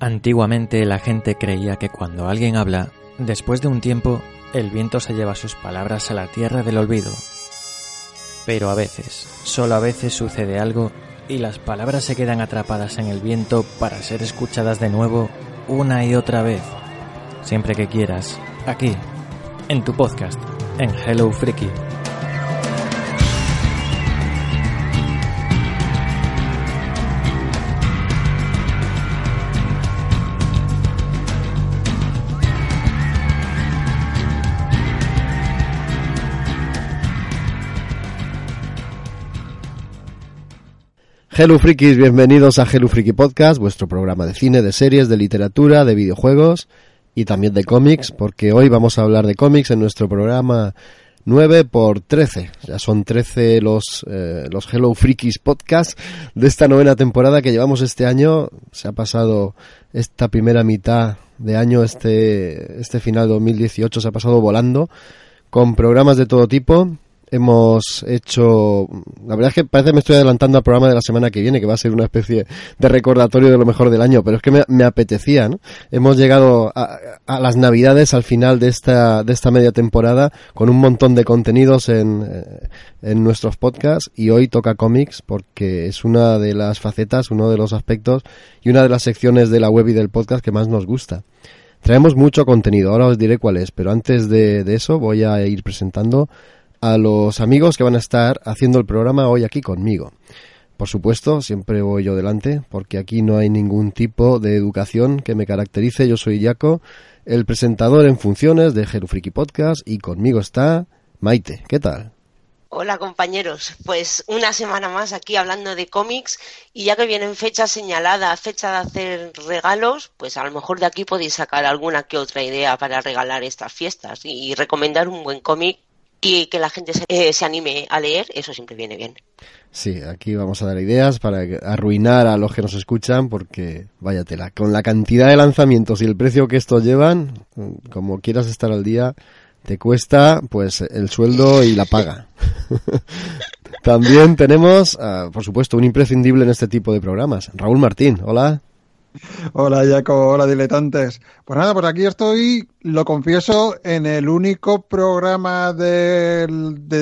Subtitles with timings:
[0.00, 4.22] Antiguamente la gente creía que cuando alguien habla, después de un tiempo,
[4.54, 7.12] el viento se lleva sus palabras a la tierra del olvido.
[8.46, 10.90] Pero a veces, solo a veces sucede algo
[11.28, 15.28] y las palabras se quedan atrapadas en el viento para ser escuchadas de nuevo
[15.68, 16.62] una y otra vez.
[17.42, 18.96] Siempre que quieras, aquí,
[19.68, 20.40] en tu podcast,
[20.78, 21.89] en Hello Freaky.
[41.42, 45.86] Hello Frikis, bienvenidos a Hello Friki Podcast, vuestro programa de cine, de series, de literatura,
[45.86, 46.68] de videojuegos
[47.14, 50.74] y también de cómics, porque hoy vamos a hablar de cómics en nuestro programa
[51.24, 52.50] 9 por 13.
[52.64, 55.98] Ya son 13 los, eh, los Hello Frikis Podcast
[56.34, 58.50] de esta novena temporada que llevamos este año.
[58.70, 59.54] Se ha pasado
[59.94, 64.90] esta primera mitad de año, este, este final de 2018 se ha pasado volando
[65.48, 66.98] con programas de todo tipo
[67.30, 68.88] hemos hecho.
[69.26, 71.40] La verdad es que parece que me estoy adelantando al programa de la semana que
[71.40, 72.46] viene, que va a ser una especie
[72.78, 75.60] de recordatorio de lo mejor del año, pero es que me, apetecía, ¿no?
[75.90, 76.98] Hemos llegado a,
[77.40, 81.88] las Navidades, al final de esta, de esta media temporada, con un montón de contenidos
[81.88, 82.26] en,
[83.02, 87.56] en nuestros podcasts, y hoy toca cómics porque es una de las facetas, uno de
[87.56, 88.22] los aspectos
[88.62, 91.22] y una de las secciones de la web y del podcast que más nos gusta.
[91.80, 95.46] Traemos mucho contenido, ahora os diré cuál es, pero antes de, de eso voy a
[95.46, 96.28] ir presentando
[96.80, 100.12] a los amigos que van a estar haciendo el programa hoy aquí conmigo.
[100.78, 105.34] Por supuesto, siempre voy yo delante, porque aquí no hay ningún tipo de educación que
[105.34, 106.08] me caracterice.
[106.08, 106.80] Yo soy Jaco,
[107.26, 110.86] el presentador en funciones de Jerufriki Podcast, y conmigo está
[111.20, 111.62] Maite.
[111.68, 112.12] ¿Qué tal?
[112.72, 116.38] Hola compañeros, pues una semana más aquí hablando de cómics
[116.72, 120.86] y ya que vienen fecha señalada, fecha de hacer regalos, pues a lo mejor de
[120.86, 125.40] aquí podéis sacar alguna que otra idea para regalar estas fiestas y recomendar un buen
[125.40, 125.80] cómic
[126.20, 129.14] y que la gente eh, se, anime a leer, eso siempre viene bien.
[129.70, 134.50] Sí, aquí vamos a dar ideas para arruinar a los que nos escuchan porque, váyatela,
[134.50, 137.46] con la cantidad de lanzamientos y el precio que estos llevan,
[137.90, 139.14] como quieras estar al día,
[139.64, 142.26] te cuesta pues el sueldo y la paga.
[143.82, 147.50] También tenemos, ah, por supuesto, un imprescindible en este tipo de programas.
[147.54, 148.60] Raúl Martín, hola.
[149.54, 151.20] Hola Jaco, hola diletantes.
[151.44, 156.46] Pues nada, pues aquí estoy, lo confieso, en el único programa de,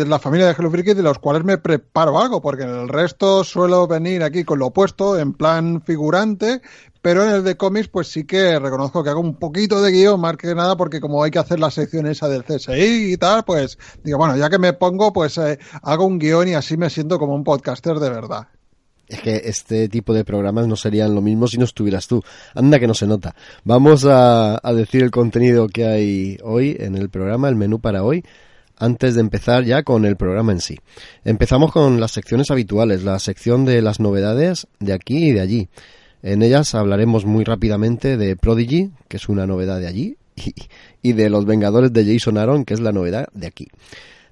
[0.06, 3.44] la familia de Hello Freaky de los cuales me preparo algo, porque en el resto
[3.44, 6.62] suelo venir aquí con lo opuesto, en plan figurante,
[7.02, 10.20] pero en el de cómics pues sí que reconozco que hago un poquito de guion,
[10.20, 13.44] más que nada, porque como hay que hacer la sección esa del CSI y tal,
[13.44, 16.90] pues digo, bueno, ya que me pongo, pues eh, hago un guion y así me
[16.90, 18.48] siento como un podcaster de verdad.
[19.08, 22.22] Es que este tipo de programas no serían lo mismo si no estuvieras tú.
[22.54, 23.34] Anda que no se nota.
[23.64, 28.22] Vamos a, decir el contenido que hay hoy en el programa, el menú para hoy,
[28.76, 30.76] antes de empezar ya con el programa en sí.
[31.24, 35.68] Empezamos con las secciones habituales, la sección de las novedades de aquí y de allí.
[36.22, 40.16] En ellas hablaremos muy rápidamente de Prodigy, que es una novedad de allí,
[41.02, 43.68] y, de Los Vengadores de Jason Aaron, que es la novedad de aquí.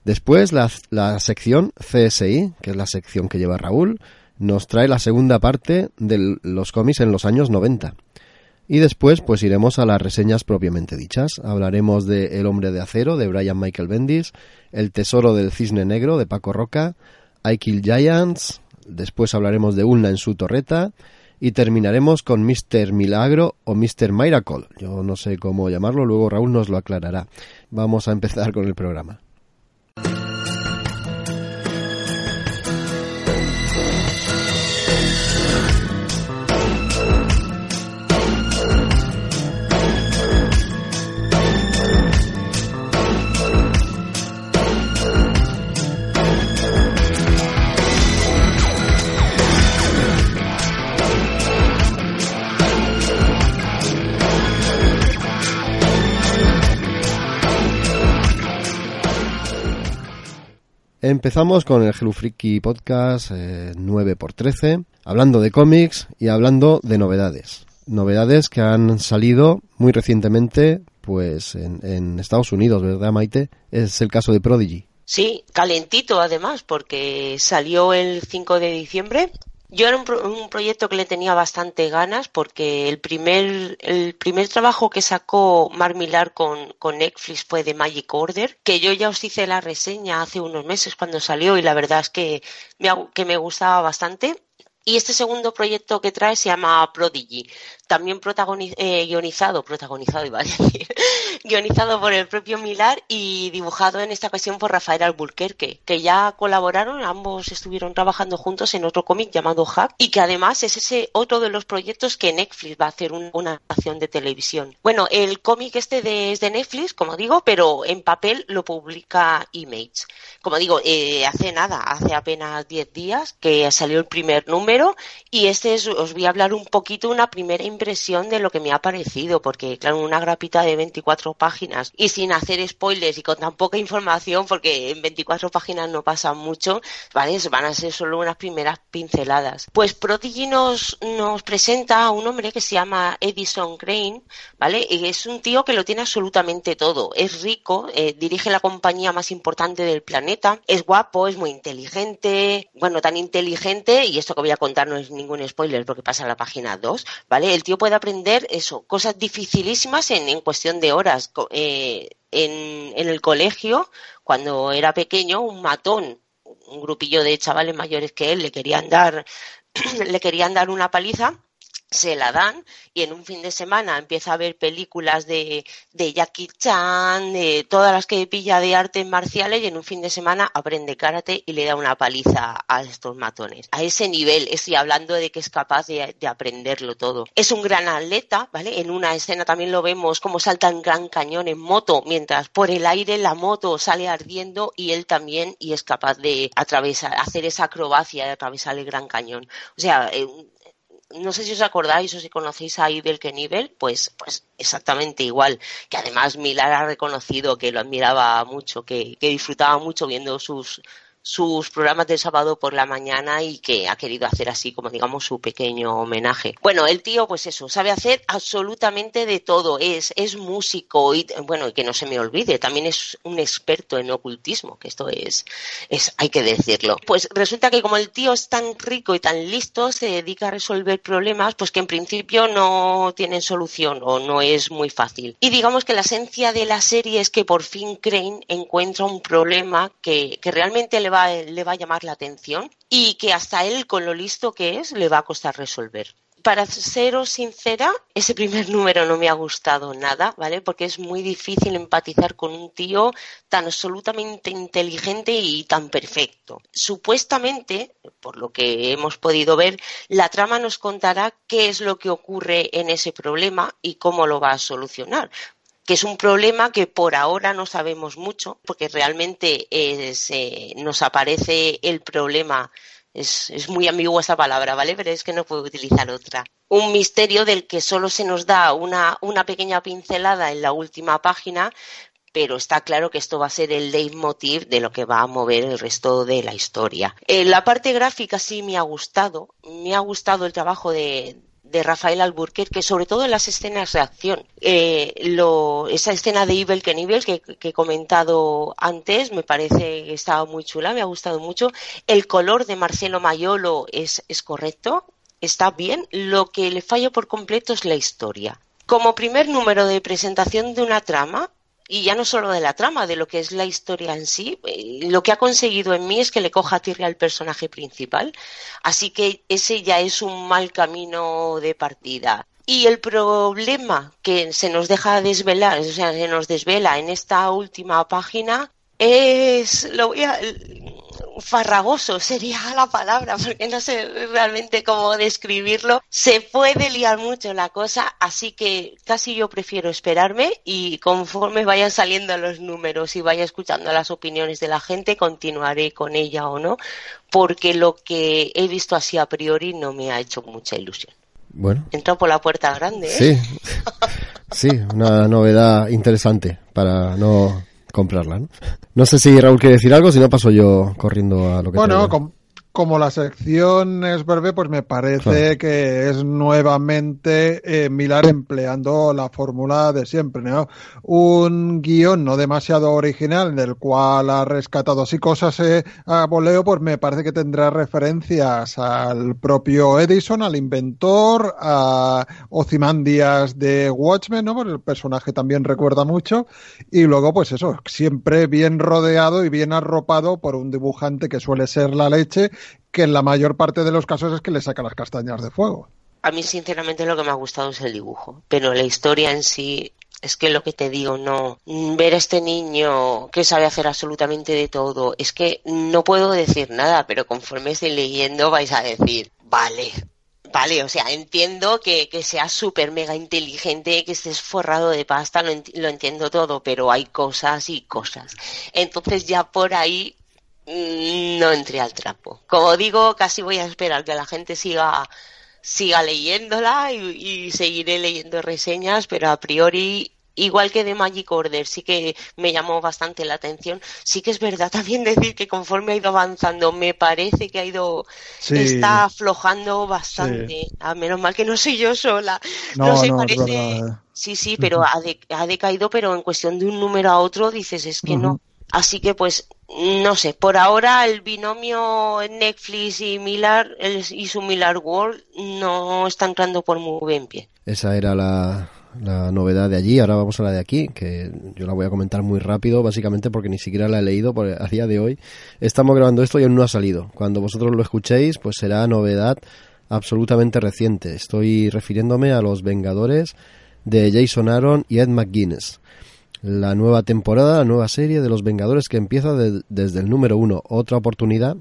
[0.05, 3.99] Después la, la sección CSI, que es la sección que lleva Raúl,
[4.39, 7.95] nos trae la segunda parte de los cómics en los años 90.
[8.69, 11.33] Y después, pues iremos a las reseñas propiamente dichas.
[11.43, 14.33] Hablaremos de El hombre de acero de Brian Michael Bendis,
[14.73, 16.97] El tesoro del cisne negro de Paco Roca,
[17.49, 20.93] I Kill Giants, después hablaremos de Ulna en su torreta
[21.39, 22.93] y terminaremos con Mr.
[22.93, 24.13] Milagro o Mr.
[24.13, 24.67] Miracle.
[24.79, 27.29] Yo no sé cómo llamarlo, luego Raúl nos lo aclarará.
[27.71, 29.21] Vamos a empezar con el programa.
[61.09, 62.11] Empezamos con el Hello
[62.61, 67.65] Podcast 9x13, eh, hablando de cómics y hablando de novedades.
[67.87, 73.51] Novedades que han salido muy recientemente pues en, en Estados Unidos, ¿verdad Maite?
[73.71, 74.89] Es el caso de Prodigy.
[75.05, 79.31] Sí, calentito además, porque salió el 5 de diciembre
[79.77, 84.89] yo era un, proyecto que le tenía bastante ganas porque el primer, el primer trabajo
[84.89, 89.23] que sacó Mark Millar con, con Netflix fue de Magic Order, que yo ya os
[89.23, 92.43] hice la reseña hace unos meses cuando salió y la verdad es que
[92.79, 94.43] me, que me gustaba bastante.
[94.89, 97.51] Y este segundo proyecto que trae se llama Prodigy.
[97.87, 98.21] También
[98.77, 100.87] eh, guionizado, protagonizado iba a decir,
[101.45, 106.35] guionizado por el propio Milar y dibujado en esta ocasión por Rafael Alburquerque, que ya
[106.37, 111.11] colaboraron, ambos estuvieron trabajando juntos en otro cómic llamado Hack y que además es ese
[111.13, 114.77] otro de los proyectos que Netflix va a hacer una acción de televisión.
[114.83, 119.47] Bueno, el cómic este de, es de Netflix, como digo, pero en papel lo publica
[119.53, 120.07] Image.
[120.43, 124.97] Como digo, eh, hace nada, hace apenas 10 días que salió el primer número
[125.31, 128.61] y este es, os voy a hablar un poquito, una primera impresión de lo que
[128.61, 133.23] me ha parecido, porque claro, una grapita de 24 páginas y sin hacer spoilers y
[133.23, 136.81] con tan poca información, porque en 24 páginas no pasa mucho,
[137.13, 137.39] ¿vale?
[137.51, 139.67] Van a ser solo unas primeras pinceladas.
[139.73, 140.99] Pues Prodigy nos,
[141.45, 144.23] presenta a un hombre que se llama Edison Crane,
[144.59, 144.87] ¿vale?
[144.89, 147.11] Y es un tío que lo tiene absolutamente todo.
[147.15, 152.71] Es rico, eh, dirige la compañía más importante del planeta, es guapo, es muy inteligente,
[152.75, 156.25] bueno, tan inteligente, y esto que voy a contar no es ningún spoiler porque pasa
[156.25, 157.55] a la página 2, ¿vale?
[157.55, 161.33] El tío puede aprender eso, cosas dificilísimas en, en cuestión de horas.
[161.51, 163.91] Eh, en, en el colegio,
[164.23, 169.27] cuando era pequeño, un matón, un grupillo de chavales mayores que él, le querían dar,
[170.07, 171.43] le querían dar una paliza
[171.91, 176.13] se la dan y en un fin de semana empieza a ver películas de, de
[176.13, 180.11] Jackie Chan, de todas las que pilla de artes marciales y en un fin de
[180.11, 183.69] semana aprende karate y le da una paliza a estos matones.
[183.71, 187.25] A ese nivel estoy hablando de que es capaz de, de aprenderlo todo.
[187.35, 188.81] Es un gran atleta, ¿vale?
[188.81, 192.71] En una escena también lo vemos como salta en gran cañón en moto, mientras por
[192.71, 197.45] el aire la moto sale ardiendo y él también y es capaz de atravesar, hacer
[197.45, 199.47] esa acrobacia de atravesar el gran cañón.
[199.77, 200.27] O sea, eh,
[201.11, 205.59] no sé si os acordáis o si conocéis a Idel Knievel, pues, pues exactamente igual,
[205.89, 210.83] que además Milar ha reconocido que lo admiraba mucho, que, que disfrutaba mucho viendo sus,
[211.27, 215.25] sus programas de sábado por la mañana y que ha querido hacer así como digamos
[215.25, 216.55] su pequeño homenaje.
[216.63, 221.67] Bueno, el tío pues eso, sabe hacer absolutamente de todo, es, es músico y bueno,
[221.67, 225.45] y que no se me olvide, también es un experto en ocultismo, que esto es,
[225.89, 226.97] es, hay que decirlo.
[227.05, 230.53] Pues resulta que como el tío es tan rico y tan listo, se dedica a
[230.53, 235.37] resolver problemas pues que en principio no tienen solución o no es muy fácil.
[235.41, 239.21] Y digamos que la esencia de la serie es que por fin Crane encuentra un
[239.21, 243.65] problema que, que realmente le va le va a llamar la atención y que hasta
[243.65, 246.15] él, con lo listo que es, le va a costar resolver
[246.47, 250.61] para seros sincera, ese primer número no me ha gustado nada, ¿vale?
[250.61, 253.13] Porque es muy difícil empatizar con un tío
[253.49, 256.63] tan absolutamente inteligente y tan perfecto.
[256.73, 259.77] Supuestamente, por lo que hemos podido ver,
[260.07, 264.39] la trama nos contará qué es lo que ocurre en ese problema y cómo lo
[264.39, 265.29] va a solucionar
[265.87, 271.79] que es un problema que por ahora no sabemos mucho, porque realmente eh, nos aparece
[271.81, 272.73] el problema,
[273.15, 274.97] es, es, muy ambigua esta palabra, ¿vale?
[274.97, 276.45] Pero es que no puedo utilizar otra.
[276.69, 281.23] Un misterio del que solo se nos da una, una pequeña pincelada en la última
[281.23, 281.73] página,
[282.33, 285.27] pero está claro que esto va a ser el leitmotiv de lo que va a
[285.29, 287.15] mover el resto de la historia.
[287.29, 291.37] En la parte gráfica sí me ha gustado, me ha gustado el trabajo de,
[291.77, 294.47] de Rafael Alburquerque, sobre todo en las escenas de acción.
[294.61, 295.15] Eh,
[295.91, 300.95] esa escena de Evil que, que he comentado antes me parece que estaba muy chula,
[300.95, 301.71] me ha gustado mucho.
[302.07, 305.05] El color de Marcelo Mayolo es, es correcto,
[305.41, 306.07] está bien.
[306.11, 308.61] Lo que le falla por completo es la historia.
[308.87, 311.51] Como primer número de presentación de una trama,
[311.89, 314.59] y ya no solo de la trama, de lo que es la historia en sí,
[314.65, 318.33] eh, lo que ha conseguido en mí es que le coja tierra al personaje principal,
[318.83, 322.47] así que ese ya es un mal camino de partida.
[322.67, 327.51] Y el problema que se nos deja desvelar, o sea, se nos desvela en esta
[327.53, 330.41] última página es, lo voy a,
[331.39, 336.03] farragoso sería la palabra, porque no sé realmente cómo describirlo.
[336.09, 341.91] Se puede liar mucho la cosa, así que casi yo prefiero esperarme y conforme vayan
[341.91, 346.59] saliendo los números y vaya escuchando las opiniones de la gente, continuaré con ella o
[346.59, 346.77] no,
[347.31, 351.15] porque lo que he visto así a priori no me ha hecho mucha ilusión.
[351.49, 351.87] Bueno.
[351.91, 353.41] Entra por la puerta grande, ¿eh?
[353.41, 353.59] Sí,
[354.51, 357.65] sí, una novedad interesante para no
[357.97, 358.39] comprarla.
[358.39, 358.49] ¿no?
[358.95, 361.79] no sé si Raúl quiere decir algo, si no paso yo corriendo a lo que
[361.79, 362.09] Bueno,
[362.77, 369.31] como la sección es breve, pues me parece que es nuevamente eh, Milar empleando la
[369.31, 370.69] fórmula de siempre, ¿no?
[371.01, 376.83] Un guion no demasiado original, del cual ha rescatado así cosas eh, a voleo, pues
[376.83, 384.55] me parece que tendrá referencias al propio Edison, al inventor, a Ozymandias de Watchmen, ¿no?
[384.55, 386.47] Pues el personaje también recuerda mucho.
[386.91, 391.67] Y luego, pues eso, siempre bien rodeado y bien arropado por un dibujante que suele
[391.67, 392.51] ser la leche
[392.91, 395.51] que en la mayor parte de los casos es que le saca las castañas de
[395.51, 395.89] fuego.
[396.23, 399.43] a mí sinceramente lo que me ha gustado es el dibujo, pero la historia en
[399.43, 399.93] sí
[400.23, 401.59] es que lo que te digo, no.
[401.67, 406.71] Ver a este niño que sabe hacer absolutamente de todo, es que no puedo decir
[406.71, 409.93] nada, pero conforme estoy leyendo vais a decir, vale,
[410.53, 415.43] Vale, o sea, entiendo que, que seas súper mega inteligente, que estés forrado de pasta,
[415.43, 418.35] lo, entiendo todo, pero hay cosas y cosas.
[418.73, 420.17] Entonces ya por ahí
[420.67, 422.43] no entré al trapo.
[422.47, 425.09] Como digo, casi voy a esperar que la gente siga
[425.63, 431.67] siga leyéndola y, y, seguiré leyendo reseñas, pero a priori, igual que de Magic Order,
[431.67, 433.81] sí que me llamó bastante la atención.
[434.05, 437.65] Sí que es verdad también decir que conforme ha ido avanzando, me parece que ha
[437.65, 438.07] ido,
[438.39, 438.57] sí.
[438.57, 440.47] está aflojando bastante.
[440.47, 440.69] Sí.
[440.79, 442.41] A menos mal que no soy yo sola.
[442.77, 443.83] No, no sé, no, parece.
[444.13, 447.51] Sí, sí, pero ha, de, ha, decaído, pero en cuestión de un número a otro
[447.51, 448.23] dices, es que uh -huh.
[448.23, 448.41] no.
[448.73, 453.77] Así que pues no sé, por ahora el binomio Netflix y Miller
[454.11, 455.21] y su Miller World
[455.61, 457.49] no está entrando por muy buen pie.
[457.65, 458.71] Esa era la,
[459.01, 461.91] la novedad de allí, ahora vamos a la de aquí, que yo la voy a
[461.91, 465.19] comentar muy rápido, básicamente porque ni siquiera la he leído a día de hoy.
[465.61, 467.11] Estamos grabando esto y aún no ha salido.
[467.15, 469.37] Cuando vosotros lo escuchéis, pues será novedad
[469.89, 471.15] absolutamente reciente.
[471.15, 473.35] Estoy refiriéndome a los Vengadores
[473.85, 475.81] de Jason Aaron y Ed McGuinness
[476.47, 480.37] la nueva temporada, la nueva serie de los Vengadores que empieza de, desde el número
[480.37, 480.63] uno.
[480.69, 481.57] Otra oportunidad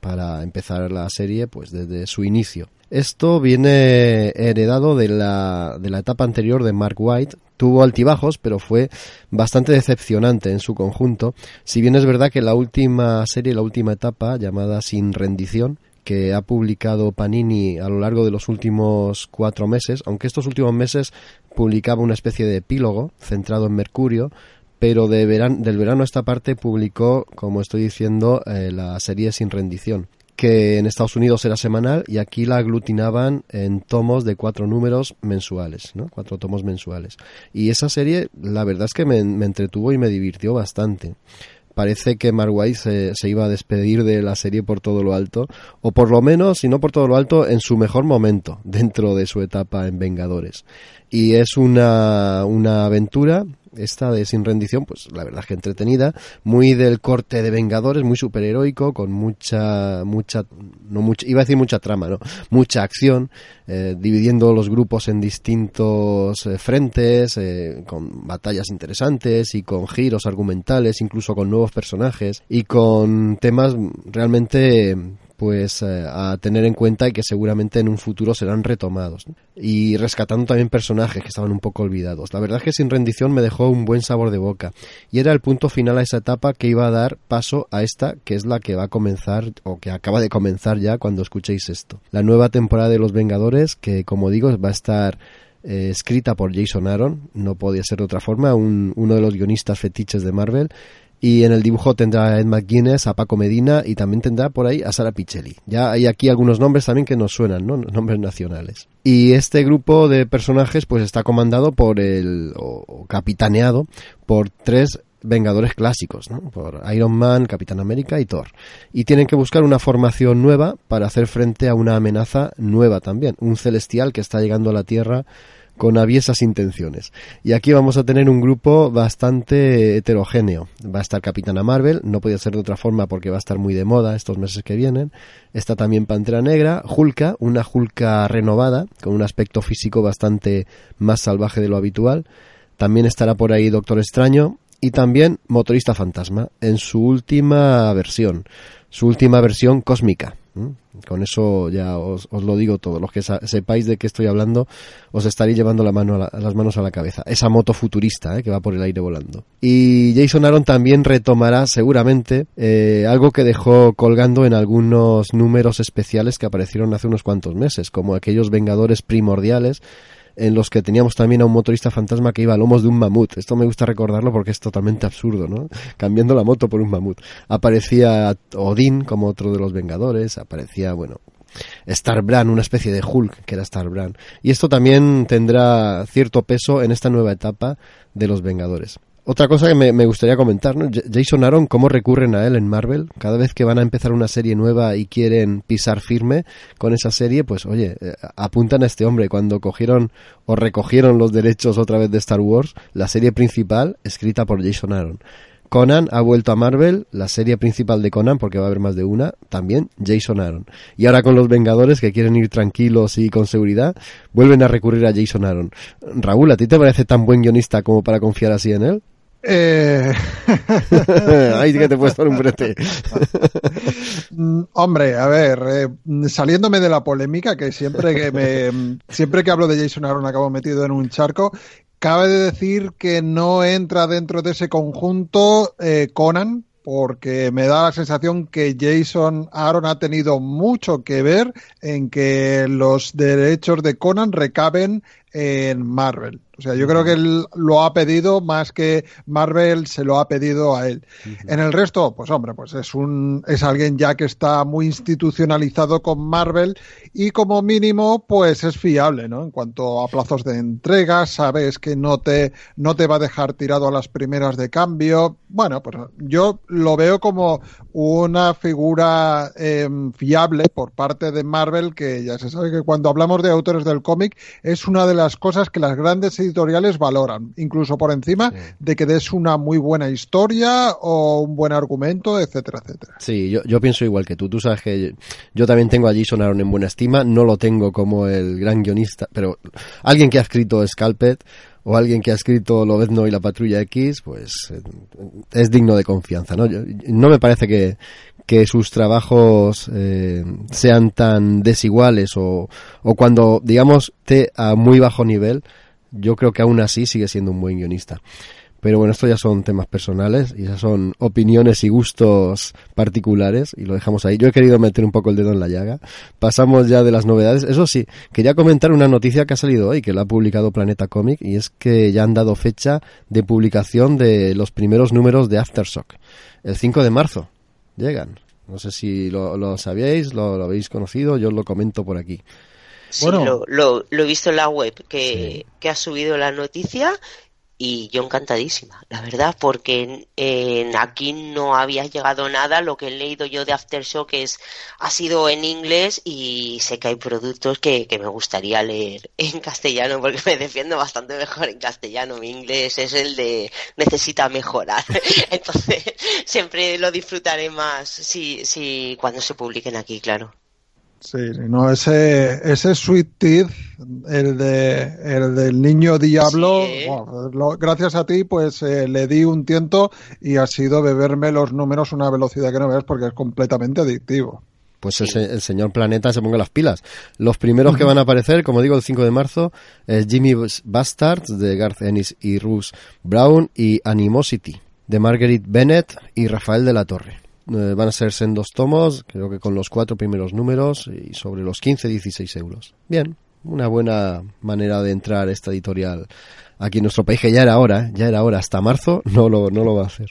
[0.00, 2.68] para empezar la serie pues desde su inicio.
[2.88, 7.36] Esto viene heredado de la, de la etapa anterior de Mark White.
[7.58, 8.88] Tuvo altibajos, pero fue
[9.30, 11.34] bastante decepcionante en su conjunto.
[11.62, 16.34] Si bien es verdad que la última serie, la última etapa, llamada Sin Rendición, que
[16.34, 21.12] ha publicado Panini a lo largo de los últimos cuatro meses, aunque estos últimos meses
[21.54, 24.30] publicaba una especie de epílogo centrado en Mercurio,
[24.78, 29.50] pero de del verano a esta parte publicó, como estoy diciendo, eh, la serie Sin
[29.50, 34.66] Rendición, que en Estados Unidos era semanal y aquí la aglutinaban en tomos de cuatro
[34.66, 36.08] números mensuales, ¿no?
[36.08, 37.18] Cuatro tomos mensuales.
[37.52, 41.14] Y esa serie, la verdad es que me, me entretuvo y me divirtió bastante
[41.74, 45.46] parece que Mark se, se, iba a despedir de la serie por todo lo alto,
[45.80, 49.14] o por lo menos, si no por todo lo alto, en su mejor momento dentro
[49.14, 50.64] de su etapa en Vengadores.
[51.08, 53.44] Y es una, una aventura
[53.76, 58.02] esta de Sin Rendición, pues la verdad es que entretenida, muy del corte de Vengadores,
[58.02, 60.44] muy superheroico, con mucha, mucha,
[60.88, 62.18] no mucha, iba a decir mucha trama, ¿no?
[62.50, 63.30] Mucha acción,
[63.66, 70.26] eh, dividiendo los grupos en distintos eh, frentes, eh, con batallas interesantes y con giros
[70.26, 73.74] argumentales, incluso con nuevos personajes y con temas
[74.04, 74.96] realmente
[75.40, 79.24] pues eh, a tener en cuenta y que seguramente en un futuro serán retomados
[79.56, 82.34] y rescatando también personajes que estaban un poco olvidados.
[82.34, 84.72] La verdad es que sin rendición me dejó un buen sabor de boca
[85.10, 88.16] y era el punto final a esa etapa que iba a dar paso a esta
[88.22, 91.70] que es la que va a comenzar o que acaba de comenzar ya cuando escuchéis
[91.70, 92.02] esto.
[92.10, 95.18] La nueva temporada de Los Vengadores que como digo va a estar
[95.62, 99.34] eh, escrita por Jason Aaron, no podía ser de otra forma, un, uno de los
[99.34, 100.68] guionistas fetiches de Marvel
[101.20, 104.66] y en el dibujo tendrá a Ed McGuinness, a Paco Medina y también tendrá por
[104.66, 105.56] ahí a Sara Pichelli.
[105.66, 107.76] Ya hay aquí algunos nombres también que nos suenan, ¿no?
[107.92, 108.88] Nombres nacionales.
[109.04, 113.86] Y este grupo de personajes pues está comandado por el, o, o capitaneado
[114.26, 116.40] por tres Vengadores clásicos, ¿no?
[116.50, 118.48] por Iron Man, Capitán América y Thor.
[118.90, 123.36] Y tienen que buscar una formación nueva para hacer frente a una amenaza nueva también,
[123.38, 125.26] un celestial que está llegando a la Tierra
[125.80, 127.10] con aviesas intenciones.
[127.42, 130.68] Y aquí vamos a tener un grupo bastante heterogéneo.
[130.84, 133.56] Va a estar Capitana Marvel, no podía ser de otra forma porque va a estar
[133.56, 135.10] muy de moda estos meses que vienen.
[135.54, 140.66] Está también Pantera Negra, Hulka, una Hulka renovada, con un aspecto físico bastante
[140.98, 142.26] más salvaje de lo habitual.
[142.76, 148.44] También estará por ahí Doctor Extraño y también Motorista Fantasma en su última versión,
[148.90, 150.36] su última versión cósmica.
[151.06, 152.98] Con eso ya os, os, lo digo todo.
[152.98, 154.66] Los que sepáis de qué estoy hablando,
[155.12, 157.22] os estaréis llevando la mano a la, las manos a la cabeza.
[157.26, 158.42] Esa moto futurista ¿eh?
[158.42, 159.44] que va por el aire volando.
[159.60, 166.38] Y Jason Aaron también retomará seguramente eh, algo que dejó colgando en algunos números especiales
[166.38, 169.82] que aparecieron hace unos cuantos meses, como aquellos Vengadores primordiales
[170.40, 172.98] en los que teníamos también a un motorista fantasma que iba a lomos de un
[172.98, 173.36] mamut.
[173.36, 175.68] Esto me gusta recordarlo porque es totalmente absurdo, ¿no?
[175.98, 177.20] Cambiando la moto por un mamut.
[177.48, 181.20] Aparecía Odín como otro de los Vengadores, aparecía, bueno,
[181.86, 184.16] Star Brand, una especie de Hulk que era Star Brand.
[184.42, 187.76] Y esto también tendrá cierto peso en esta nueva etapa
[188.14, 188.98] de los Vengadores.
[189.32, 190.90] Otra cosa que me, gustaría comentar, ¿no?
[190.90, 193.10] Jason Aaron, cómo recurren a él en Marvel.
[193.16, 196.44] Cada vez que van a empezar una serie nueva y quieren pisar firme
[196.78, 199.28] con esa serie, pues oye, eh, apuntan a este hombre.
[199.28, 200.10] Cuando cogieron
[200.46, 204.92] o recogieron los derechos otra vez de Star Wars, la serie principal escrita por Jason
[204.92, 205.20] Aaron
[205.68, 208.96] Conan ha vuelto a Marvel, la serie principal de Conan, porque va a haber más
[208.96, 210.66] de una, también Jason Aaron.
[210.96, 213.94] Y ahora con los Vengadores, que quieren ir tranquilos y con seguridad,
[214.32, 215.70] vuelven a recurrir a Jason Aaron.
[216.16, 219.02] Raúl, ¿a ti te parece tan buen guionista como para confiar así en él?
[219.42, 220.12] Eh...
[221.56, 222.74] Ahí que te he puesto un brete.
[224.30, 229.50] Mm, hombre, a ver, eh, saliéndome de la polémica, que siempre que me, siempre que
[229.50, 231.52] hablo de Jason Aaron acabo metido en un charco,
[231.98, 237.84] cabe de decir que no entra dentro de ese conjunto eh, Conan, porque me da
[237.84, 243.96] la sensación que Jason Aaron ha tenido mucho que ver en que los derechos de
[243.96, 246.40] Conan recaben en Marvel.
[246.60, 250.28] O sea, yo creo que él lo ha pedido más que Marvel se lo ha
[250.28, 251.06] pedido a él.
[251.46, 256.02] En el resto, pues hombre, pues es un es alguien ya que está muy institucionalizado
[256.02, 256.76] con Marvel
[257.14, 259.42] y como mínimo pues es fiable, ¿no?
[259.44, 263.54] En cuanto a plazos de entrega, sabes que no te no te va a dejar
[263.54, 265.38] tirado a las primeras de cambio.
[265.48, 267.62] Bueno, pues yo lo veo como
[267.92, 273.42] una figura em, fiable por parte de Marvel que ya se sabe que cuando hablamos
[273.42, 277.96] de autores del cómic es una de las cosas que las grandes editoriales valoran, incluso
[277.96, 283.14] por encima de que des una muy buena historia o un buen argumento, etcétera, etcétera.
[283.18, 284.48] Sí, yo, yo pienso igual que tú.
[284.48, 285.14] Tú sabes que
[285.54, 288.82] yo también tengo a Jason Aaron en buena estima, no lo tengo como el gran
[288.82, 289.58] guionista, pero
[290.02, 291.38] alguien que ha escrito Scalped
[291.84, 294.80] o alguien que ha escrito Lobezno y la Patrulla X, pues eh,
[295.52, 296.66] es digno de confianza, ¿no?
[296.68, 297.96] no me parece que,
[298.46, 302.68] que sus trabajos eh, sean tan desiguales o,
[303.02, 305.62] o cuando, digamos, esté a muy bajo nivel,
[306.10, 308.20] yo creo que aún así sigue siendo un buen guionista.
[308.80, 313.84] Pero bueno, esto ya son temas personales y esas son opiniones y gustos particulares y
[313.84, 314.38] lo dejamos ahí.
[314.38, 316.00] Yo he querido meter un poco el dedo en la llaga.
[316.38, 317.62] Pasamos ya de las novedades.
[317.62, 321.08] Eso sí, quería comentar una noticia que ha salido hoy, que la ha publicado Planeta
[321.08, 325.58] Comic y es que ya han dado fecha de publicación de los primeros números de
[325.58, 326.14] Aftershock.
[326.62, 327.48] El 5 de marzo
[327.96, 328.40] llegan.
[328.66, 332.40] No sé si lo, sabíais, lo, habéis conocido, yo lo comento por aquí.
[333.10, 337.18] Sí, lo, lo, he visto en la web que, que ha subido la noticia
[337.82, 343.10] y yo encantadísima, la verdad, porque en, aquí no había llegado nada, lo que he
[343.10, 344.60] leído yo de Aftershock es,
[344.98, 349.60] ha sido en inglés y sé que hay productos que, que me gustaría leer en
[349.60, 355.02] castellano porque me defiendo bastante mejor en castellano, mi inglés es el de necesita mejorar,
[355.50, 356.04] entonces
[356.44, 360.52] siempre lo disfrutaré más si, si cuando se publiquen aquí, claro.
[361.20, 363.70] Sí, no, ese, ese Sweet Teeth,
[364.28, 366.86] el, de, el del niño diablo,
[367.78, 372.12] gracias a ti, pues eh, le di un tiento y ha sido beberme los números
[372.12, 374.62] a una velocidad que no veas porque es completamente adictivo.
[374.98, 377.02] Pues ese, el señor Planeta se ponga las pilas.
[377.36, 379.72] Los primeros que van a aparecer, como digo, el 5 de marzo,
[380.06, 380.54] es Jimmy
[380.84, 386.92] Bastards de Garth Ennis y Russ Brown y Animosity de Marguerite Bennett y Rafael de
[386.92, 387.49] la Torre.
[387.72, 391.34] Eh, van a ser en dos tomos, creo que con los cuatro primeros números y
[391.34, 392.94] sobre los 15-16 euros.
[393.06, 396.26] Bien, una buena manera de entrar esta editorial
[396.78, 399.70] aquí en nuestro país, que ya era hora, ya era hora, hasta marzo no lo,
[399.70, 400.30] no lo va a hacer.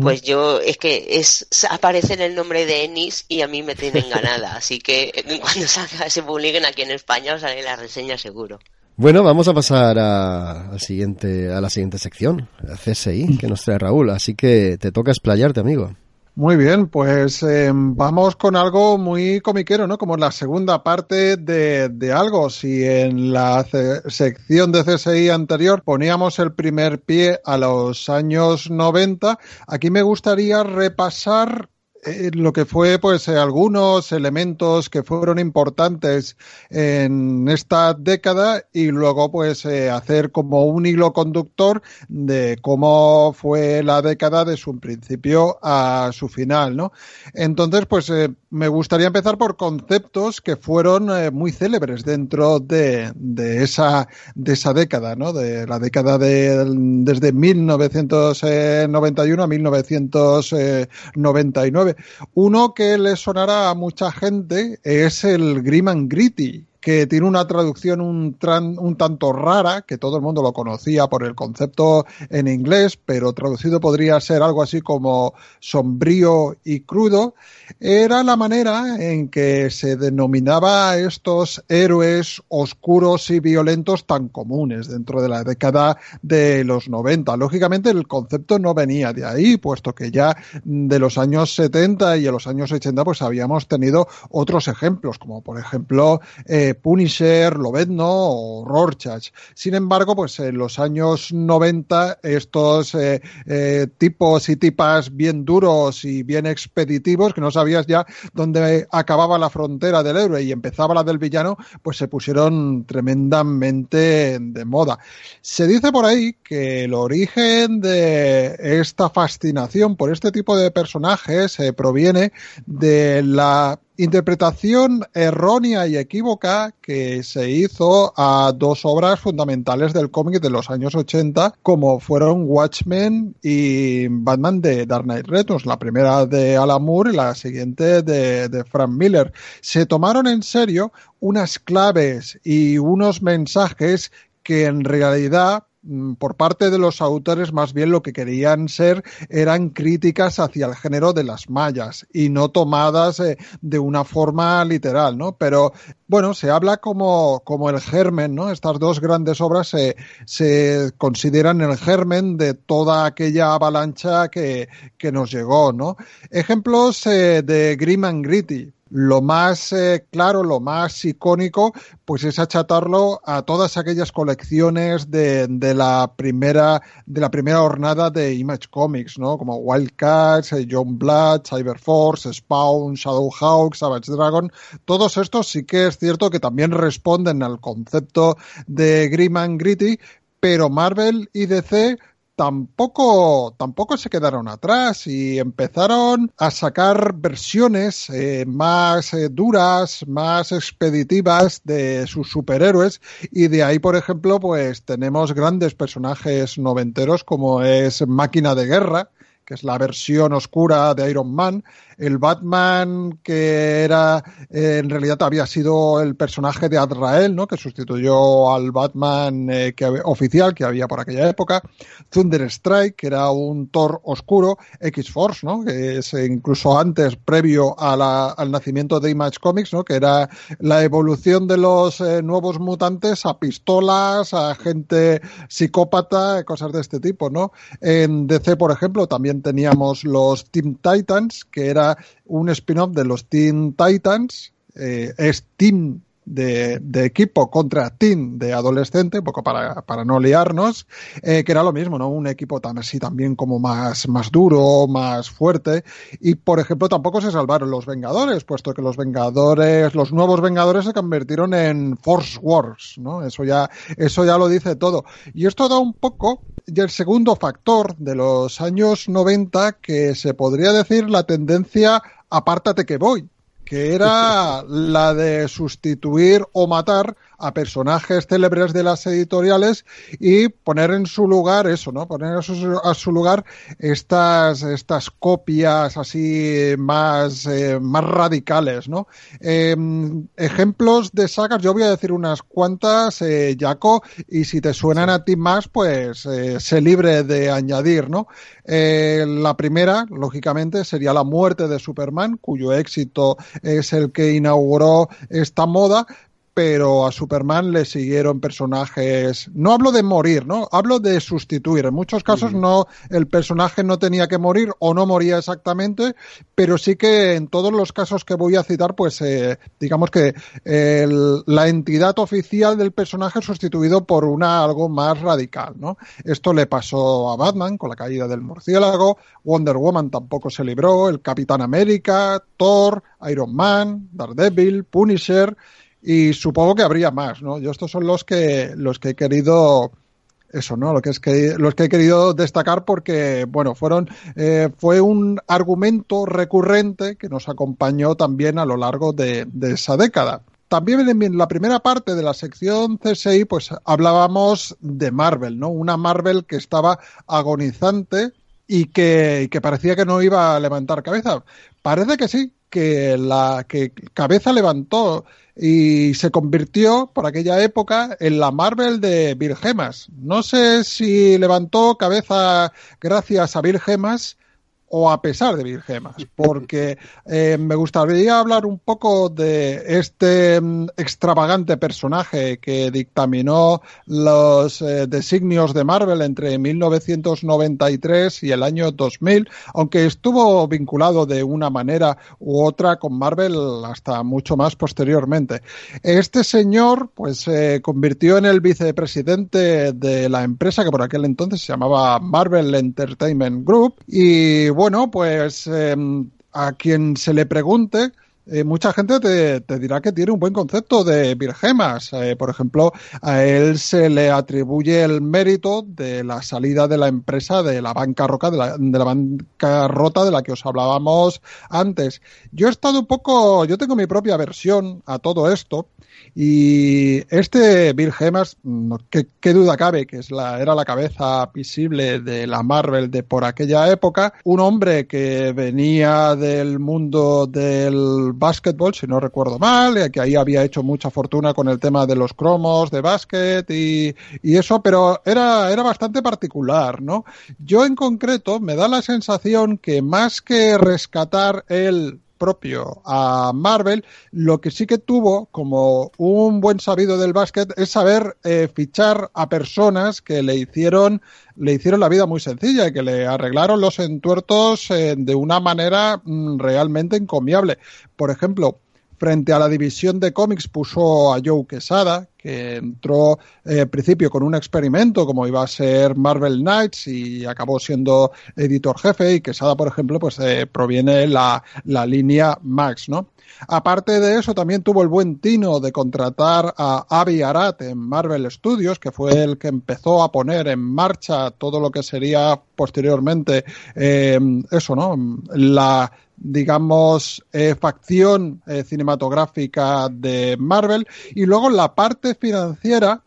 [0.00, 3.74] Pues yo, es que es aparece en el nombre de Ennis y a mí me
[3.74, 8.16] tienen ganada, así que cuando salga, se publiquen aquí en España os haré la reseña
[8.16, 8.58] seguro.
[8.96, 13.64] Bueno, vamos a pasar a, a, siguiente, a la siguiente sección, a CSI, que nos
[13.64, 15.96] trae Raúl, así que te toca explayarte, amigo.
[16.36, 19.98] Muy bien, pues eh, vamos con algo muy comiquero, ¿no?
[19.98, 22.50] Como la segunda parte de, de algo.
[22.50, 23.64] Si en la
[24.08, 30.64] sección de CSI anterior poníamos el primer pie a los años 90, aquí me gustaría
[30.64, 31.68] repasar
[32.06, 36.36] eh, lo que fue pues eh, algunos elementos que fueron importantes
[36.68, 43.82] en esta década y luego pues eh, hacer como un hilo conductor de cómo fue
[43.82, 46.92] la década de su principio a su final, ¿no?
[47.32, 48.12] Entonces pues
[48.50, 54.74] me gustaría empezar por conceptos que fueron muy célebres dentro de, de, esa de esa
[54.74, 55.32] década, ¿no?
[55.32, 56.64] De la década de
[57.04, 61.93] desde 1991 a 1999
[62.34, 67.46] uno que le sonará a mucha gente es el Grim and Gritty, que tiene una
[67.46, 72.98] traducción un, tanto rara, que todo el mundo lo conocía por el concepto en inglés,
[73.02, 77.36] pero traducido podría ser algo así como sombrío y crudo,
[77.80, 84.86] era la manera en que se denominaba a estos héroes oscuros y violentos tan comunes
[84.86, 87.34] dentro de la década de los 90.
[87.38, 92.26] Lógicamente el concepto no venía de ahí, puesto que ya de los años 70 y
[92.26, 97.56] a los años 80 pues habíamos tenido otros ejemplos, como por ejemplo eh, eh, Punisher,
[97.56, 99.30] Lobezno o Rorschach.
[99.54, 106.04] Sin embargo, pues en los años 90 estos eh, eh, tipos y tipas bien duros
[106.04, 110.94] y bien expeditivos, que no sabías ya dónde acababa la frontera del héroe y empezaba
[110.94, 114.98] la del villano, pues se pusieron tremendamente de moda.
[115.40, 121.58] Se dice por ahí que el origen de esta fascinación por este tipo de personajes
[121.76, 122.32] proviene
[122.66, 130.40] de la interpretación errónea y equívoca que se hizo a dos obras fundamentales del cómic
[130.40, 136.26] de los años 80, como fueron Watchmen y Batman de Dark Knight Returns, la primera
[136.26, 139.32] de Alan Moore y la siguiente de, Frank Miller.
[139.60, 144.10] Se tomaron en serio unas claves y unos mensajes
[144.42, 145.64] que en realidad
[146.18, 150.74] por parte de los autores más bien lo que querían ser eran críticas hacia el
[150.74, 155.36] género de las mallas y no tomadas eh, de una forma literal, ¿no?
[155.36, 155.72] Pero
[156.06, 158.50] bueno, se habla como, como el germen, ¿no?
[158.50, 165.12] Estas dos grandes obras se, se consideran el germen de toda aquella avalancha que, que
[165.12, 165.96] nos llegó, ¿no?
[166.30, 171.72] Ejemplos eh, de Grim and Gritty lo más eh, claro, lo más icónico,
[172.04, 178.10] pues es achatarlo a todas aquellas colecciones de, de, la primera de la primera jornada
[178.10, 179.36] de Image Comics, ¿no?
[179.36, 184.52] Como Wildcats, eh, John Blood, Cyberforce, Spawn, Shadowhawk, Savage Dragon.
[184.84, 189.98] Todos estos sí que es cierto que también responden al concepto de Grim and Gritty,
[190.40, 191.98] pero Marvel y DC
[192.34, 200.50] tampoco, tampoco se quedaron atrás y empezaron a sacar versiones eh, más eh, duras, más
[200.50, 203.00] expeditivas de sus superhéroes.
[203.30, 209.10] Y de ahí, por ejemplo, pues tenemos grandes personajes noventeros como es Máquina de Guerra,
[209.44, 211.62] que es la versión oscura de Iron Man,
[211.98, 217.46] el Batman que era eh, en realidad había sido el personaje de Azrael, ¿no?
[217.46, 221.62] que sustituyó al Batman eh, que, oficial que había por aquella época,
[222.10, 225.64] Thunderstrike, que era un Thor oscuro, X-Force, ¿no?
[225.64, 229.84] que es incluso antes, previo al nacimiento de Image Comics, ¿no?
[229.84, 230.28] que era
[230.58, 237.00] la evolución de los eh, nuevos mutantes a pistolas, a gente psicópata, cosas de este
[237.00, 237.30] tipo.
[237.30, 237.52] ¿no?
[237.80, 241.83] En DC, por ejemplo, también teníamos los Teen Titans, que era
[242.26, 249.18] un spin-off de los Teen Titans, eh, es Teen de, equipo contra Teen de adolescente,
[249.18, 250.86] un poco para, para no liarnos,
[251.22, 252.08] eh, que era lo mismo, ¿no?
[252.08, 255.84] Un equipo tan así también como más, más duro, más fuerte.
[256.20, 260.84] Y por ejemplo, tampoco se salvaron los Vengadores, puesto que los Vengadores, los nuevos Vengadores
[260.84, 263.24] se convirtieron en Force Wars, ¿no?
[263.24, 265.04] Eso ya, eso ya lo dice todo.
[265.34, 270.32] Y esto da un poco y el segundo factor de los años 90 que se
[270.32, 273.28] podría decir la tendencia apártate que voy,
[273.64, 279.84] que era la de sustituir o matar a personajes célebres de las editoriales
[280.18, 282.06] y poner en su lugar eso, ¿no?
[282.06, 283.44] Poner a su, lugar
[283.78, 289.08] estas, estas copias así más, eh, más radicales, ¿no?
[289.40, 294.72] Em, ejemplos de sagas, yo voy a decir unas cuantas, eh, Jaco, y si te
[294.72, 298.26] suenan a ti más, pues eh, sé libre de añadir, ¿no?
[298.66, 305.66] la primera, lógicamente, sería la muerte de Superman, cuyo éxito es el que inauguró esta
[305.66, 306.06] moda,
[306.54, 309.50] pero a Superman le siguieron personajes.
[309.52, 310.68] No hablo de morir, ¿no?
[310.70, 311.86] Hablo de sustituir.
[311.86, 316.14] En muchos casos no, el personaje no tenía que morir o no moría exactamente,
[316.54, 320.34] pero sí que en todos los casos que voy a citar, pues eh, digamos que
[320.64, 325.98] la entidad oficial del personaje sustituido por una algo más radical, ¿no?
[326.22, 331.08] Esto le pasó a Batman con la caída del murciélago, Wonder Woman tampoco se libró,
[331.08, 335.56] el Capitán América, Thor, Iron Man, Daredevil, Punisher
[336.04, 337.58] y supongo que habría más, ¿no?
[337.58, 339.90] Yo estos son los que los que he querido
[340.52, 340.92] eso, ¿no?
[340.92, 345.40] Lo que es que los que he querido destacar porque, bueno, fueron eh, fue un
[345.48, 350.42] argumento recurrente que nos acompañó también a lo largo de, esa década.
[350.68, 355.68] También en la primera parte de la sección CSI, pues hablábamos de Marvel, ¿no?
[355.68, 358.32] Una Marvel que estaba agonizante
[358.66, 361.44] y que, y que parecía que no iba a levantar cabeza.
[361.82, 365.24] Parece que sí, que la que cabeza levantó
[365.56, 370.08] y se convirtió por aquella época en la Marvel de Bill Gemas.
[370.16, 374.36] No sé si levantó cabeza gracias a Bill Gemas
[374.96, 380.60] o a pesar de Bill Gemas, porque eh, me gustaría hablar un poco de este
[380.60, 388.92] mm, extravagante personaje que dictaminó los eh, designios de Marvel entre 1993 y el año
[388.92, 395.62] 2000, aunque estuvo vinculado de una manera u otra con Marvel hasta mucho más posteriormente.
[396.04, 401.62] Este señor pues se convirtió en el vicepresidente de la empresa que por aquel entonces
[401.62, 408.12] se llamaba Marvel Entertainment Group y bueno, pues em, a quien se le pregunte,
[408.46, 412.12] eh, mucha gente te, dirá que tiene un buen concepto de Virgemas.
[412.12, 412.92] Eh, por ejemplo,
[413.22, 417.94] a él se le atribuye el mérito de la salida de la empresa de la
[417.94, 422.20] bancarrota de la, de la bancarrota de la que os hablábamos antes.
[422.52, 425.88] Yo he estado un poco, yo tengo mi propia versión a todo esto
[426.34, 428.56] y este Bill Gemas,
[429.10, 433.44] ¿qué, duda cabe que es la, era la cabeza visible de la Marvel de por
[433.44, 440.20] aquella época, un hombre que venía del mundo del básquetbol, si no recuerdo mal, que
[440.20, 444.56] ahí había hecho mucha fortuna con el tema de los cromos de básquet y, y
[444.56, 447.24] eso, pero era, era bastante particular, ¿no?
[447.58, 454.04] Yo en concreto me da la sensación que más que rescatar el propio a Marvel,
[454.30, 459.30] lo que sí que tuvo como un buen sabido del básquet es saber eh, fichar
[459.32, 461.22] a personas que le hicieron
[461.56, 465.58] le hicieron la vida muy sencilla y que le arreglaron los entuertos eh, de una
[465.58, 467.78] manera mm, realmente encomiable.
[468.14, 468.78] Por ejemplo,
[469.16, 474.28] frente a la división de cómics puso a Joe Quesada, que entró eh, al principio
[474.28, 479.40] con un experimento como iba a ser Marvel Knights y acabó siendo editor jefe y
[479.40, 483.30] Quesada, por ejemplo, pues eh, proviene la, la línea Max, ¿no?
[483.68, 488.50] Aparte de eso, también tuvo el buen tino de contratar a Avi Arad en Marvel
[488.50, 493.64] Studios, que fue el que empezó a poner en marcha todo lo que sería posteriormente
[493.94, 494.38] eh,
[494.70, 495.16] eso, ¿no?
[495.54, 503.22] La digamos, eh, facción eh, cinematográfica de Marvel y luego la parte financiera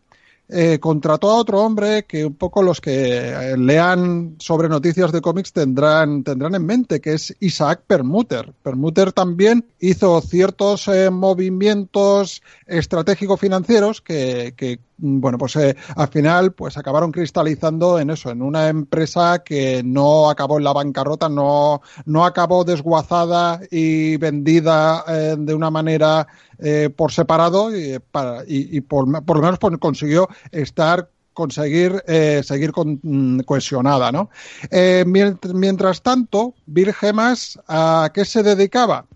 [0.50, 5.52] eh, contrató a otro hombre que un poco los que lean sobre noticias de cómics
[5.52, 8.54] tendrán, tendrán en mente, que es Isaac Permuter.
[8.62, 16.76] Permuter también hizo ciertos movimientos estratégicos financieros que, que bueno, pues eh, al final pues
[16.76, 22.24] acabaron cristalizando en eso, en una empresa que no acabó en la bancarrota, no, no
[22.24, 26.26] acabó desguazada y vendida eh, de una manera
[26.58, 31.08] eh, por separado y, para, y, por, lo menos pues, consiguió estar
[31.38, 34.28] conseguir eh, seguir con, mm, cohesionada, ¿no?
[34.72, 39.06] Eh, mientras, mientras, tanto, Bill Gemas, ¿a qué se dedicaba?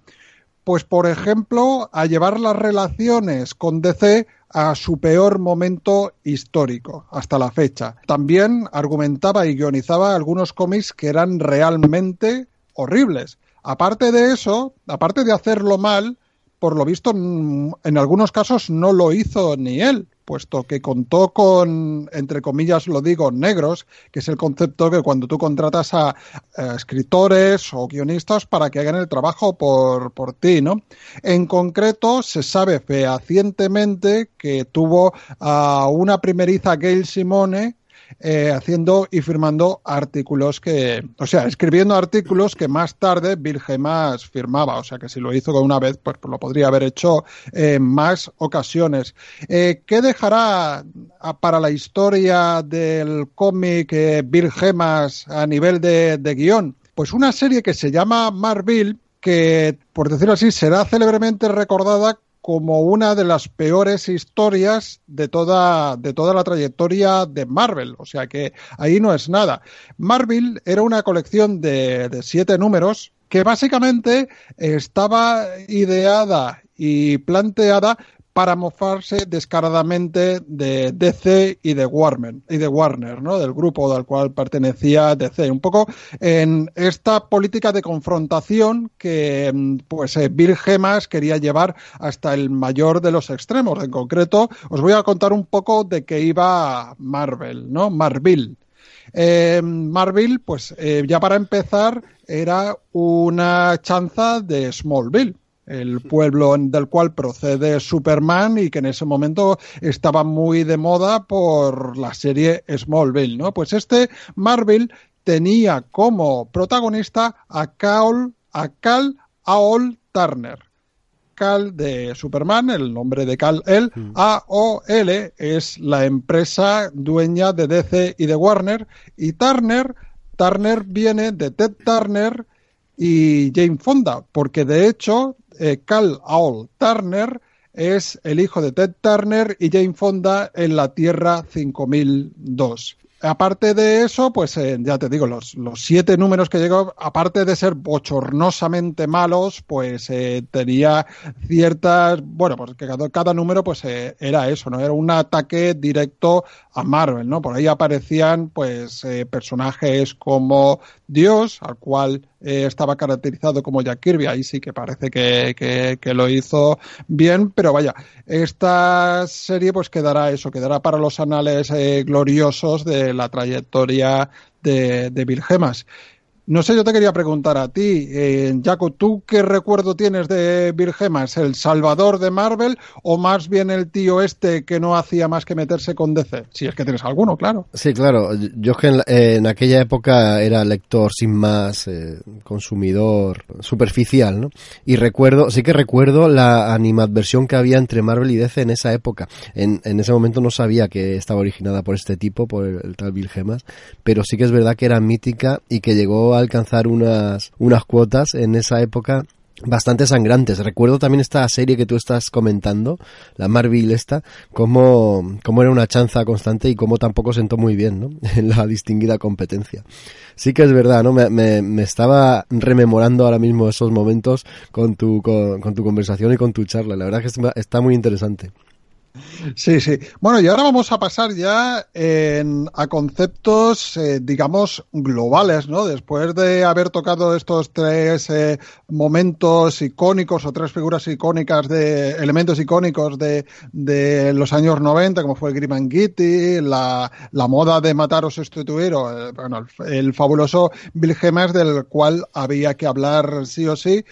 [0.63, 7.39] Pues, por ejemplo, a llevar las relaciones con DC a su peor momento histórico hasta
[7.39, 7.97] la fecha.
[8.07, 13.39] También argumentaba y guionizaba algunos cómics que eran realmente horribles.
[13.63, 16.19] Aparte de eso, aparte de hacerlo mal,
[16.59, 22.09] por lo visto en algunos casos no lo hizo ni él puesto que contó con,
[22.13, 26.15] entre comillas lo digo, negros, que es el concepto que cuando tú contratas a,
[26.77, 30.83] escritores o guionistas para que hagan el trabajo por, por ti, ¿no?
[31.23, 37.77] En concreto, se sabe fehacientemente que tuvo a una primeriza Gail Simone
[38.21, 44.27] eh, haciendo y firmando artículos que, o sea, escribiendo artículos que más tarde Bill Gemas
[44.27, 47.25] firmaba, o sea que si lo hizo con una vez, pues, lo podría haber hecho
[47.53, 49.15] en más ocasiones.
[49.49, 50.85] Eh, ¿Qué dejará
[51.41, 56.77] para la historia del cómic eh, Bill Gemas a nivel de, de guion?
[56.95, 62.81] Pues una serie que se llama Marvel, que, por decirlo así, será célebremente recordada como
[62.83, 67.95] una de las peores historias de toda, de toda la trayectoria de Marvel.
[67.99, 69.63] O sea que ahí no es nada.
[69.97, 74.29] Marvel era una colección de, de siete números que básicamente
[74.59, 77.97] estaba ideada y planteada
[78.33, 83.39] para mofarse descaradamente de DC y de Warner, y de Warner, ¿no?
[83.39, 85.51] Del grupo al cual pertenecía DC.
[85.51, 85.87] Un poco
[86.21, 92.51] en esta política de confrontación que mm, pues eh, Bill Gemas quería llevar hasta el
[92.51, 93.83] mayor de los extremos.
[93.83, 97.91] En concreto, os voy a contar un poco de qué iba Marvel, ¿no?
[97.91, 98.57] Marvel.
[99.13, 105.35] Eh, Marvel, pues eh, ya para empezar, era una chanza de Smallville
[105.67, 111.25] el pueblo del cual procede Superman y que en ese momento estaba muy de moda
[111.25, 113.53] por la serie Smallville, ¿no?
[113.53, 114.93] Pues este Marvel
[115.25, 120.59] tenía como protagonista a Cal, a Cal Aol Turner.
[121.35, 124.13] Cal de Superman, el nombre de Cal El, mm.
[124.15, 129.95] AOL es la empresa dueña de DC y de Warner y Turner
[130.37, 132.47] Turner viene de Ted Turner
[132.97, 137.41] y Jane Fonda, porque de hecho eh, Cal Aul Turner
[137.73, 142.99] es el hijo de Ted Turner y Jane Fonda en la Tierra 5002.
[143.25, 147.45] Aparte de eso, pues eh, ya te digo, los, los, siete números que llegó, aparte
[147.45, 151.07] de ser bochornosamente malos, pues eh, tenía
[151.47, 154.81] ciertas, bueno, pues que cada, cada número pues eh, era eso, ¿no?
[154.81, 157.41] Era un ataque directo a Marvel, ¿no?
[157.41, 164.27] Por ahí aparecían pues personajes como Dios, al cual eh, estaba caracterizado como Jack Kirby,
[164.27, 165.55] ahí sí que parece que,
[166.01, 166.79] que, lo hizo
[167.09, 167.95] bien, pero vaya,
[168.27, 174.31] esta serie pues quedará eso, quedará para los anales eh, gloriosos de la trayectoria
[174.63, 175.87] de, de Bill Gemas.
[176.53, 180.73] No sé, yo te quería preguntar a ti, eh, Jaco, ¿tú qué recuerdo tienes de
[180.73, 181.39] Bill Gemas?
[181.39, 185.55] ¿El salvador de Marvel o más bien el tío este que no hacía más que
[185.55, 186.45] meterse con DC?
[186.51, 187.69] Si es que tienes alguno, claro.
[187.73, 188.35] Sí, claro.
[188.35, 194.51] Yo que en, en aquella época era lector sin más, eh, consumidor superficial, ¿no?
[194.85, 198.93] Y recuerdo, sí que recuerdo la animadversión que había entre Marvel y DC en esa
[198.93, 199.27] época.
[199.55, 202.95] En, en ese momento no sabía que estaba originada por este tipo, por el, el
[202.95, 203.65] tal Bill Gemas,
[204.03, 207.85] pero sí que es verdad que era mítica y que llegó a alcanzar unas, unas
[207.85, 209.25] cuotas en esa época
[209.65, 210.59] bastante sangrantes.
[210.59, 212.99] Recuerdo también esta serie que tú estás comentando,
[213.37, 218.01] la Marvel esta, cómo, cómo era una chanza constante y cómo tampoco sentó muy bien,
[218.01, 218.11] ¿no?
[218.37, 219.85] En la distinguida competencia.
[220.35, 221.13] Sí que es verdad, ¿no?
[221.13, 226.37] Me, me, estaba rememorando ahora mismo esos momentos con tu, con, con, tu conversación y
[226.37, 226.97] con tu charla.
[226.97, 228.51] La verdad que está muy interesante.
[229.57, 229.99] Sí, sí.
[230.21, 235.85] Bueno, y ahora vamos a pasar ya en, a conceptos, eh, digamos, globales, ¿no?
[235.85, 242.59] Después de haber tocado estos tres eh, momentos icónicos o tres figuras icónicas de elementos
[242.59, 243.45] icónicos de,
[244.35, 247.11] los años 90, como fue Grim Gitty, la,
[247.49, 252.25] moda de matar o sustituir, o, eh, bueno, el, el, fabuloso Bill Gemas, del cual
[252.33, 254.05] había que hablar sí o sí.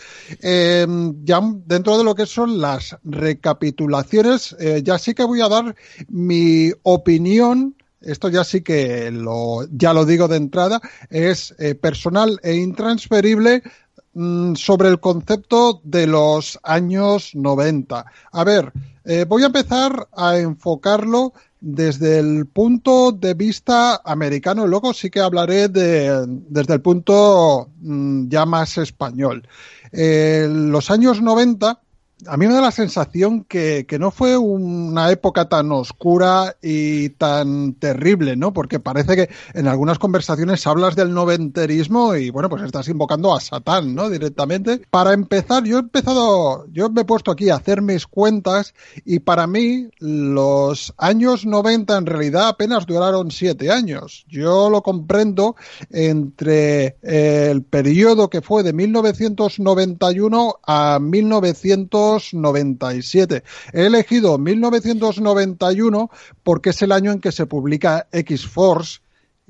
[0.43, 0.87] Eh,
[1.23, 5.77] ya dentro de lo que son las recapitulaciones, eh, ya sí que voy a dar
[6.09, 12.41] mi opinión esto ya sí que lo, ya lo digo de entrada, es eh, personal
[12.43, 13.63] e intransferible
[14.15, 18.07] mmm, sobre el concepto de los años 90.
[18.33, 18.73] A ver,
[19.05, 25.21] eh, voy a empezar a enfocarlo desde el punto de vista americano, luego sí que
[25.21, 29.47] hablaré de, desde el punto mmm, ya más español.
[29.93, 31.79] Eh, los años 90
[32.27, 37.11] a mí me da la sensación que, que, no fue una época tan oscura y
[37.11, 38.53] tan terrible, ¿no?
[38.53, 43.41] Porque parece que en algunas conversaciones hablas del noventerismo y, bueno, pues estás invocando a
[43.41, 44.11] Satán, ¿no?
[44.11, 44.83] Directamente.
[44.91, 49.21] Para empezar, yo he empezado, yo me he puesto aquí a hacer mis cuentas y
[49.21, 54.25] para mí los años 90 en realidad apenas duraron siete años.
[54.29, 55.57] Yo lo comprendo
[55.91, 63.43] entre el periodo que fue de 1991 a 1900 1997.
[63.73, 66.11] He elegido 1991
[66.43, 69.01] porque es el año en que se publica X-Force,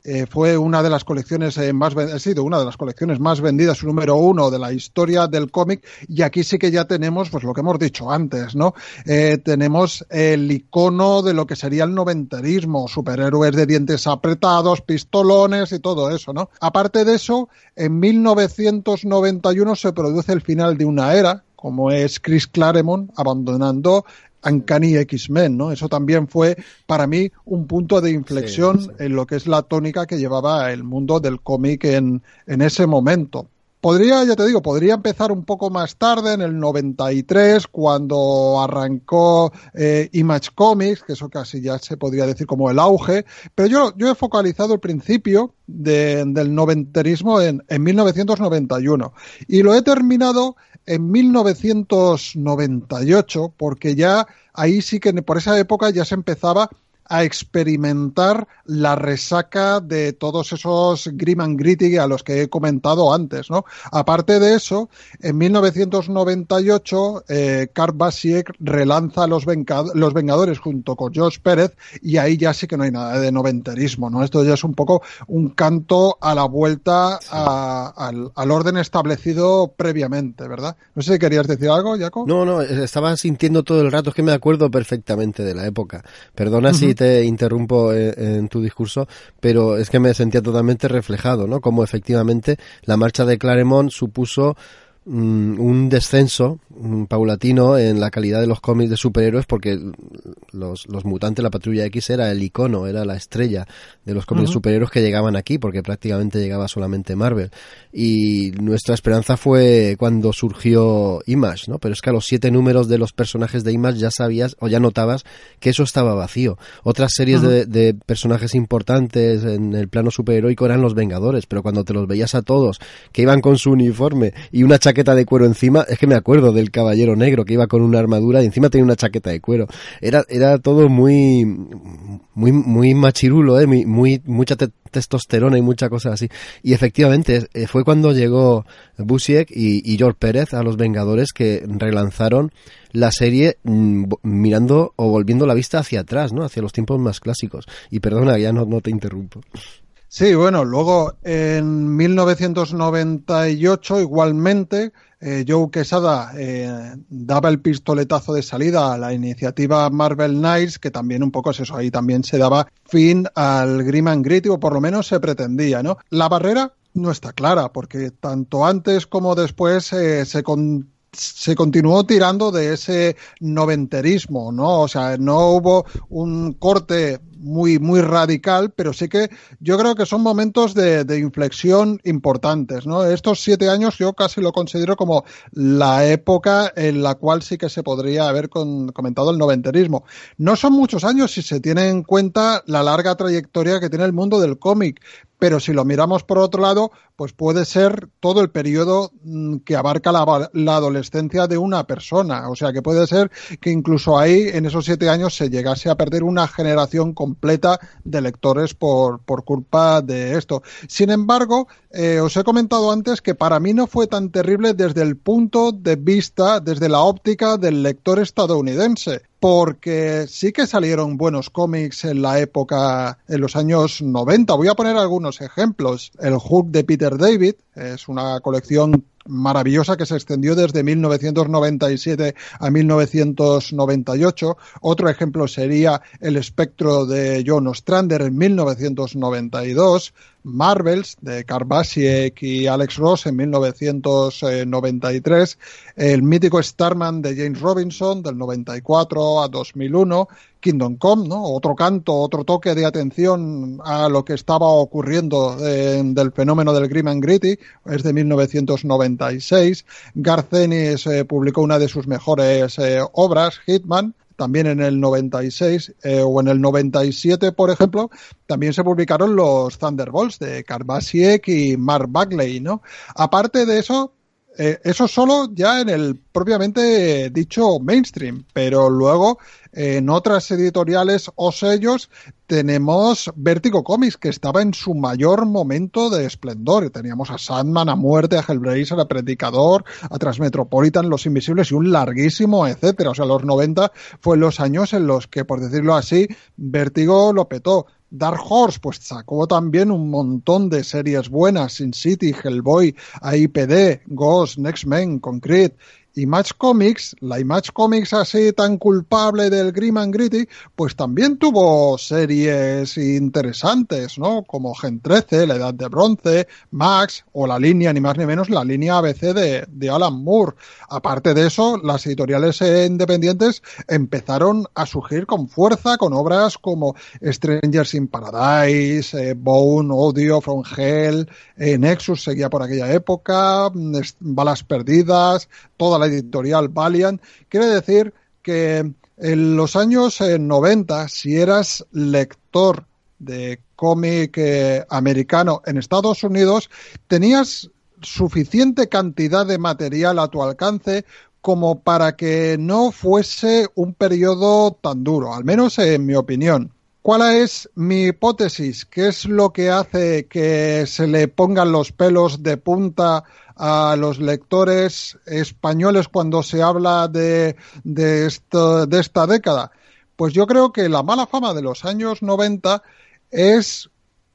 [0.05, 3.41] eh, fue una de las colecciones eh, más ha sido una de las colecciones más
[3.41, 7.45] vendidas, número uno de la historia del cómic, y aquí sí que ya tenemos, pues
[7.45, 8.75] lo que hemos dicho antes, ¿no?
[9.05, 15.73] Eh, tenemos el icono de lo que sería el noventerismo, superhéroes de dientes apretados, pistolones
[15.73, 16.51] y todo eso, ¿no?
[16.61, 22.47] Aparte de eso, en 1991 se produce el final de una era, como es Chris
[22.47, 24.05] Claremont abandonando
[24.45, 25.73] Uncanny X-Men, ¿no?
[25.73, 29.05] Eso también fue para mí un punto de inflexión sí, sí.
[29.05, 32.87] en lo que es la tónica que llevaba el mundo del cómic en, en ese
[32.87, 33.49] momento.
[33.81, 39.55] Podría, ya te digo, podría empezar un poco más tarde, en el 93, cuando arrancó
[39.73, 43.93] eh, Image Comics, que eso casi ya se podría decir como el auge, pero yo,
[43.97, 49.15] yo he focalizado el principio de, del noventerismo en, en 1991
[49.49, 56.05] y lo he terminado en 1998, porque ya ahí sí que por esa época ya
[56.05, 56.69] se empezaba
[57.11, 63.13] a experimentar la resaca de todos esos grim and gritty a los que he comentado
[63.13, 63.65] antes, ¿no?
[63.91, 71.13] Aparte de eso, en 1998, eh, Kurt Basiek relanza los, Vengad los, Vengadores junto con
[71.13, 74.23] Josh Pérez y ahí ya sí que no hay nada de noventerismo, ¿no?
[74.23, 77.29] Esto ya es un poco un canto a la vuelta sí.
[77.33, 80.77] a, al, al, orden establecido previamente, ¿verdad?
[80.95, 82.25] No sé si querías decir algo, Jaco.
[82.25, 86.05] No, no, estaba sintiendo todo el rato, es que me acuerdo perfectamente de la época.
[86.37, 86.79] Perdona uh -huh.
[86.79, 89.09] si te interrumpo en, en, tu discurso,
[89.41, 91.63] pero es que me sentía totalmente reflejado, ¿no?
[91.63, 94.55] Como efectivamente la marcha de Claremont supuso
[95.13, 99.79] un descenso mm, paulatino en la calidad de los cómics de superhéroes porque
[100.53, 103.67] los, los mutantes, la patrulla X era el icono, era la estrella
[104.05, 107.51] de los cómics de superhéroes que llegaban aquí porque prácticamente llegaba solamente Marvel.
[107.93, 111.79] Y nuestra esperanza fue cuando surgió Image, ¿no?
[111.79, 114.69] Pero es que a los siete números de los personajes de Image ya sabías o
[114.69, 115.25] ya notabas
[115.59, 116.57] que eso estaba vacío.
[116.85, 121.85] Otras series de, de personajes importantes en el plano superheroico eran los Vengadores, pero cuando
[121.85, 122.79] te los veías a todos
[123.13, 126.53] que iban con su uniforme y una chaqueta de cuero encima, es que me acuerdo
[126.53, 129.67] del caballero negro que iba con una armadura y encima tenía una chaqueta de cuero.
[130.01, 131.45] Era, era todo muy,
[132.35, 133.67] muy, muy machirulo, ¿eh?
[133.67, 136.29] muy, mucha testosterona y mucha cosa así.
[136.63, 138.67] Y efectivamente eh, fue cuando llegó
[138.99, 142.53] Busiek y, George Pérez a los Vengadores que relanzaron
[142.93, 146.45] la serie mm, mirando o volviendo la vista hacia atrás, ¿no?
[146.45, 147.67] Hacia los tiempos más clásicos.
[147.91, 149.41] Y perdona, ya no, no te interrumpo.
[150.13, 158.93] Sí, bueno, luego en 1998 igualmente eh, Joe Quesada eh, daba el pistoletazo de salida
[158.93, 162.67] a la iniciativa Marvel Knights, que también un poco es eso, ahí también se daba
[162.87, 165.99] fin al Grim and Gritty, o por lo menos se pretendía, ¿no?
[166.09, 172.05] La barrera no está clara, porque tanto antes como después eh, se, con se continuó
[172.05, 174.81] tirando de ese noventerismo, ¿no?
[174.81, 180.07] O sea, no hubo un corte muy, muy radical, pero sí que yo creo que
[180.07, 183.05] son momentos de, inflexión importantes, ¿no?
[183.05, 187.69] Estos siete años yo casi lo considero como la época en la cual sí que
[187.69, 190.05] se podría haber con, comentado el noventerismo.
[190.39, 194.13] No son muchos años si se tiene en cuenta la larga trayectoria que tiene el
[194.13, 195.01] mundo del cómic,
[195.41, 199.75] pero si lo miramos por otro lado, pues puede ser todo el periodo mm, que
[199.75, 202.49] abarca la, la, adolescencia de una persona.
[202.51, 203.31] O sea, que puede ser
[203.61, 207.30] que incluso ahí, en esos siete años, se llegase a perder una generación completa
[208.05, 210.63] de lectores por, por culpa de esto.
[210.89, 215.03] Sin embargo, eh, os he comentado antes que para mí no fue tan terrible desde
[215.03, 221.51] el punto de vista, desde la óptica del lector estadounidense, porque sí que salieron buenos
[221.51, 224.55] cómics en la época, en los años 90.
[224.55, 226.13] Voy a poner algunos ejemplos.
[226.21, 232.71] El Hook de Peter David es una colección maravillosa que se extendió desde 1997 a
[232.71, 234.57] 1998.
[234.81, 240.15] Otro ejemplo sería El espectro de John Ostrander en 1992.
[240.43, 245.59] Marvels de Karbasiek y Alex Ross en 1993,
[245.97, 250.29] el mítico Starman de James Robinson del 94 a 2001,
[250.61, 251.43] Kingdom Come, ¿no?
[251.43, 257.09] otro canto, otro toque de atención a lo que estaba ocurriendo del fenómeno del Grim
[257.09, 259.85] and Gritty, es de 1996.
[260.15, 266.23] Garcenis eh, publicó una de sus mejores eh, obras, Hitman, también en el 96 eh,
[266.25, 268.11] o en el 97, por ejemplo,
[268.47, 272.81] también se publicaron los Thunderbolts de Karbasiek y Mark Bagley, ¿no?
[273.15, 274.15] Aparte de eso,
[274.57, 279.39] eh, eso solo ya en el propiamente dicho mainstream, pero luego
[279.75, 282.09] en otras editoriales o sellos
[282.51, 286.91] tenemos Vértigo Comics, que estaba en su mayor momento de esplendor.
[286.91, 291.93] Teníamos a Sandman, a Muerte, a Hellblazer, a Predicador, a Transmetropolitan, Los Invisibles y un
[291.93, 293.11] larguísimo etcétera.
[293.11, 296.27] O sea, los 90 fue los años en los que, por decirlo así,
[296.57, 297.87] Vértigo lo petó.
[298.11, 304.59] Dark Horse, pues sacó también un montón de series buenas, Sin City, Hellboy, AIPD, Ghost,
[304.59, 305.77] Next Men, Concrete,
[306.15, 311.97] Image Comics, la Image Comics así tan culpable del Grim and Gritty, pues también tuvo
[311.99, 314.43] series interesantes, ¿no?
[314.45, 318.51] Como Gen 13, La Edad de Bronce, Max o la línea, ni más ni menos,
[318.51, 320.57] la línea ABC de, de Alan Moore.
[320.89, 327.95] Aparte de eso, las editoriales independientes empezaron a surgir con fuerza con obras como Strangers
[327.95, 334.65] in Paradise, eh, Bone, Audio From Hell, eh, Nexus seguía por aquella época, mm, Balas
[334.65, 337.21] Perdidas, toda la editorial Valiant.
[337.49, 342.87] Quiere decir que en los años 90, eh, si eras lector
[343.19, 346.71] de cómic eh, americano en Estados Unidos,
[347.07, 347.71] tenías
[348.03, 351.05] suficiente cantidad de material a tu alcance
[351.41, 356.73] como para que no fuese un periodo tan duro, al menos en mi opinión.
[357.03, 358.85] ¿Cuál es mi hipótesis?
[358.85, 363.25] ¿Qué es lo que hace que se le pongan los pelos de punta
[363.63, 369.71] a los lectores españoles cuando se habla de, de, esto, de esta década?
[370.17, 372.83] Pues yo creo que la mala fama de los años 90
[373.31, 373.91] es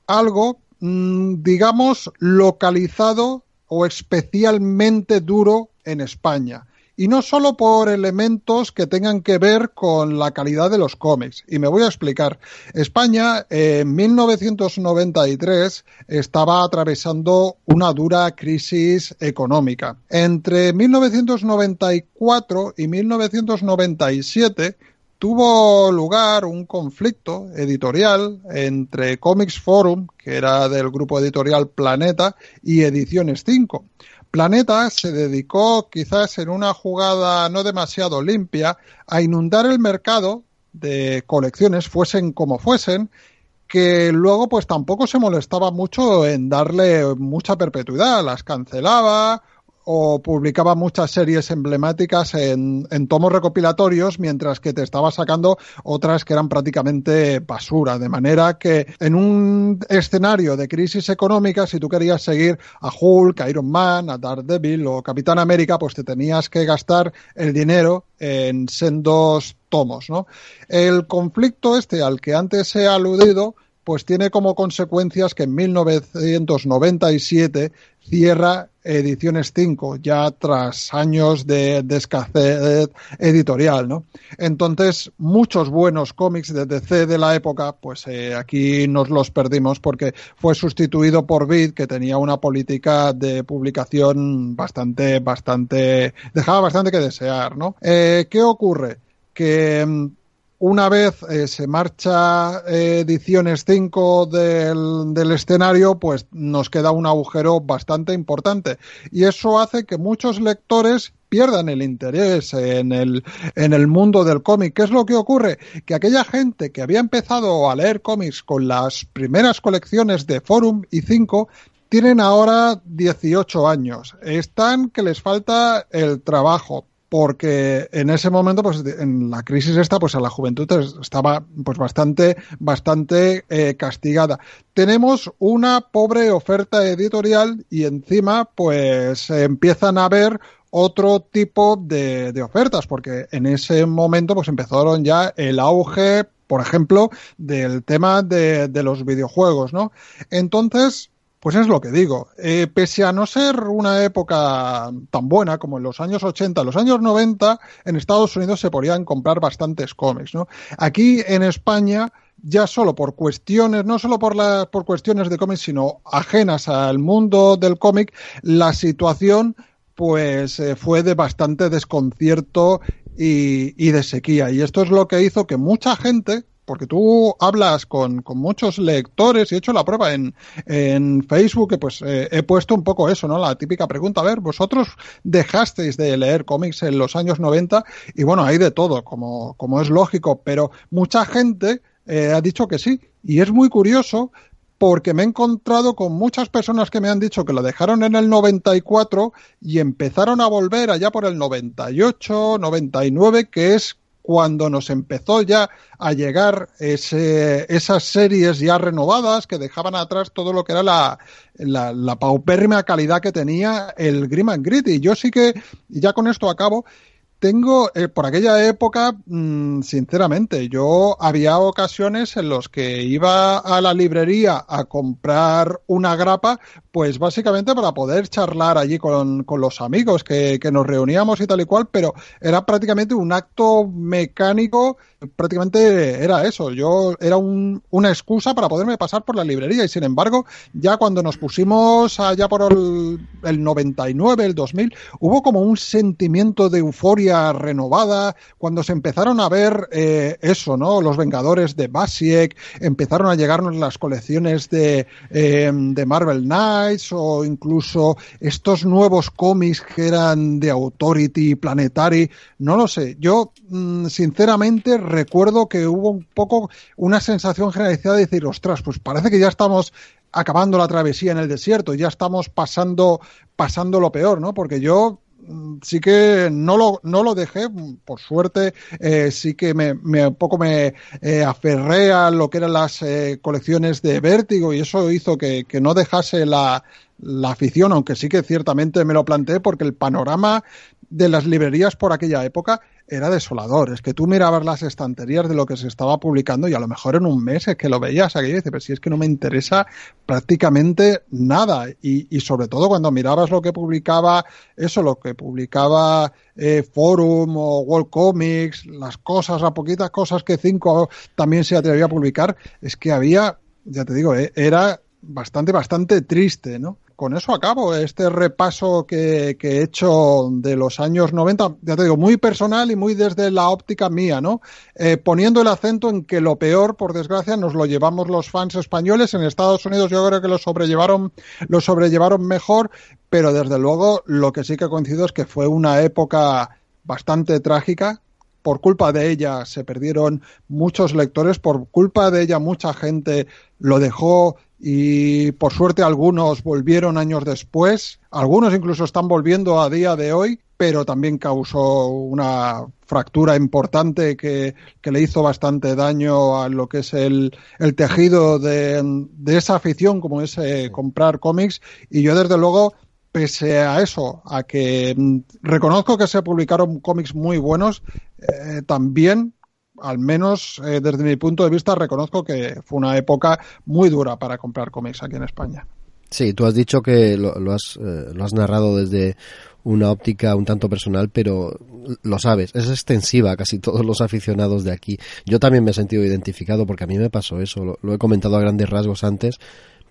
[0.05, 6.67] algo, mm, digamos, localizado o especialmente duro en España.
[6.97, 11.43] Y no solo por elementos que tengan que ver con la calidad de los cómics.
[11.47, 12.39] Y me voy a explicar.
[12.73, 19.97] España en 1993 estaba atravesando una dura crisis económica.
[20.09, 24.77] Entre 1994 y 1997
[25.17, 32.81] tuvo lugar un conflicto editorial entre Comics Forum, que era del grupo editorial Planeta, y
[32.81, 33.85] Ediciones 5.
[34.35, 38.77] Planeta se dedicó, quizás en una jugada no demasiado limpia,
[39.07, 43.09] a inundar el mercado de colecciones, fuesen como fuesen,
[43.65, 49.41] que luego pues tampoco se molestaba mucho en darle mucha perpetuidad, las cancelaba
[49.85, 56.33] o publicaba muchas series emblemáticas en, tomos recopilatorios, mientras que te estaba sacando otras que
[56.33, 57.97] eran prácticamente basura.
[57.99, 63.41] De manera que en un escenario de crisis económica, si tú querías seguir a Hulk,
[63.41, 68.05] a Iron Man, a Daredevil o Capitán América, pues te tenías que gastar el dinero
[68.17, 70.25] en sendos tomos, ¿no?
[70.67, 77.71] El conflicto este al que antes he aludido, pues tiene como consecuencias que en 1997
[78.09, 84.05] cierra Ediciones 5, ya tras años de, escasez editorial, ¿no?
[84.37, 89.79] Entonces, muchos buenos cómics de DC de la época, pues eh, aquí nos los perdimos
[89.79, 96.91] porque fue sustituido por Vid, que tenía una política de publicación bastante, bastante, dejaba bastante
[96.91, 97.75] que desear, ¿no?
[97.81, 98.99] Eh, ¿Qué ocurre?
[99.33, 100.07] Que mm,
[100.59, 107.05] una vez eh, se marcha eh, Ediciones 5 del, del, escenario, pues nos queda un
[107.05, 108.77] agujero bastante importante.
[109.11, 113.23] Y eso hace que muchos lectores pierdan el interés en el,
[113.55, 114.73] en el mundo del cómic.
[114.73, 115.59] ¿Qué es lo que ocurre?
[115.85, 120.83] Que aquella gente que había empezado a leer cómics con las primeras colecciones de Forum
[120.91, 121.49] y 5
[121.89, 124.15] tienen ahora 18 años.
[124.21, 126.85] Están que les falta el trabajo
[127.17, 130.69] porque en ese momento, pues en la crisis esta, pues a la juventud
[131.01, 134.37] estaba pues bastante, bastante eh, castigada.
[134.73, 140.41] Tenemos una pobre oferta editorial y encima, pues empiezan a haber
[140.71, 146.59] otro tipo de, de ofertas, porque en ese momento, pues empezaron ya el auge, por
[146.59, 149.93] ejemplo, del tema de, de los videojuegos, ¿no?
[150.31, 151.11] Entonces,
[151.45, 152.29] pues es lo que digo.
[152.39, 156.75] Eh, pese a no ser una época tan buena como en los años 80, los
[156.75, 160.47] años 90, en Estados Unidos se podían comprar bastantes cómics, ¿no?
[160.79, 164.35] Aquí en España ya solo por cuestiones, no solo por,
[164.71, 169.55] por cuestiones de cómics, sino ajenas al mundo del cómic, la situación
[169.93, 172.81] pues eh, fue de bastante desconcierto
[173.15, 174.49] y, y, de sequía.
[174.49, 178.77] Y esto es lo que hizo que mucha gente, porque tú hablas con, con, muchos
[178.77, 180.33] lectores y he hecho la prueba en,
[180.65, 183.37] en Facebook, que pues eh, he puesto un poco eso, ¿no?
[183.37, 184.89] La típica pregunta, a ver, vosotros
[185.23, 187.83] dejasteis de leer cómics en los años 90
[188.15, 192.67] y bueno, hay de todo, como, como es lógico, pero mucha gente eh, ha dicho
[192.67, 192.99] que sí.
[193.23, 194.31] Y es muy curioso
[194.77, 198.15] porque me he encontrado con muchas personas que me han dicho que lo dejaron en
[198.15, 204.89] el 94 y empezaron a volver allá por el 98, 99, que es cuando nos
[204.89, 205.69] empezó ya
[205.99, 211.19] a llegar ese, esas series ya renovadas que dejaban atrás todo lo que era la,
[211.57, 214.99] la, paupérrima calidad que tenía el Grim and Gritty.
[214.99, 215.53] Yo sí que,
[215.89, 216.85] ya con esto acabo,
[217.45, 223.81] tengo, eh, por aquella época, mmm, sinceramente, yo había ocasiones en los que iba a
[223.81, 226.59] la librería a comprar una grapa,
[226.91, 231.45] pues básicamente para poder charlar allí con, con los amigos que, que, nos reuníamos y
[231.45, 234.97] tal y cual, pero era prácticamente un acto mecánico,
[235.35, 239.87] prácticamente era eso, yo era un, una excusa para poderme pasar por la librería y
[239.87, 245.61] sin embargo, ya cuando nos pusimos allá por el, el 99, el 2000, hubo como
[245.61, 251.01] un sentimiento de euforia renovada, cuando se empezaron a ver eh, eso, ¿no?
[251.01, 257.45] Los Vengadores de Basiek, empezaron a llegarnos las colecciones de, eh, de Marvel Knights o
[257.45, 262.29] incluso estos nuevos cómics que eran de Authority, Planetary,
[262.59, 263.17] no lo sé.
[263.19, 268.99] Yo, mm, sinceramente, recuerdo que hubo un poco una sensación generalizada de decir, ostras, pues
[268.99, 269.93] parece que ya estamos
[270.31, 273.21] acabando la travesía en el desierto, ya estamos pasando,
[273.55, 274.53] pasando lo peor, ¿no?
[274.53, 275.21] Porque yo
[275.81, 277.67] sí que no lo, no lo dejé,
[278.03, 282.57] por suerte, eh, sí que me, me, un poco me eh, aferré a lo que
[282.59, 286.83] eran las eh, colecciones de vértigo y eso hizo que, que no dejase la,
[287.19, 290.63] la afición, aunque sí que ciertamente me lo planteé porque el panorama
[291.09, 293.93] de las librerías por aquella época era desolador.
[293.93, 296.87] Es que tú mirabas las estanterías de lo que se estaba publicando y a lo
[296.87, 299.09] mejor en un mes es que lo veías aquí y dices, pero si es que
[299.09, 299.85] no me interesa
[300.25, 301.87] prácticamente nada.
[302.01, 304.45] Y, sobre todo cuando mirabas lo que publicaba,
[304.75, 310.57] eso, lo que publicaba eh, Forum o World Comics, las cosas, las poquitas cosas que
[310.57, 315.71] Cinco también se atrevía a publicar, es que había, ya te digo, eh, era bastante,
[315.71, 316.97] bastante triste, ¿no?
[317.15, 322.17] Con eso acabo este repaso que, he hecho de los años 90, ya te digo,
[322.17, 324.61] muy personal y muy desde la óptica mía, ¿no?
[324.95, 328.75] Eh, poniendo el acento en que lo peor, por desgracia, nos lo llevamos los fans
[328.75, 329.33] españoles.
[329.33, 331.31] En Estados Unidos yo creo que lo sobrellevaron,
[331.67, 332.91] lo sobrellevaron mejor,
[333.29, 338.21] pero desde luego lo que sí que coincido es que fue una época bastante trágica,
[338.65, 343.45] por culpa de ella se perdieron muchos lectores, por culpa de ella mucha gente
[343.77, 350.15] lo dejó y por suerte algunos volvieron años después, algunos incluso están volviendo a día
[350.15, 356.89] de hoy, pero también causó una fractura importante que, le hizo bastante daño a lo
[356.89, 361.81] que es el, el tejido de, de, esa afición como es eh, comprar cómics.
[362.09, 362.95] Y yo desde luego
[363.35, 368.01] pese a eso, a que mm, reconozco que se publicaron cómics muy buenos,
[368.37, 369.53] eh, también
[369.99, 374.39] al menos eh, desde mi punto de vista, reconozco que fue una época muy dura
[374.39, 375.85] para comprar cómics aquí en España.
[376.29, 379.35] Sí, tú has dicho que lo, has, eh, lo has narrado desde
[379.83, 381.77] una óptica un tanto personal, pero
[382.23, 385.17] lo sabes, es extensiva a casi todos los aficionados de aquí.
[385.45, 388.55] Yo también me he sentido identificado porque a mí me pasó eso, lo, he comentado
[388.55, 389.57] a grandes rasgos antes,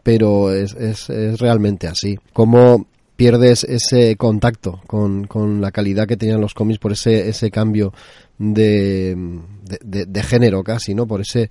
[0.03, 2.19] pero es, es, es realmente así.
[2.35, 2.87] Como
[3.17, 7.93] pierdes ese contacto con, con, la calidad que tenían los cómics por ese, ese cambio
[8.39, 9.17] de,
[9.85, 11.07] de, género casi, ¿no?
[11.07, 11.49] Por ese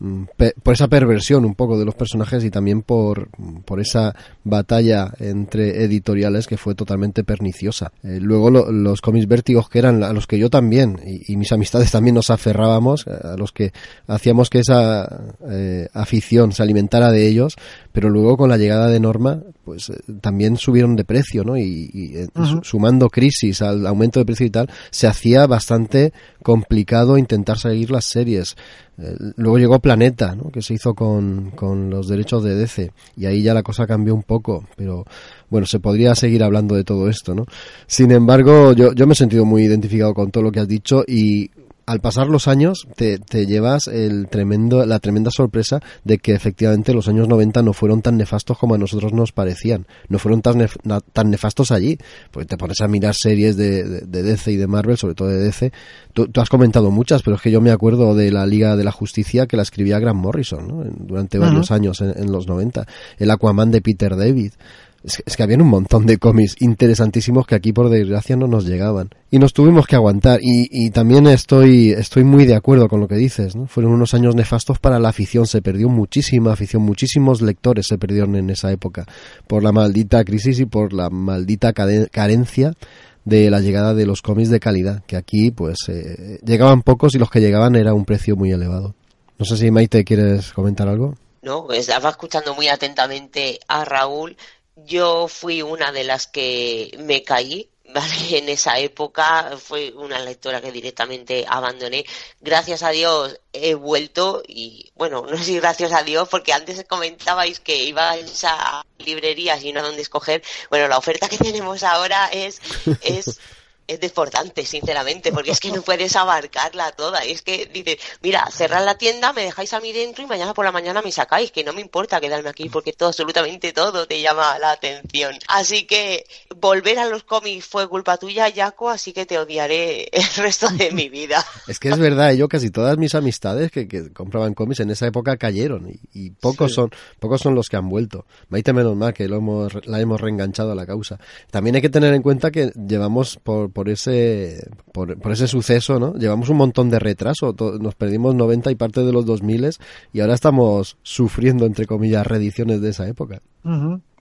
[0.00, 0.24] Mm,
[0.62, 3.28] por esa perversión un poco de los personajes y también por,
[3.64, 7.92] por esa batalla entre editoriales que fue totalmente perniciosa.
[8.02, 11.92] Eh, luego los cómics vértigos que eran a los que yo también y, mis amistades
[11.92, 13.72] también nos aferrábamos, eh, a los que
[14.06, 15.08] hacíamos que esa
[15.48, 17.56] eh, afición se alimentara de ellos,
[17.92, 19.90] pero luego con la llegada de Norma, pues
[20.20, 21.56] también subieron de precio, ¿no?
[21.56, 22.28] Y,
[22.62, 26.12] sumando crisis al aumento de precio y tal, se hacía bastante
[26.42, 28.56] complicado intentar seguir las series.
[28.98, 30.50] Eh, luego llegó Planeta, ¿no?
[30.50, 34.14] que se hizo con, con los derechos de DC, y ahí ya la cosa cambió
[34.14, 35.04] un poco, pero
[35.50, 37.46] bueno, se podría seguir hablando de todo esto, ¿no?
[37.86, 41.02] Sin embargo, yo, yo me he sentido muy identificado con todo lo que has dicho
[41.06, 41.50] y
[41.86, 46.94] al pasar los años te, te, llevas el tremendo, la tremenda sorpresa de que efectivamente
[46.94, 49.86] los años 90 no fueron tan nefastos como a nosotros nos parecían.
[50.08, 50.66] No fueron tan,
[51.12, 51.98] tan nefastos allí.
[52.30, 55.38] Porque te pones a mirar series de, de, DC y de Marvel, sobre todo de
[55.38, 55.72] DC.
[56.12, 58.92] Tú, has comentado muchas, pero es que yo me acuerdo de la Liga de la
[58.92, 60.84] Justicia que la escribía Grant Morrison ¿no?
[60.84, 62.86] durante varios años en, en, los 90.
[63.18, 64.52] El Aquaman de Peter David.
[65.04, 69.10] Es, que habían un montón de cómics interesantísimos que aquí por desgracia no nos llegaban.
[69.30, 70.40] Y nos tuvimos que aguantar.
[70.42, 73.54] Y, y también estoy, estoy muy de acuerdo con lo que dices.
[73.54, 73.66] ¿no?
[73.66, 75.46] Fueron unos años nefastos para la afición.
[75.46, 76.82] Se perdió muchísima afición.
[76.82, 79.04] Muchísimos lectores se perdieron en esa época.
[79.46, 82.72] Por la maldita crisis y por la maldita carencia
[83.26, 85.02] de la llegada de los cómics de calidad.
[85.06, 88.94] Que aquí pues eh, llegaban pocos y los que llegaban era un precio muy elevado.
[89.38, 91.14] No sé si Maite quieres comentar algo.
[91.42, 94.36] No, estaba escuchando muy atentamente a Raúl
[94.76, 98.38] yo fui una de las que me caí ¿vale?
[98.38, 102.04] En esa época fue una lectora que directamente abandoné.
[102.40, 106.84] Gracias a Dios he vuelto y, bueno, no sé si gracias a Dios, porque antes
[106.88, 110.42] comentabais que ibais a librerías y no a dónde escoger.
[110.70, 112.60] Bueno, la oferta que tenemos ahora es,
[113.02, 113.38] es
[113.86, 117.24] es desbordante, sinceramente, porque es que no puedes abarcarla toda.
[117.24, 120.54] Y es que dices, mira, cerrar la tienda, me dejáis a mí dentro y mañana
[120.54, 124.06] por la mañana me sacáis, que no me importa quedarme aquí porque todo, absolutamente todo
[124.06, 125.36] te llama la atención.
[125.48, 126.26] Así que
[126.56, 130.90] volver a los cómics fue culpa tuya, Jaco, así que te odiaré el resto de
[130.92, 131.44] mi vida.
[131.66, 135.36] Es que es verdad, yo casi todas mis amistades que, compraban cómics en esa época
[135.36, 138.26] cayeron y, pocos son pocos son los que han vuelto.
[138.48, 141.18] Maite menos mal que lo hemos, la hemos reenganchado a la causa.
[141.50, 146.14] También hay que tener en cuenta que llevamos por por ese por, ese suceso, ¿no?
[146.14, 149.70] Llevamos un montón de retraso, nos perdimos 90 y parte de los 2000
[150.12, 153.42] y ahora estamos sufriendo entre comillas reediciones de esa época.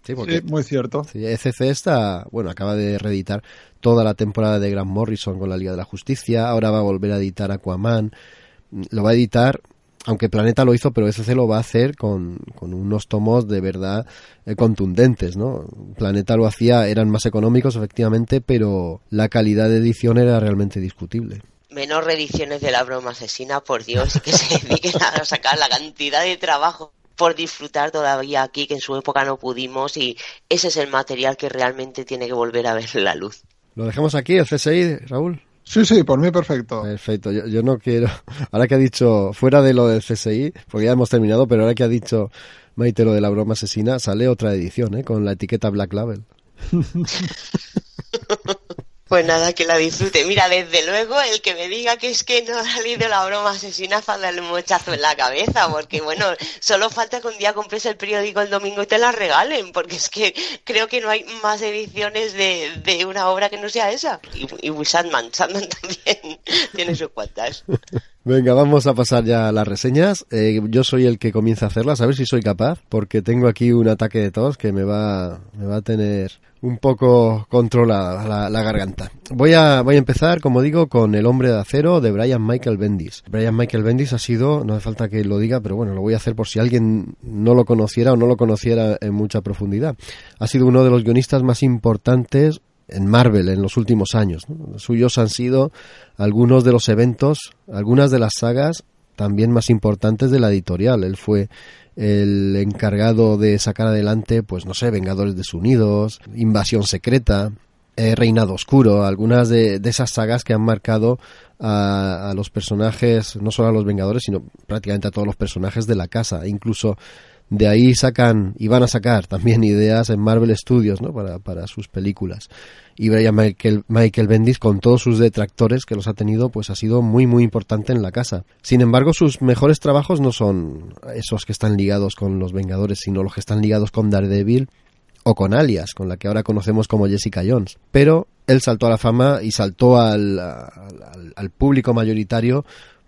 [0.04, 1.06] Sí, muy cierto.
[1.06, 3.42] Sí, ECC está, bueno, acaba de reeditar
[3.80, 6.82] toda la temporada de Grant Morrison con la Liga de la Justicia, ahora va a
[6.82, 8.12] volver a editar Aquaman,
[8.90, 9.62] lo va a editar
[10.06, 14.06] aunque Planeta lo hizo, pero SC lo va a hacer con, unos tomos de verdad
[14.46, 15.66] eh, contundentes, ¿no?
[15.98, 21.42] Planeta lo hacía, eran más económicos, efectivamente, pero la calidad de edición era realmente discutible.
[21.70, 25.70] Menos reediciones de la broma asesina, por Dios, y que se dediquen a sacar la
[25.70, 30.18] cantidad de trabajo por disfrutar todavía aquí, que en su época no pudimos, y
[30.50, 33.44] ese es el material que realmente tiene que volver a ver la luz.
[33.76, 35.42] ¿Lo dejamos aquí, el CSI, Raúl?
[35.64, 36.82] Sí, sí, por mí perfecto.
[36.84, 38.08] Perfecto, yo, yo, no quiero,
[38.52, 41.74] ahora que ha dicho, fuera de lo del CSI, porque ya hemos terminado, pero ahora
[41.76, 42.32] que ha dicho
[42.76, 45.04] Maite lo de la broma asesina, sale otra edición, ¿eh?
[45.04, 46.24] con la etiqueta Black Label.
[49.14, 50.26] Pues nada, que la disfrute.
[50.26, 53.52] Mira, desde luego, el que me diga que es que no ha salido la broma
[53.52, 56.26] asesina para darle un mochazo en la cabeza, porque bueno,
[56.60, 59.98] solo falta que un día compres el periódico el domingo y te la regalen, porque
[59.98, 60.34] es que
[60.64, 64.20] creo que no hay más ediciones de, de una obra que no sea esa.
[64.34, 66.40] Y, y Sandman, Sandman también
[66.74, 67.64] tiene sus cuantas.
[68.26, 70.26] Venga, vamos a pasar ya las reseñas.
[70.32, 73.50] Eh, yo soy el que comienza a hacerlas, a ver si soy capaz, porque tengo
[73.50, 78.26] aquí un ataque de tos que me va, me va a tener un poco controlada
[78.26, 79.12] la, la, garganta.
[79.30, 82.78] Voy a, voy a empezar, como digo, con El hombre de acero de Brian Michael
[82.78, 83.26] Bendis.
[83.30, 86.14] Brian Michael Bendis ha sido, no hace falta que lo diga, pero bueno, lo voy
[86.14, 89.98] a hacer por si alguien no lo conociera o no lo conociera en mucha profundidad.
[90.40, 94.44] Ha sido uno de los guionistas más importantes en Marvel en los últimos años.
[94.78, 95.72] Suyos han sido
[96.18, 98.84] algunos de los eventos, algunas de las sagas
[99.16, 101.04] también más importantes de la editorial.
[101.04, 101.50] Él fue
[101.96, 107.52] el encargado de sacar adelante, pues no sé, Vengadores desunidos, Invasión Secreta,
[107.96, 111.20] eh, Reinado Oscuro, algunas de, de, esas sagas que han marcado
[111.60, 115.86] a, a, los personajes, no solo a los Vengadores, sino prácticamente a todos los personajes
[115.86, 116.48] de la casa.
[116.48, 116.98] Incluso
[117.50, 121.14] de ahí sacan y van a sacar también ideas en Marvel Studios ¿no?
[121.14, 122.50] para, para sus películas.
[122.96, 126.76] Y Brian Michael, Michael Bendis, con todos sus detractores que los ha tenido, pues ha
[126.76, 128.44] sido muy, muy importante en la casa.
[128.62, 133.24] Sin embargo, sus mejores trabajos no son esos que están ligados con los Vengadores, sino
[133.24, 134.70] los que están ligados con Daredevil
[135.24, 137.78] o con Alias, con la que ahora conocemos como Jessica Jones.
[137.92, 142.64] Pero él saltó a la fama y saltó al, al, al público mayoritario,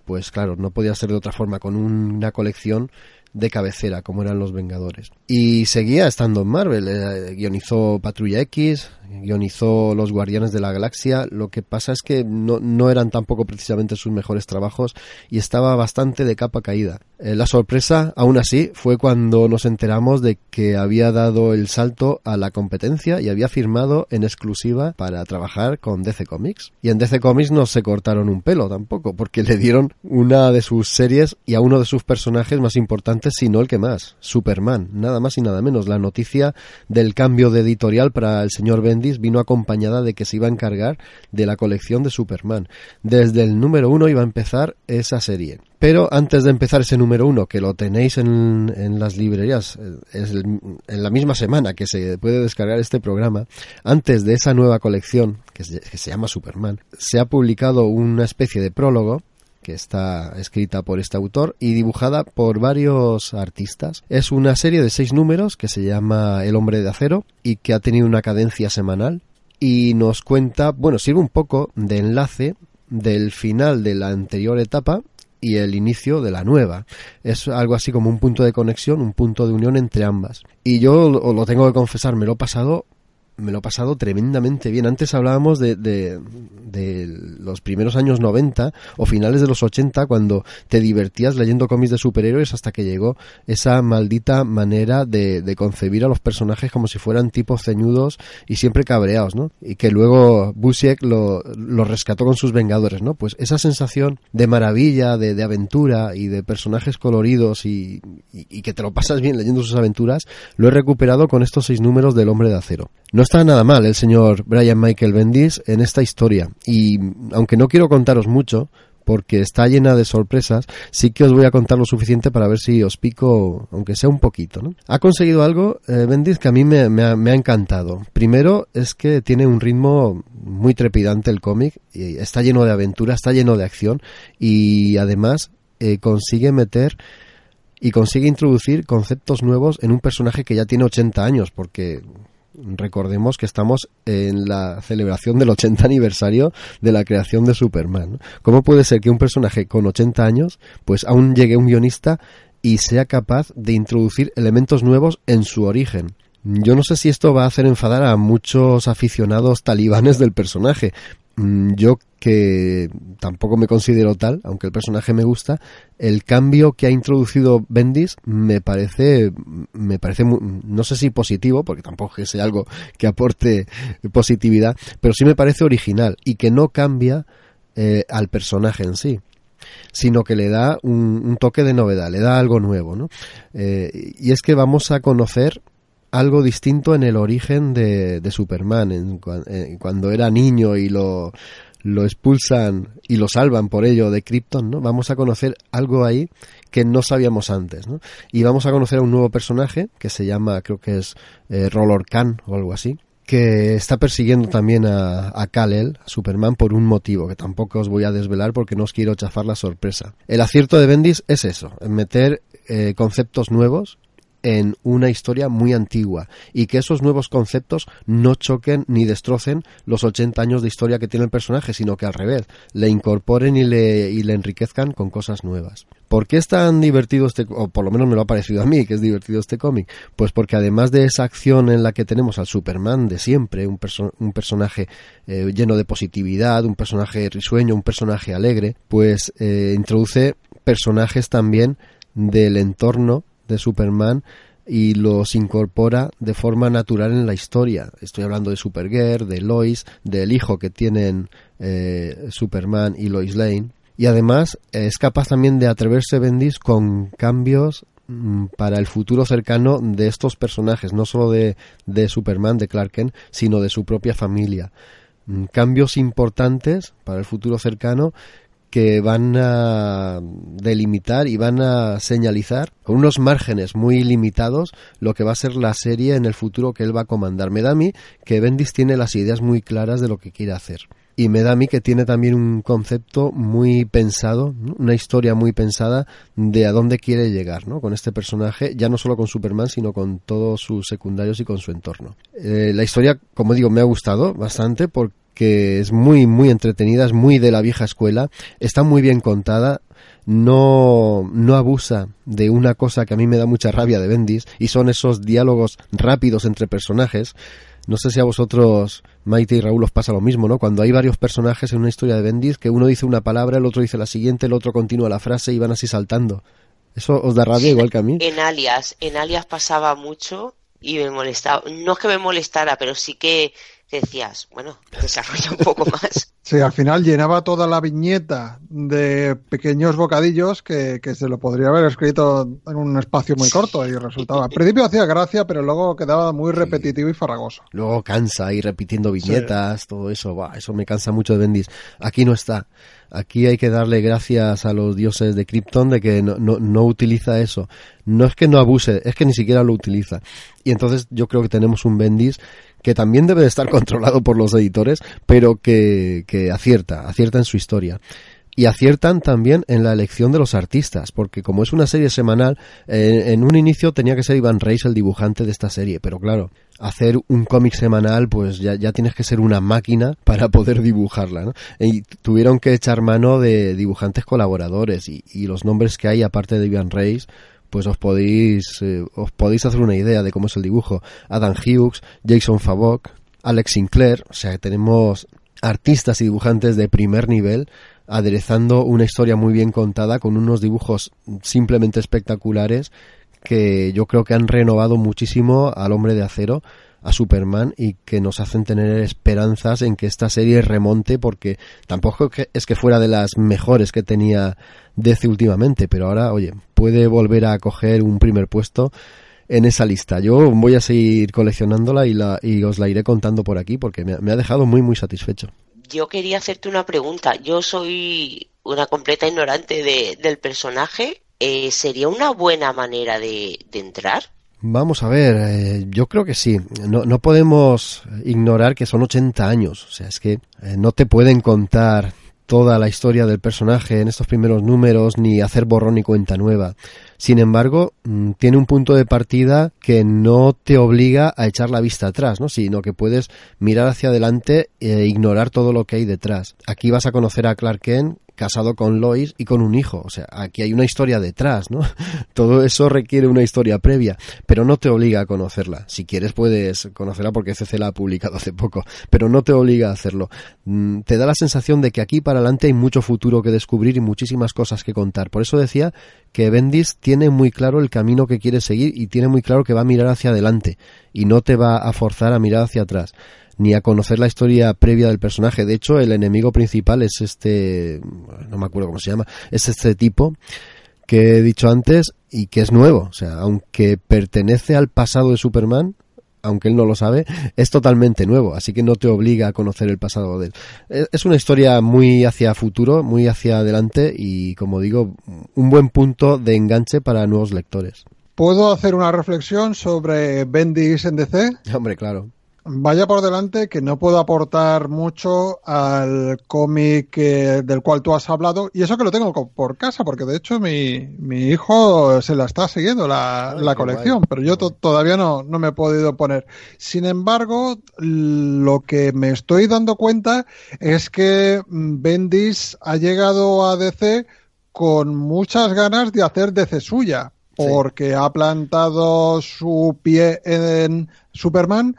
[0.06, 2.90] pues claro, no podía ser de otra forma, con una colección
[3.36, 5.12] de cabecera, como eran los Vengadores.
[5.28, 8.90] Y seguía estando en Marvel, eh, guionizó Patrulla X,
[9.22, 13.46] guionizó Los Guardianes de la Galaxia, lo que pasa es que no, no eran tampoco
[13.46, 14.94] precisamente sus mejores trabajos
[15.30, 17.00] y estaba bastante de capa caída.
[17.18, 22.22] Eh, la sorpresa, aún así, fue cuando nos enteramos de que había dado el salto
[22.26, 26.74] a la competencia y había firmado en exclusiva para trabajar con DC Comics.
[26.82, 30.62] Y en DC Comics no se cortaron un pelo tampoco, porque le dieron una de
[30.62, 34.90] sus series y a uno de sus personajes más importantes, sino el que más, Superman,
[34.92, 35.88] nada más y nada menos.
[35.88, 36.56] La noticia
[36.88, 40.52] del cambio de editorial para el señor Bendis vino acompañada de que se iba a
[40.52, 40.98] encargar
[41.32, 42.68] de la colección de Superman.
[43.04, 45.60] Desde el número uno iba a empezar esa serie.
[45.80, 49.78] Pero antes de empezar ese número uno, que lo tenéis en, en las librerías
[50.14, 50.44] es el,
[50.88, 53.46] en la misma semana que se puede descargar este programa,
[53.84, 58.72] antes de esa nueva colección, que se llama Superman, se ha publicado una especie de
[58.72, 59.22] prólogo
[59.66, 64.04] que está escrita por este autor y dibujada por varios artistas.
[64.10, 67.74] Es una serie de seis números que se llama El hombre de acero y que
[67.74, 69.24] ha tenido una cadencia semanal
[69.60, 72.54] y nos cuenta, bueno, sirve un poco de enlace
[72.92, 75.02] del final de la anterior etapa
[75.42, 76.86] y el inicio de la nueva.
[77.24, 80.44] Es algo así como un punto de conexión, un punto de unión entre ambas.
[80.64, 82.86] Y yo lo, tengo que confesar, me lo he pasado
[83.38, 84.86] me lo he pasado tremendamente bien.
[84.86, 86.20] Antes hablábamos de, de,
[86.64, 87.08] de,
[87.40, 91.98] los primeros años 90 o finales de los 80 cuando te divertías leyendo cómics de
[91.98, 93.18] superhéroes hasta que llegó
[93.48, 98.18] esa maldita manera de, de, concebir a los personajes como si fueran tipos ceñudos
[98.48, 99.52] y siempre cabreados, ¿no?
[99.62, 101.44] Y que luego Busiek lo,
[101.86, 103.16] rescató con sus Vengadores, ¿no?
[103.16, 108.62] Pues esa sensación de maravilla, de, de aventura y de personajes coloridos y, y, y
[108.62, 110.24] que te lo pasas bien leyendo sus aventuras,
[110.56, 112.90] lo he recuperado con estos seis números del Hombre de Acero.
[113.12, 117.00] No está nada mal el señor Brian Michael Bendis en esta historia y
[117.32, 118.70] aunque no quiero contaros mucho
[119.04, 122.60] porque está llena de sorpresas, sí que os voy a contar lo suficiente para ver
[122.60, 124.62] si os pico, aunque sea un poquito.
[124.62, 124.76] ¿no?
[124.88, 128.02] Ha conseguido algo, eh, Bendis, que a mí me, ha, encantado.
[128.14, 133.32] Primero es que tiene un ritmo muy trepidante el cómic, está lleno de aventura, está
[133.32, 134.02] lleno de acción
[134.40, 136.98] y además eh, consigue meter
[137.80, 142.02] y consigue introducir conceptos nuevos en un personaje que ya tiene 80 años, porque
[142.64, 148.20] recordemos que estamos en la celebración del 80 aniversario de la creación de Superman.
[148.42, 152.20] ¿Cómo puede ser que un personaje con 80 años, pues aún llegue un guionista
[152.62, 156.16] y sea capaz de introducir elementos nuevos en su origen?
[156.44, 160.94] Yo no sé si esto va a hacer enfadar a muchos aficionados talibanes del personaje.
[161.38, 165.60] Yo que tampoco me considero tal, aunque el personaje me gusta,
[166.00, 169.32] el cambio que ha introducido Bendis me parece,
[169.74, 172.66] me parece, no sé si positivo, porque tampoco es algo
[172.98, 173.68] que aporte
[174.12, 177.26] positividad, pero sí me parece original y que no cambia
[177.76, 179.20] eh, al personaje en sí
[179.92, 183.10] sino que le da un, un, toque de novedad, le da algo nuevo, ¿no?
[183.54, 185.62] Eh, y es que vamos a conocer
[186.20, 189.20] algo distinto en el origen de, Superman, en,
[189.78, 191.34] cuando era niño y lo,
[191.84, 194.82] lo expulsan y lo salvan por ello de Krypton, ¿no?
[194.82, 196.30] Vamos a conocer algo ahí
[196.72, 198.00] que no sabíamos antes, ¿no?
[198.32, 201.16] Y vamos a conocer a un nuevo personaje que se llama, creo que es
[201.50, 206.74] eh, Roller Khan o algo así, que está persiguiendo también a, a Kal-El, Superman, por
[206.74, 210.16] un motivo que tampoco os voy a desvelar porque no os quiero chafar la sorpresa.
[210.28, 213.98] El acierto de Bendis es eso, meter eh, conceptos nuevos
[214.46, 220.04] en una historia muy antigua y que esos nuevos conceptos no choquen ni destrocen los
[220.04, 223.64] 80 años de historia que tiene el personaje, sino que al revés, le incorporen y
[223.64, 225.88] le, enriquezcan con cosas nuevas.
[226.08, 228.68] ¿Por qué es tan divertido este, o por lo menos me lo ha parecido a
[228.68, 229.92] mí que es divertido este cómic?
[230.16, 233.80] Pues porque además de esa acción en la que tenemos al Superman de siempre, un,
[234.20, 234.88] un personaje
[235.26, 241.78] eh, lleno de positividad, un personaje risueño, un personaje alegre, pues eh, introduce personajes también
[242.14, 244.24] del entorno de Superman
[244.68, 247.92] y los incorpora de forma natural en la historia.
[248.02, 251.30] Estoy hablando de Supergirl, de Lois, del hijo que tienen
[251.60, 253.70] eh, Superman y Lois Lane.
[253.98, 259.80] Y además es capaz también de atreverse Bendis con cambios mm, para el futuro cercano
[259.82, 264.14] de estos personajes, no solo de, de Superman, de Clark Kent, sino de su propia
[264.14, 264.72] familia.
[265.28, 268.14] Mm, cambios importantes para el futuro cercano
[268.76, 275.24] que van a delimitar y van a señalizar con unos márgenes muy limitados lo que
[275.24, 277.52] va a ser la serie en el futuro que él va a comandar.
[277.52, 277.94] Me da a mí
[278.26, 280.82] que Bendis tiene las ideas muy claras de lo que quiere hacer.
[281.16, 285.54] Y me da a mí que tiene también un concepto muy pensado, una historia muy
[285.54, 286.06] pensada
[286.36, 287.80] de a dónde quiere llegar ¿no?
[287.80, 291.60] con este personaje, ya no solo con Superman, sino con todos sus secundarios y con
[291.60, 292.18] su entorno.
[292.34, 297.06] Eh, la historia, como digo, me ha gustado bastante porque que es muy, muy entretenida,
[297.06, 299.82] es muy de la vieja escuela, está muy bien contada,
[300.26, 304.46] no, no abusa de una cosa que a mí me da mucha rabia de Bendis,
[304.58, 307.36] y son esos diálogos rápidos entre personajes.
[307.88, 310.58] No sé si a vosotros, Maite y Raúl, os pasa lo mismo, ¿no?
[310.58, 313.66] Cuando hay varios personajes en una historia de Bendis, que uno dice una palabra, el
[313.66, 316.44] otro dice la siguiente, el otro continúa la frase y van así saltando.
[316.96, 318.18] ¿Eso os da rabia igual que a mí?
[318.22, 321.64] En Alias, en Alias pasaba mucho y me molestaba.
[321.70, 323.54] No es que me molestara, pero sí que
[324.02, 326.32] decías, bueno, desarrolla un poco más.
[326.46, 331.86] Sí, al final llenaba toda la viñeta de pequeños bocadillos que, se lo podría haber
[331.86, 334.44] escrito en un espacio muy corto y resultaba.
[334.44, 337.64] Al principio hacía gracia, pero luego quedaba muy repetitivo y farragoso.
[337.72, 341.68] Luego cansa ir repitiendo viñetas, todo eso, va, eso me cansa mucho de Bendis.
[342.00, 342.68] Aquí no está.
[343.18, 346.84] Aquí hay que darle gracias a los dioses de Krypton de que no, no, no
[346.84, 347.70] utiliza eso.
[348.06, 350.22] No es que no abuse, es que ni siquiera lo utiliza.
[350.64, 352.40] Y entonces yo creo que tenemos un Bendis
[352.82, 357.46] que también debe de estar controlado por los editores, pero que, que acierta, acierta en
[357.46, 358.00] su historia
[358.56, 362.58] y aciertan también en la elección de los artistas, porque como es una serie semanal,
[362.88, 366.20] eh, en un inicio tenía que ser Iván Reis el dibujante de esta serie, pero
[366.20, 371.46] claro, hacer un cómic semanal, pues ya, tienes que ser una máquina para poder dibujarla,
[371.46, 371.54] ¿no?
[371.80, 376.58] Y tuvieron que echar mano de dibujantes colaboradores y, y los nombres que hay aparte
[376.58, 377.28] de Iván Reis,
[377.70, 381.04] pues os podéis, eh, os podéis hacer una idea de cómo es el dibujo.
[381.28, 383.10] Adam Hughes, Jason Favok,
[383.44, 385.28] Alex Sinclair, o sea, tenemos
[385.62, 387.68] artistas y dibujantes de primer nivel
[388.08, 392.92] aderezando una historia muy bien contada con unos dibujos simplemente espectaculares
[393.44, 396.64] que yo creo que han renovado muchísimo al hombre de acero
[397.06, 402.32] a Superman y que nos hacen tener esperanzas en que esta serie remonte porque tampoco
[402.52, 404.58] es que fuera de las mejores que tenía
[404.96, 408.92] DC últimamente, pero ahora, oye, puede volver a coger un primer puesto
[409.48, 410.20] en esa lista.
[410.20, 414.04] Yo voy a seguir coleccionándola y, la, y os la iré contando por aquí porque
[414.04, 415.50] me, ha dejado muy, muy satisfecho.
[415.90, 417.36] Yo quería hacerte una pregunta.
[417.36, 421.22] Yo soy una completa ignorante de, del personaje.
[421.40, 424.24] Eh, ¿Sería una buena manera de, entrar?
[424.62, 426.58] Vamos a ver, eh, yo creo que sí.
[426.88, 429.86] No, no, podemos ignorar que son 80 años.
[429.86, 432.14] O sea, es que eh, no te pueden contar
[432.46, 436.76] toda la historia del personaje en estos primeros números ni hacer borrón y cuenta nueva.
[437.18, 441.82] Sin embargo, mm, tiene un punto de partida que no te obliga a echar la
[441.82, 442.50] vista atrás, ¿no?
[442.50, 443.30] sino que puedes
[443.60, 446.56] mirar hacia adelante e ignorar todo lo que hay detrás.
[446.68, 450.02] Aquí vas a conocer a Clark Kent casado con Lois y con un hijo.
[450.04, 451.82] O sea, aquí hay una historia detrás, ¿no?
[452.34, 455.86] Todo eso requiere una historia previa, pero no te obliga a conocerla.
[455.88, 459.90] Si quieres puedes conocerla porque CC la ha publicado hace poco, pero no te obliga
[459.90, 460.30] a hacerlo.
[460.66, 463.98] Mm, te da la sensación de que aquí para adelante hay mucho futuro que descubrir
[463.98, 465.30] y muchísimas cosas que contar.
[465.30, 465.94] Por eso decía
[466.32, 469.74] que Bendis tiene muy claro el camino que quiere seguir y tiene muy claro que
[469.74, 470.78] va a mirar hacia adelante
[471.14, 473.14] y no te va a forzar a mirar hacia atrás
[473.58, 475.66] ni a conocer la historia previa del personaje.
[475.66, 478.02] De hecho, el enemigo principal es este,
[478.50, 480.36] no me acuerdo cómo se llama, es este tipo
[481.08, 483.08] que he dicho antes y que es nuevo.
[483.10, 485.96] O sea, aunque pertenece al pasado de Superman,
[486.46, 487.26] aunque él no lo sabe,
[487.56, 491.08] es totalmente nuevo, así que no te obliga a conocer el pasado de él.
[491.12, 495.16] Es una historia muy hacia futuro, muy hacia adelante y, como digo,
[495.56, 498.06] un buen punto de enganche para nuevos lectores.
[498.36, 501.52] ¿Puedo hacer una reflexión sobre Bendis en DC?
[501.74, 502.30] Hombre, claro.
[502.68, 508.28] Vaya por delante que no puedo aportar mucho al cómic eh, del cual tú has
[508.28, 512.34] hablado, y eso que lo tengo por casa, porque de hecho mi, mi hijo se
[512.34, 516.48] la está siguiendo la, la colección, pero yo todavía no, no me he podido poner.
[516.80, 520.48] Sin embargo, lo que me estoy dando cuenta
[520.80, 524.26] es que mm, Bendis ha llegado a DC
[524.72, 531.96] con muchas ganas de hacer DC suya, porque ha plantado su pie en Superman,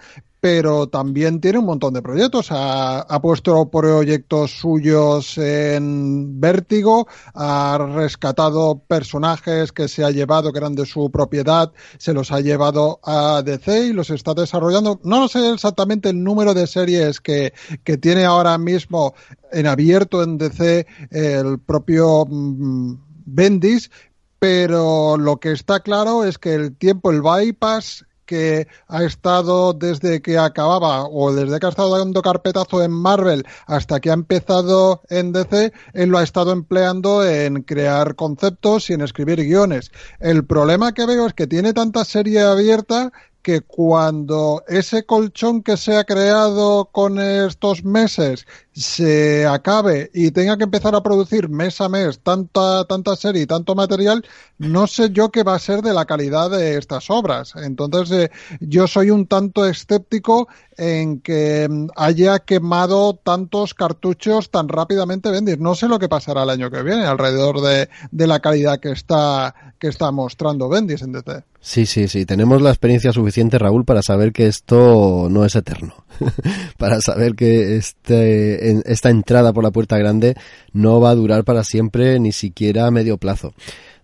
[0.49, 2.51] pero también tiene un montón de proyectos.
[2.51, 10.77] Ha, puesto proyectos suyos en Vértigo, ha rescatado personajes que se ha llevado, que eran
[10.77, 15.01] de su propiedad, se los ha llevado a DC y los está desarrollando.
[15.03, 19.15] No sé exactamente el número de series que, que tiene ahora mismo
[19.51, 22.95] en abierto en DC el propio mm,
[23.25, 23.91] Bendis,
[24.39, 30.21] pero lo que está claro es que el tiempo, el bypass que ha estado desde
[30.21, 35.03] que acababa o desde que ha estado dando carpetazo en Marvel hasta que ha empezado
[35.09, 39.91] en DC, él lo ha estado empleando en crear conceptos y en escribir guiones.
[40.21, 43.13] El problema que veo es que tiene tanta serie abierta
[43.47, 48.45] que cuando ese colchón que se ha creado con estos meses
[48.77, 53.47] se acabe y tenga que empezar a producir mes a mes tanta, tanta serie y
[53.47, 54.23] tanto material,
[54.59, 57.55] no sé yo qué va a ser de la calidad de estas obras.
[57.57, 64.69] Entonces, eh, yo soy un tanto escéptico en que mm, haya quemado tantos cartuchos tan
[64.69, 65.59] rápidamente vendir.
[65.59, 68.91] No sé lo que pasará el año que viene alrededor de, de la calidad que
[68.91, 71.45] está, que está mostrando Bendis en DC.
[71.61, 72.25] Sí, sí, sí.
[72.27, 75.95] Tenemos la experiencia suficiente, Raúl, para saber que esto no es eterno.
[76.79, 80.35] para saber que este, esta entrada por la puerta grande
[80.73, 83.55] no va a durar para siempre, ni siquiera a medio plazo.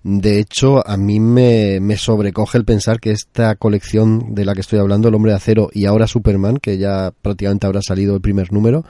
[0.05, 4.61] De hecho, a mí me, me, sobrecoge el pensar que esta colección de la que
[4.61, 8.21] estoy hablando, El Hombre de Acero y ahora Superman, que ya prácticamente habrá salido el
[8.21, 8.85] primer número,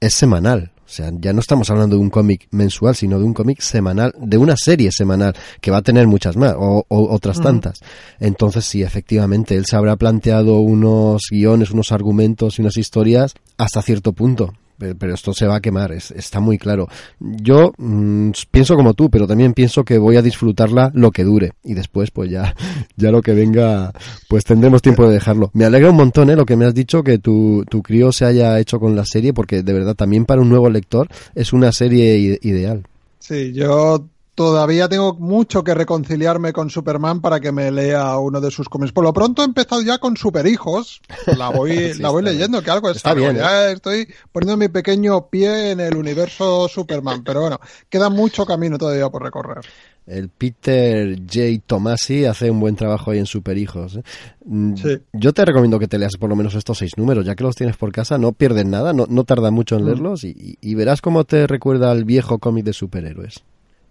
[0.00, 0.72] es semanal.
[0.88, 4.14] O sea, ya no estamos hablando de un cómic mensual, sino de un cómic semanal,
[4.18, 7.80] de una serie semanal, que va a tener muchas más, o, otras tantas.
[8.18, 13.82] Entonces, sí, efectivamente, él se habrá planteado unos guiones, unos argumentos y unas historias hasta
[13.82, 16.88] cierto punto pero esto se va a quemar, está muy claro.
[17.18, 21.52] Yo mm, pienso como tú, pero también pienso que voy a disfrutarla lo que dure
[21.64, 22.54] y después pues ya,
[22.96, 23.92] ya lo que venga,
[24.28, 25.50] pues tendremos tiempo de dejarlo.
[25.54, 26.36] Me alegra un montón ¿eh?
[26.36, 29.32] lo que me has dicho, que tu, tu crío se haya hecho con la serie,
[29.32, 32.84] porque de verdad también para un nuevo lector es una serie ideal.
[33.18, 34.06] Sí, yo
[34.38, 38.92] todavía tengo mucho que reconciliarme con Superman para que me lea uno de sus cómics.
[38.92, 41.00] Por lo pronto he empezado ya con Superhijos.
[41.36, 43.34] La voy, la voy leyendo, que algo está bien.
[43.34, 43.72] Ya ¿eh?
[43.72, 47.24] estoy poniendo mi pequeño pie en el universo Superman.
[47.24, 47.58] Pero bueno,
[47.88, 49.58] queda mucho camino todavía por recorrer.
[50.06, 51.60] El Peter J.
[51.66, 53.96] Tomasi hace un buen trabajo ahí en Superhijos.
[53.96, 54.02] ¿eh?
[54.44, 54.74] Mm,
[55.14, 57.56] yo te recomiendo que te leas por lo menos estos seis números, ya que los
[57.56, 59.86] tienes por casa, no pierdes nada, no, no tarda mucho en mm.
[59.86, 63.42] leerlos y, y verás cómo te recuerda al viejo cómic de superhéroes.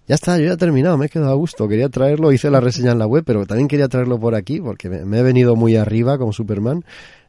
[0.08, 1.68] Ya está, yo ya he terminado, me he quedado a gusto.
[1.68, 4.90] Quería traerlo, hice la reseña en la web, pero también quería traerlo por aquí porque
[4.90, 6.86] me, he venido muy arriba como Superman.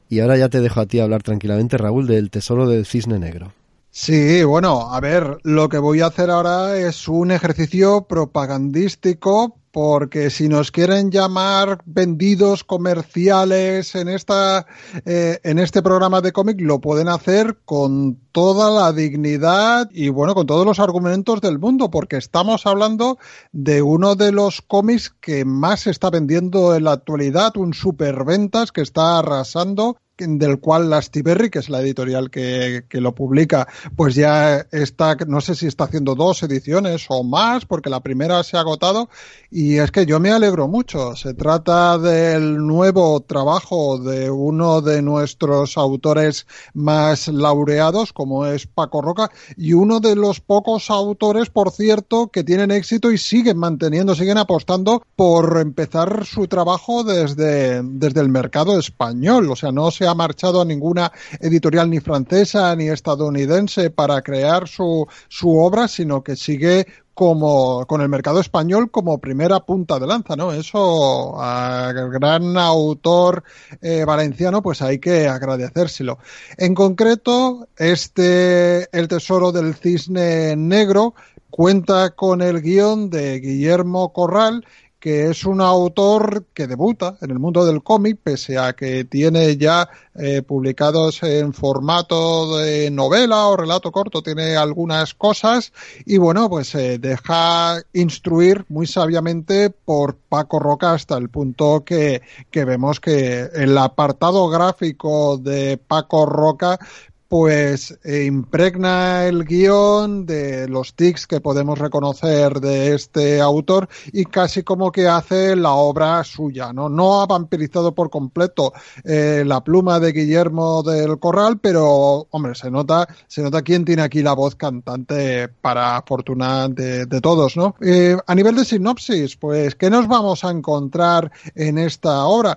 [0.08, 3.52] Y ahora ya te dejo a ti hablar tranquilamente, Raúl, del tesoro del cisne negro.
[3.90, 10.30] Sí, bueno, a ver, lo que voy a hacer ahora es un ejercicio propagandístico porque
[10.30, 14.66] si nos quieren llamar vendidos comerciales en esta
[15.04, 20.34] eh, en este programa de cómic lo pueden hacer con toda la dignidad y bueno
[20.34, 23.18] con todos los argumentos del mundo porque estamos hablando
[23.52, 28.72] de uno de los cómics que más se está vendiendo en la actualidad un superventas
[28.72, 34.14] que está arrasando del cual Lastiberry, que es la editorial que, que, lo publica, pues
[34.14, 38.56] ya está, no sé si está haciendo dos ediciones o más, porque la primera se
[38.56, 39.08] ha agotado,
[39.50, 41.14] y es que yo me alegro mucho.
[41.14, 49.00] Se trata del nuevo trabajo de uno de nuestros autores más laureados, como es Paco
[49.00, 54.14] Roca, y uno de los pocos autores, por cierto, que tienen éxito y siguen manteniendo,
[54.14, 59.50] siguen apostando por empezar su trabajo desde, desde el mercado español.
[59.50, 64.66] O sea, no se ha marchado a ninguna editorial ni francesa ni estadounidense para crear
[64.66, 66.86] su, su obra, sino que sigue
[67.18, 70.52] como con el mercado español como primera punta de lanza, ¿no?
[70.52, 73.42] Eso al gran autor
[73.82, 76.18] eh, valenciano, pues hay que agradecérselo.
[76.56, 81.14] En concreto, este El Tesoro del Cisne Negro
[81.50, 84.64] cuenta con el guion de Guillermo Corral
[84.98, 89.56] que es un autor que debuta en el mundo del cómic, pese a que tiene
[89.56, 95.72] ya eh, publicados en formato de novela o relato corto, tiene algunas cosas,
[96.04, 102.22] y bueno, pues se deja instruir muy sabiamente por Paco Roca hasta el punto que,
[102.50, 106.78] que vemos que el apartado gráfico de Paco Roca
[107.28, 114.24] pues eh, impregna el guion de los tics que podemos reconocer de este autor y
[114.24, 116.88] casi como que hace la obra suya, ¿no?
[116.88, 118.72] No ha vampirizado por completo
[119.04, 124.02] eh, la pluma de Guillermo del Corral, pero, hombre, se nota, se nota quién tiene
[124.02, 127.74] aquí la voz cantante para fortuna de, todos, ¿no?
[127.82, 132.56] Eh, a nivel de sinopsis, pues, ¿qué nos vamos a encontrar en esta obra?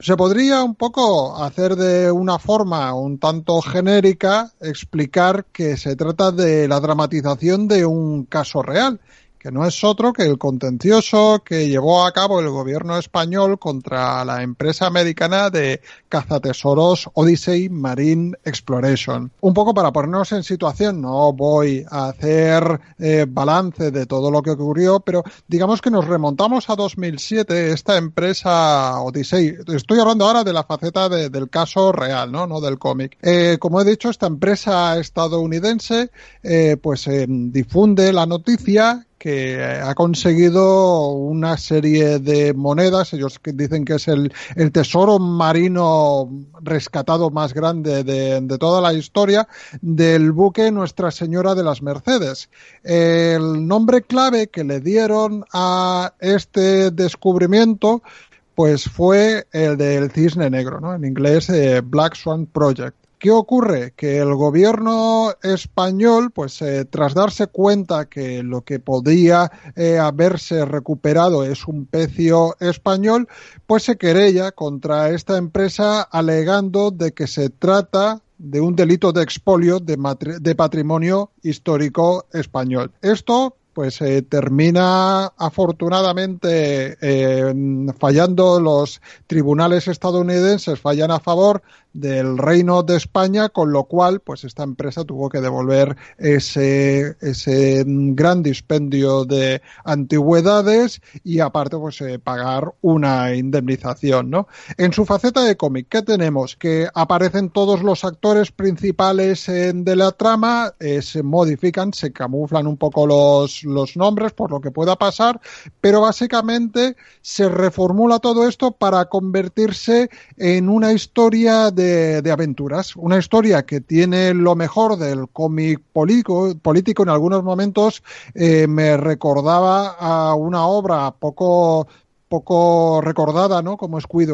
[0.00, 6.30] Se podría un poco hacer de una forma un tanto genérica explicar que se trata
[6.30, 9.00] de la dramatización de un caso real
[9.38, 14.24] que no es otro que el contencioso que llevó a cabo el gobierno español contra
[14.24, 19.30] la empresa americana de cazatesoros Odyssey Marine Exploration.
[19.40, 24.42] Un poco para ponernos en situación, no voy a hacer eh, balance de todo lo
[24.42, 30.44] que ocurrió, pero digamos que nos remontamos a 2007, esta empresa Odyssey, estoy hablando ahora
[30.44, 33.16] de la faceta del caso real, no, no del cómic.
[33.22, 36.10] Eh, como he dicho, esta empresa estadounidense
[36.42, 43.94] eh, pues difunde la noticia que ha conseguido una serie de monedas, ellos dicen que
[43.94, 44.32] es el,
[44.72, 46.30] tesoro marino
[46.62, 49.48] rescatado más grande de, de, toda la historia,
[49.80, 52.48] del buque Nuestra Señora de las Mercedes.
[52.84, 58.02] El nombre clave que le dieron a este descubrimiento
[58.58, 60.92] pues fue el del cisne negro, ¿no?
[60.92, 62.97] en inglés eh, Black Swan Project.
[63.18, 63.94] ¿Qué ocurre?
[63.96, 70.64] Que el gobierno español, pues eh, tras darse cuenta que lo que podía eh, haberse
[70.64, 73.26] recuperado es un pecio español,
[73.66, 79.24] pues se querella contra esta empresa alegando de que se trata de un delito de
[79.24, 82.92] expolio de, patrimonio histórico español.
[83.02, 86.96] Esto pues eh, termina afortunadamente
[87.98, 91.62] fallando los tribunales estadounidenses, fallan a favor
[91.92, 97.84] del Reino de España, con lo cual, pues esta empresa tuvo que devolver ese, ese
[97.86, 104.48] gran dispendio de antigüedades y aparte, pues eh, pagar una indemnización, ¿no?
[104.76, 106.56] En su faceta de cómic, ¿qué tenemos?
[106.56, 112.76] Que aparecen todos los actores principales de la trama, eh, se modifican, se camuflan un
[112.76, 115.40] poco los, los nombres por lo que pueda pasar,
[115.80, 122.96] pero básicamente se reformula todo esto para convertirse en una historia de, aventuras.
[122.96, 128.02] Una historia que tiene lo mejor del cómic político, político en algunos momentos
[128.34, 131.88] eh, me recordaba a una obra poco
[132.28, 133.78] poco recordada, ¿no?
[133.78, 134.26] Como es Guy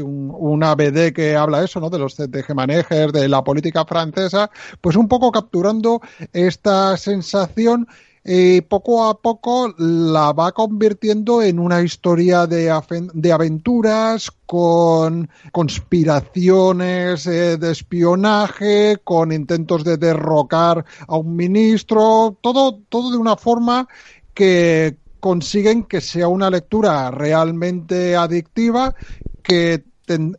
[0.00, 1.90] un, una BD que habla eso, ¿no?
[1.90, 4.50] De los tejemanejes, de la política francesa,
[4.80, 6.00] pues un poco capturando
[6.32, 7.86] esta sensación
[8.24, 12.72] y poco a poco la va convirtiendo en una historia de,
[13.14, 22.78] de aventuras con conspiraciones eh, de espionaje, con intentos de derrocar a un ministro, todo,
[22.88, 23.88] todo de una forma
[24.34, 28.94] que consiguen que sea una lectura realmente adictiva,
[29.42, 29.84] que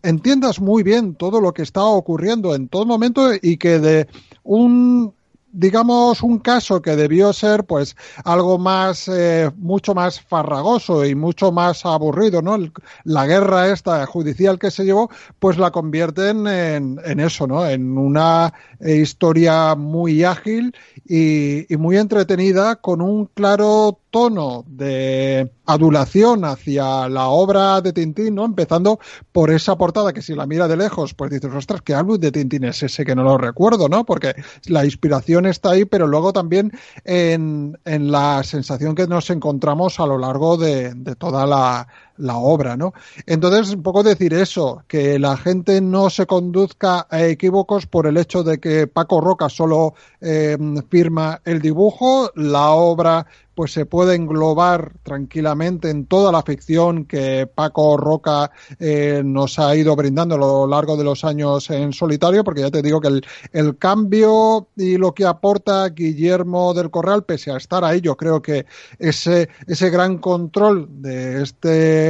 [0.03, 4.07] entiendas muy bien todo lo que está ocurriendo en todo momento y que de
[4.43, 5.13] un
[5.53, 7.95] digamos, un caso que debió ser, pues,
[8.25, 12.57] algo más, eh, mucho más farragoso y mucho más aburrido, ¿no?
[13.03, 17.65] la guerra esta judicial que se llevó, pues la convierten en, en eso, ¿no?
[17.67, 20.75] En una eh, historia muy ágil
[21.05, 28.45] y muy entretenida con un claro tono de adulación hacia la obra de Tintín, ¿no?
[28.45, 28.99] Empezando
[29.31, 32.31] por esa portada que si la mira de lejos, pues dices, ostras, ¿qué álbum de
[32.31, 34.05] Tintín es ese que no lo recuerdo, ¿no?
[34.05, 34.35] Porque
[34.67, 36.71] la inspiración está ahí, pero luego también
[37.05, 41.87] en, en la sensación que nos encontramos a lo largo de, de toda la,
[42.17, 42.93] la obra, ¿no?
[43.25, 48.17] Entonces, un poco decir eso, que la gente no se conduzca a equívocos por el
[48.17, 50.57] hecho de que Paco Roca solo eh,
[50.89, 57.47] firma el dibujo, la obra pues se puede englobar tranquilamente en toda la ficción que
[57.47, 62.43] Paco Roca eh, nos ha ido brindando a lo largo de los años en solitario,
[62.43, 67.25] porque ya te digo que el, el, cambio y lo que aporta Guillermo del Corral,
[67.25, 68.65] pese a estar ahí, yo creo que
[68.97, 72.02] ese, ese gran control de este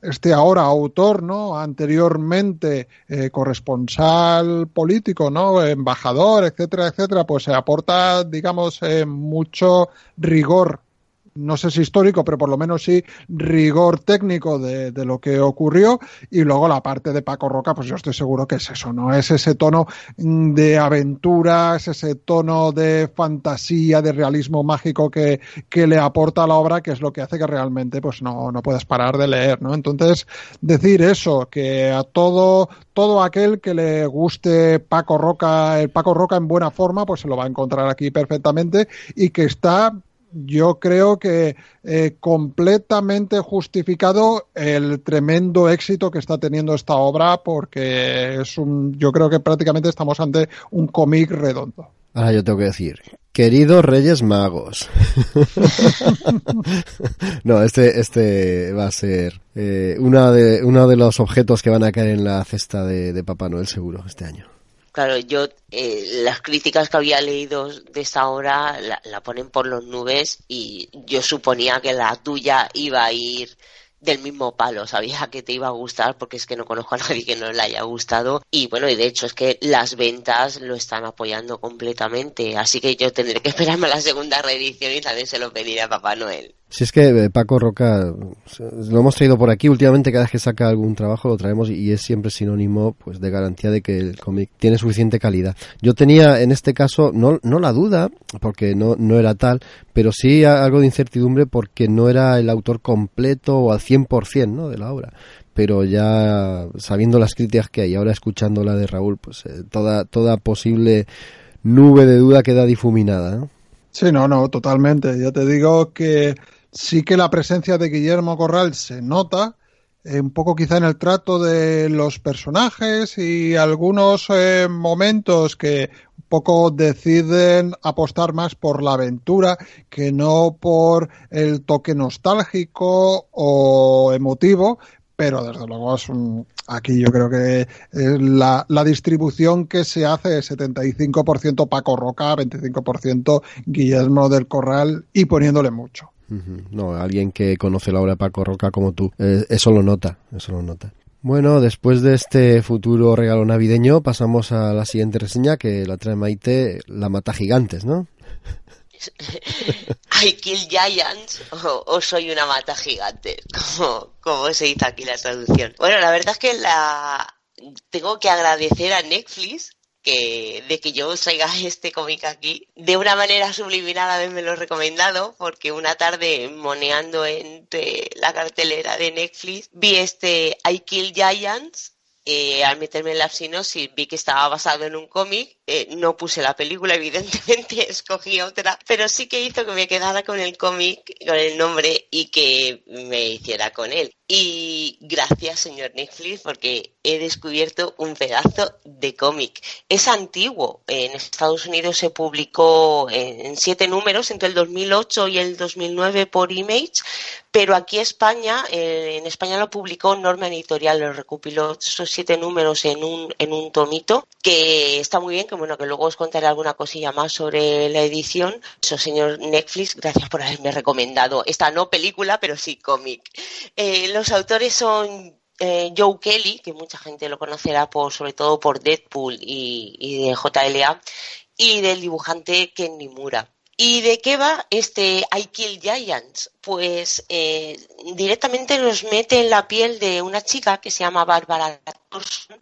[0.00, 1.58] este, ahora autor, ¿no?
[1.58, 5.64] Anteriormente eh, corresponsal político, ¿no?
[5.64, 10.80] Embajador, etcétera, etcétera, pues se aporta, digamos, eh, mucho rigor
[11.34, 15.98] no sé si histórico, pero por lo menos sí rigor técnico de, lo que ocurrió.
[16.30, 19.14] Y luego la parte de Paco Roca, pues yo estoy seguro que es eso, ¿no?
[19.14, 19.86] Es ese tono
[20.16, 26.54] de aventuras, ese tono de fantasía, de realismo mágico que, que le aporta a la
[26.54, 29.62] obra, que es lo que hace que realmente pues no, no puedas parar de leer,
[29.62, 29.74] ¿no?
[29.74, 30.26] Entonces,
[30.60, 36.36] decir eso, que a todo, todo aquel que le guste Paco Roca, el Paco Roca
[36.36, 39.92] en buena forma, pues se lo va a encontrar aquí perfectamente y que está
[40.32, 48.40] yo creo que eh, completamente justificado el tremendo éxito que está teniendo esta obra porque
[48.40, 51.88] es un yo creo que prácticamente estamos ante un cómic redondo.
[52.14, 53.00] Ahora yo tengo que decir,
[53.32, 54.90] queridos Reyes Magos.
[57.44, 61.84] no, este, este va a ser eh, una de, uno de los objetos que van
[61.84, 64.46] a caer en la cesta de Papá Noel seguro este año.
[64.92, 69.66] Claro, yo eh, las críticas que había leído de esa hora la, la, ponen por
[69.66, 73.56] los nubes y yo suponía que la tuya iba a ir
[74.02, 76.98] del mismo palo, sabía que te iba a gustar porque es que no conozco a
[77.08, 78.42] nadie que no le haya gustado.
[78.50, 82.96] Y bueno, y de hecho es que las ventas lo están apoyando completamente, así que
[82.96, 86.16] yo tendré que esperarme a la segunda reedición y también se lo pediré a Papá
[86.16, 86.54] Noel.
[86.72, 88.14] Si es que eh, Paco Roca
[88.56, 91.92] lo hemos traído por aquí últimamente cada vez que saca algún trabajo lo traemos y
[91.92, 95.54] es siempre sinónimo pues de garantía de que el cómic tiene suficiente calidad.
[95.82, 98.08] Yo tenía en este caso no, no la duda
[98.40, 99.60] porque no, no era tal,
[99.92, 104.70] pero sí algo de incertidumbre porque no era el autor completo o al 100% ¿no?
[104.70, 105.12] de la obra
[105.52, 110.06] pero ya sabiendo las críticas que hay, ahora escuchando la de Raúl, pues eh, toda,
[110.06, 111.06] toda posible
[111.62, 113.46] nube de duda queda difuminada.
[113.90, 115.18] Sí, no, no, totalmente.
[115.18, 116.34] Ya te digo que
[116.72, 119.56] sí que la presencia de Guillermo Corral se nota,
[120.04, 125.90] eh, un poco quizá en el trato de los personajes y algunos eh, momentos que
[126.16, 129.58] un poco deciden apostar más por la aventura
[129.88, 134.78] que no por el toque nostálgico o emotivo,
[135.14, 140.06] pero desde luego es un, aquí yo creo que eh, la, la, distribución que se
[140.06, 146.12] hace es 75% Paco Roca, 25% Guillermo del Corral y poniéndole mucho.
[146.70, 150.18] No, alguien que conoce la obra de Paco Roca como tú, eh, eso lo nota,
[150.34, 150.92] eso lo nota.
[151.20, 156.16] Bueno, después de este futuro regalo navideño, pasamos a la siguiente reseña que la trae
[156.16, 158.08] Maite, La Mata Gigantes, ¿no?
[160.24, 161.42] I kill giants
[161.86, 163.36] o, soy una mata gigante,
[163.76, 165.74] como, como se dice aquí la traducción.
[165.78, 167.26] Bueno, la verdad es que la
[167.90, 172.68] tengo que agradecer a Netflix que, de que yo traiga este cómic aquí.
[172.74, 179.12] De una manera subliminal haberme lo recomendado, porque una tarde moneando entre la cartelera de
[179.12, 181.92] Netflix vi este I Kill Giants.
[182.24, 186.16] Eh, al meterme en la sinopsis vi que estaba basado en un cómic eh, no
[186.16, 190.56] puse la película, evidentemente, escogí otra, pero sí que hizo que me quedara con el
[190.56, 194.14] cómic, con el nombre y que me hiciera con él.
[194.34, 199.62] Y gracias, señor Netflix, porque he descubierto un pedazo de cómic.
[199.90, 200.80] Es antiguo.
[200.86, 206.50] En Estados Unidos se publicó en siete números entre el 2008 y el 2009 por
[206.50, 207.02] Image,
[207.50, 212.86] pero aquí España, eh, en España lo publicó Norma Editorial, lo recopiló esos siete números
[212.86, 216.46] en un, en un tomito, que está muy bien, que bueno, que luego os contaré
[216.46, 218.58] alguna cosilla más sobre la edición.
[218.82, 223.22] Eso, señor Netflix, gracias por haberme recomendado esta no película, pero sí cómic.
[223.76, 228.60] Eh, los autores son eh, Joe Kelly, que mucha gente lo conocerá por, sobre todo
[228.60, 231.00] por Deadpool y, de JLA,
[231.56, 233.52] y del dibujante Ken Nimura.
[233.76, 236.52] ¿Y de qué va este I Kill Giants?
[236.62, 237.76] Pues eh,
[238.14, 241.80] directamente nos mete en la piel de una chica que se llama Bárbara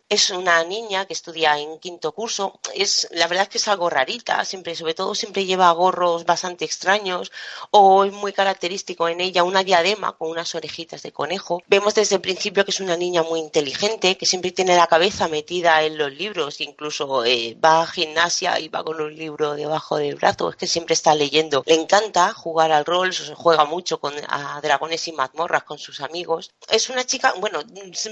[0.08, 2.60] es una niña que estudia en quinto curso.
[2.74, 6.64] Es, la verdad es que es algo rarita, siempre, sobre todo siempre lleva gorros bastante
[6.64, 7.30] extraños,
[7.70, 11.62] o es muy característico en ella una diadema con unas orejitas de conejo.
[11.66, 15.28] Vemos desde el principio que es una niña muy inteligente, que siempre tiene la cabeza
[15.28, 19.96] metida en los libros, incluso eh, va a gimnasia y va con un libro debajo
[19.96, 21.62] del brazo, es que siempre está leyendo.
[21.66, 26.52] Le encanta jugar al rol, juega mucho con a dragones y mazmorras con sus amigos.
[26.68, 27.60] Es una chica, bueno,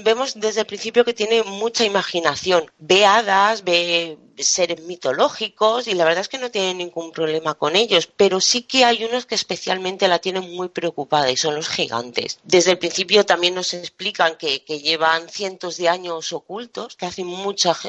[0.03, 2.71] vemos desde el principio que tiene mucha imaginación.
[2.79, 7.75] Ve hadas, ve seres mitológicos y la verdad es que no tiene ningún problema con
[7.75, 11.69] ellos, pero sí que hay unos que especialmente la tienen muy preocupada y son los
[11.69, 12.39] gigantes.
[12.43, 17.25] Desde el principio también nos explican que, llevan cientos de años ocultos, que hace,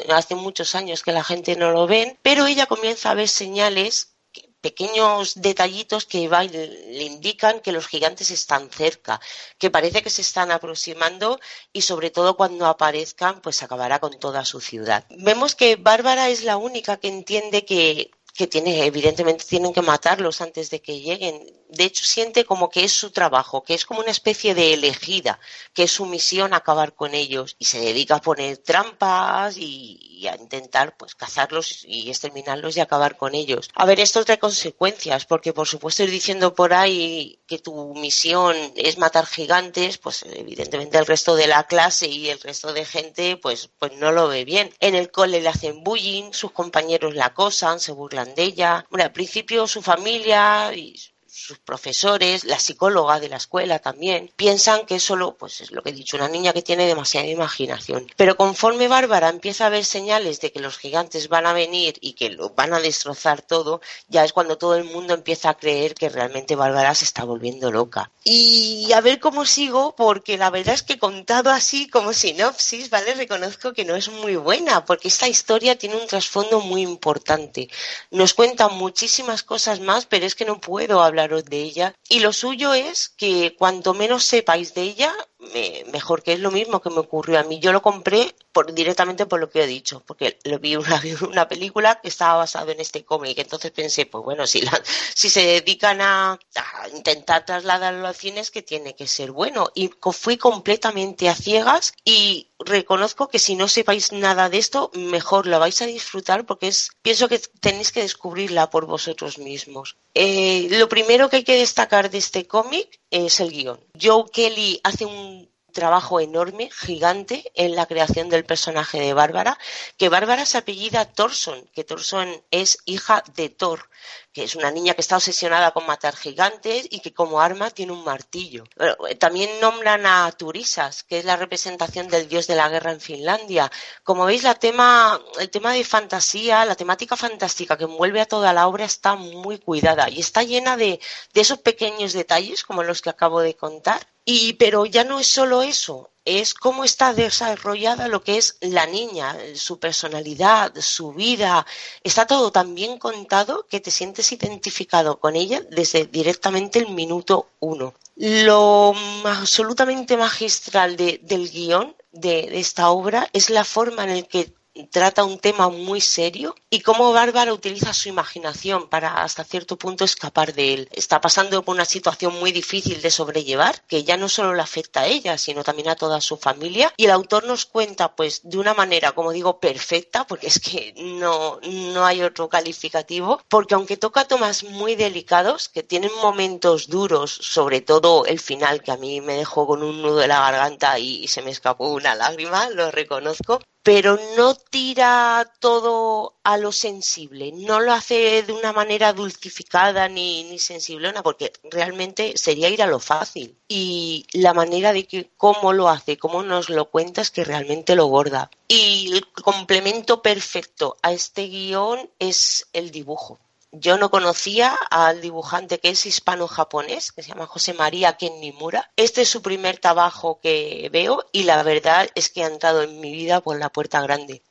[0.09, 4.15] hace muchos años que la gente no lo ven, pero ella comienza a ver señales
[4.61, 9.21] pequeños detallitos que le indican que los gigantes están cerca,
[9.59, 11.41] que parece que se están aproximando
[11.73, 15.05] y sobre todo cuando aparezcan pues acabará con toda su ciudad.
[15.11, 20.41] Vemos que Bárbara es la única que entiende que, que tiene, evidentemente tienen que matarlos
[20.41, 21.35] antes de que lleguen
[21.71, 25.39] de hecho siente como que es su trabajo, que es como una especie de elegida,
[25.73, 30.37] que es su misión acabar con ellos y se dedica a poner trampas y, a
[30.37, 33.71] intentar pues cazarlos y exterminarlos y acabar con ellos.
[33.75, 38.55] A ver, esto trae consecuencias, porque por supuesto ir diciendo por ahí que tu misión
[38.77, 43.39] es matar gigantes, pues evidentemente el resto de la clase y el resto de gente
[43.39, 44.75] pues, pues no lo ve bien.
[44.81, 48.87] En el cole le hacen bullying, sus compañeros la acosan, se burlan de ella.
[48.91, 50.95] Bueno, al principio su familia y
[51.41, 55.83] sus profesores, la psicóloga de la escuela también, piensan que es solo, pues es lo
[55.83, 58.07] que he dicho, una niña que tiene demasiada imaginación.
[58.17, 62.13] Pero conforme Bárbara empieza a ver señales de que los gigantes van a venir y
[62.13, 65.95] que lo van a destrozar todo, ya es cuando todo el mundo empieza a creer
[65.95, 68.11] que realmente Bárbara se está volviendo loca.
[68.23, 73.15] Y a ver cómo sigo, porque la verdad es que contado así como sinopsis, ¿vale?
[73.15, 77.71] Reconozco que no es muy buena, porque esta historia tiene un trasfondo muy importante.
[78.11, 81.95] Nos cuenta muchísimas cosas más, pero es que no puedo hablar de ella.
[82.09, 85.15] Y lo suyo es que cuanto menos sepáis de ella,
[85.93, 87.59] mejor que es lo mismo que me ocurrió a mí.
[87.61, 90.77] Yo lo compré por, directamente por lo que he dicho, porque lo vi
[91.23, 93.39] una, película que estaba basado en este cómic.
[93.39, 94.81] Entonces pensé, pues bueno, si, la,
[95.15, 99.71] si se dedican a, a, intentar trasladarlo al cine es que tiene que ser bueno.
[99.75, 105.47] Y fui completamente a ciegas y reconozco que si no sepáis nada de esto, mejor
[105.47, 109.97] la vais a disfrutar porque es, pienso que tenéis que descubrirla por vosotros mismos.
[110.15, 113.81] Eh, lo primero que hay que destacar de este cómic es el guion.
[114.01, 115.30] Joe Kelly hace un
[115.71, 119.59] trabajo enorme, gigante, en la creación del personaje de Bárbara,
[119.97, 123.89] que Bárbara se apellida Thorson, que Thorson es hija de Thor,
[124.45, 128.05] es una niña que está obsesionada con matar gigantes y que como arma tiene un
[128.05, 128.65] martillo.
[129.19, 133.71] También nombran a Turisas, que es la representación del dios de la guerra en Finlandia.
[134.03, 138.67] Como veis, tema, el tema de fantasía, la temática fantástica que envuelve a toda la
[138.67, 141.01] obra está muy cuidada y está llena de,
[141.33, 145.27] de esos pequeños detalles como los que acabo de contar y, pero ya no es
[145.27, 151.67] solo eso, es cómo está desarrollada lo que es la niña, su personalidad, su vida.
[152.05, 157.49] Está todo tan bien contado que te sientes identificado con ella desde directamente el minuto
[157.61, 157.95] uno.
[158.17, 158.95] Lo
[159.25, 164.53] absolutamente magistral del guion de, de esta obra es la forma en la que
[164.91, 170.05] trata un tema muy serio y cómo Bárbara utiliza su imaginación para hasta cierto punto
[170.05, 170.89] escapar de él.
[170.93, 175.01] Está pasando por una situación muy difícil de sobrellevar que ya no solo le afecta
[175.01, 178.59] a ella, sino también a toda su familia y el autor nos cuenta pues de
[178.59, 183.97] una manera, como digo, perfecta, porque es que no, no hay otro calificativo, porque aunque
[183.97, 189.21] toca temas muy delicados, que tienen momentos duros, sobre todo el final que a mí
[189.21, 192.91] me dejó con un nudo de la garganta y se me escapó una lágrima, lo
[192.91, 200.09] reconozco, pero no tira todo a lo sensible, no lo hace de una manera dulcificada
[200.09, 200.59] ni, ni
[201.23, 203.57] porque realmente sería ir a lo fácil.
[203.69, 207.95] Y la manera de que cómo lo hace, cómo nos lo cuenta es que realmente
[207.95, 208.51] lo borda.
[208.69, 213.39] Y el complemento perfecto a este guion es el dibujo
[213.73, 218.91] yo no conocía al dibujante que es hispano-japonés, que se llama José María Ken Nimura.
[218.97, 223.01] Este es su primer trabajo que veo y la verdad es que ha entrado en
[223.01, 224.43] mi vida por la puerta grande.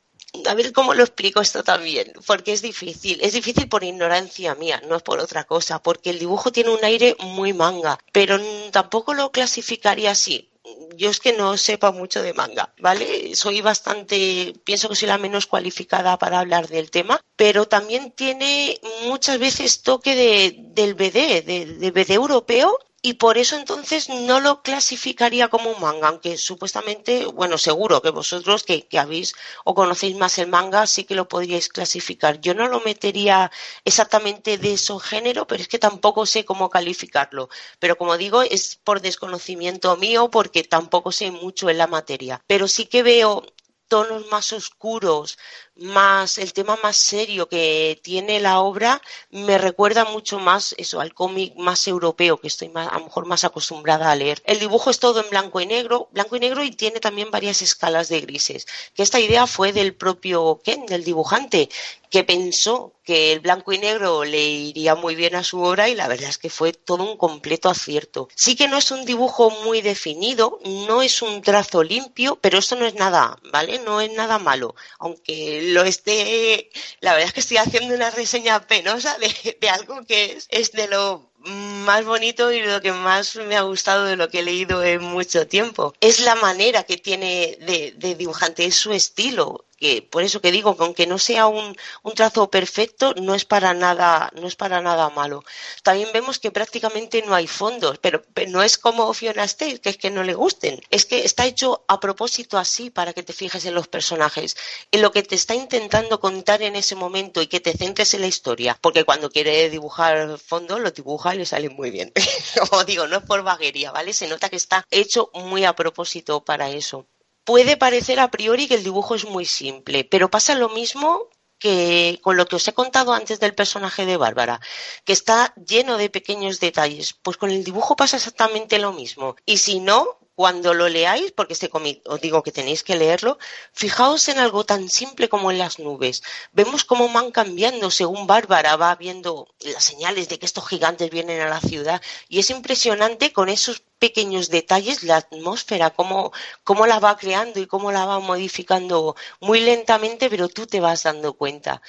[0.46, 3.18] A ver cómo lo explico esto también, porque es difícil.
[3.20, 6.84] Es difícil por ignorancia mía, no es por otra cosa, porque el dibujo tiene un
[6.84, 8.38] aire muy manga, pero
[8.70, 10.49] tampoco lo clasificaría así
[10.96, 13.34] yo es que no sepa mucho de manga, ¿vale?
[13.34, 18.80] Soy bastante, pienso que soy la menos cualificada para hablar del tema, pero también tiene
[19.06, 24.62] muchas veces toque de, del BD, del BD europeo y por eso entonces no lo
[24.62, 30.38] clasificaría como un manga, aunque supuestamente, bueno, seguro que vosotros que, habéis o conocéis más
[30.38, 32.40] el manga sí que lo podríais clasificar.
[32.40, 33.50] Yo no lo metería
[33.84, 37.48] exactamente de ese género, pero es que tampoco sé cómo calificarlo.
[37.78, 42.42] Pero como digo, es por desconocimiento mío porque tampoco sé mucho en la materia.
[42.46, 43.44] Pero sí que veo
[43.90, 45.36] tonos más oscuros,
[45.80, 49.00] más el tema más serio que tiene la obra
[49.30, 53.26] me recuerda mucho más eso al cómic más europeo que estoy más, a lo mejor
[53.26, 54.42] más acostumbrada a leer.
[54.44, 57.62] El dibujo es todo en blanco y negro, blanco y negro y tiene también varias
[57.62, 58.66] escalas de grises.
[58.94, 61.70] Que esta idea fue del propio Ken, del dibujante,
[62.10, 65.94] que pensó que el blanco y negro le iría muy bien a su obra y
[65.94, 68.28] la verdad es que fue todo un completo acierto.
[68.34, 72.76] Sí que no es un dibujo muy definido, no es un trazo limpio, pero esto
[72.76, 73.78] no es nada, ¿vale?
[73.78, 76.70] No es nada malo, aunque lo esté,
[77.00, 80.88] la verdad es que estoy haciendo una reseña penosa de, algo que es, es de
[80.88, 84.82] lo más bonito y lo que más me ha gustado de lo que he leído
[84.84, 85.94] en mucho tiempo.
[86.00, 90.52] Es la manera que tiene de, de dibujante, es su estilo que por eso que
[90.52, 91.76] digo que aunque no sea un,
[92.14, 95.42] trazo perfecto, no es para nada, no es para nada malo.
[95.82, 99.96] También vemos que prácticamente no hay fondos, pero, no es como Fiona State, que es
[99.96, 103.64] que no le gusten, es que está hecho a propósito así para que te fijes
[103.64, 104.56] en los personajes,
[104.92, 108.20] en lo que te está intentando contar en ese momento y que te centres en
[108.20, 112.12] la historia, porque cuando quiere dibujar fondos, lo dibuja y le sale muy bien.
[112.68, 114.12] como digo, no es por vaguería, ¿vale?
[114.12, 117.06] Se nota que está hecho muy a propósito para eso.
[117.44, 122.18] Puede parecer a priori que el dibujo es muy simple, pero pasa lo mismo que
[122.22, 124.60] con lo que os he contado antes del personaje de Bárbara,
[125.04, 129.36] que está lleno de pequeños detalles, pues con el dibujo pasa exactamente lo mismo.
[129.44, 133.38] Y si no, cuando lo leáis, porque este cómic os digo que tenéis que leerlo,
[133.74, 136.22] fijaos en algo tan simple como en las nubes.
[136.52, 141.42] Vemos cómo van cambiando según Bárbara va viendo las señales de que estos gigantes vienen
[141.42, 142.00] a la ciudad
[142.30, 146.32] y es impresionante con esos pequeños detalles la atmósfera, cómo,
[146.64, 151.02] cómo la va creando y cómo la va modificando muy lentamente, pero tú te vas
[151.02, 151.82] dando cuenta.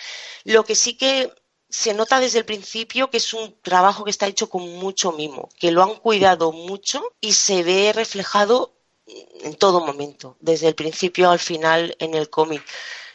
[0.43, 1.31] Lo que sí que
[1.71, 5.49] se nota desde el principio que es un trabajo que está hecho con mucho mimo,
[5.57, 8.73] que lo han cuidado mucho y se ve reflejado
[9.41, 12.63] en todo momento, desde el principio al final en el cómic.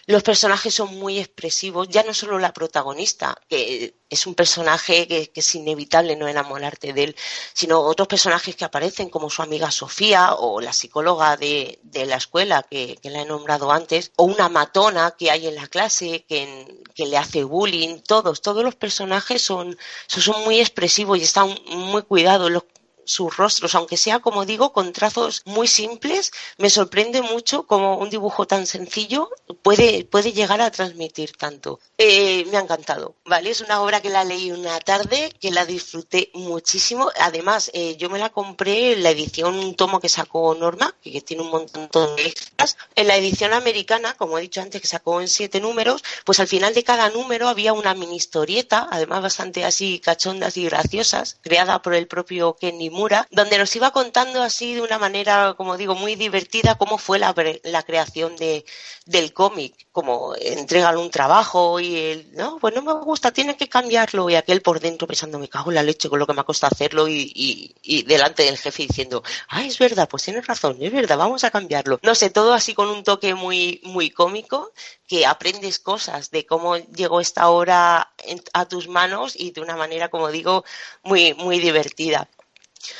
[0.09, 5.33] Los personajes son muy expresivos, ya no solo la protagonista, que es un personaje que,
[5.35, 7.17] es inevitable no enamorarte de él,
[7.53, 12.63] sino otros personajes que aparecen, como su amiga Sofía o la psicóloga de, la escuela
[12.63, 17.07] que, la he nombrado antes, o una matona que hay en la clase que, que
[17.07, 19.77] le hace bullying, todos, todos los personajes son,
[20.07, 22.49] son muy expresivos y están muy cuidados.
[22.49, 22.63] Los
[23.07, 28.11] sus rostros, aunque sea, como digo, con trazos muy simples, me sorprende mucho cómo un
[28.11, 29.31] dibujo tan sencillo
[29.63, 31.81] puede, puede llegar a transmitir tanto.
[31.99, 33.51] Eh, me ha encantado, ¿vale?
[33.51, 37.11] Es una obra que la leí una tarde, que la disfruté muchísimo.
[37.21, 41.21] Además, eh, yo me la compré en la edición, un tomo que sacó Norma, que,
[41.21, 42.77] tiene un montón de extras.
[42.95, 46.49] En la edición americana, como he dicho antes, que sacó en siete números, pues al
[46.49, 51.83] final de cada número había una mini historieta, además bastante así cachondas y graciosas, creada
[51.83, 52.91] por el propio Kenny
[53.31, 57.35] donde nos iba contando así de una manera, como digo, muy divertida cómo fue la,
[57.65, 58.65] la creación de,
[59.05, 63.69] del cómic, como entregan un trabajo y él, no, pues no me gusta, tiene que
[63.69, 66.41] cambiarlo y aquel por dentro pensando, me cago en la leche con lo que me
[66.41, 70.47] ha costado hacerlo y, y, y delante del jefe diciendo, ah, es verdad, pues tienes
[70.47, 71.99] razón, es verdad, vamos a cambiarlo.
[72.03, 74.73] No sé, todo así con un toque muy, muy cómico,
[75.07, 78.13] que aprendes cosas de cómo llegó esta obra
[78.53, 80.65] a tus manos y de una manera, como digo,
[81.03, 82.29] muy, muy divertida.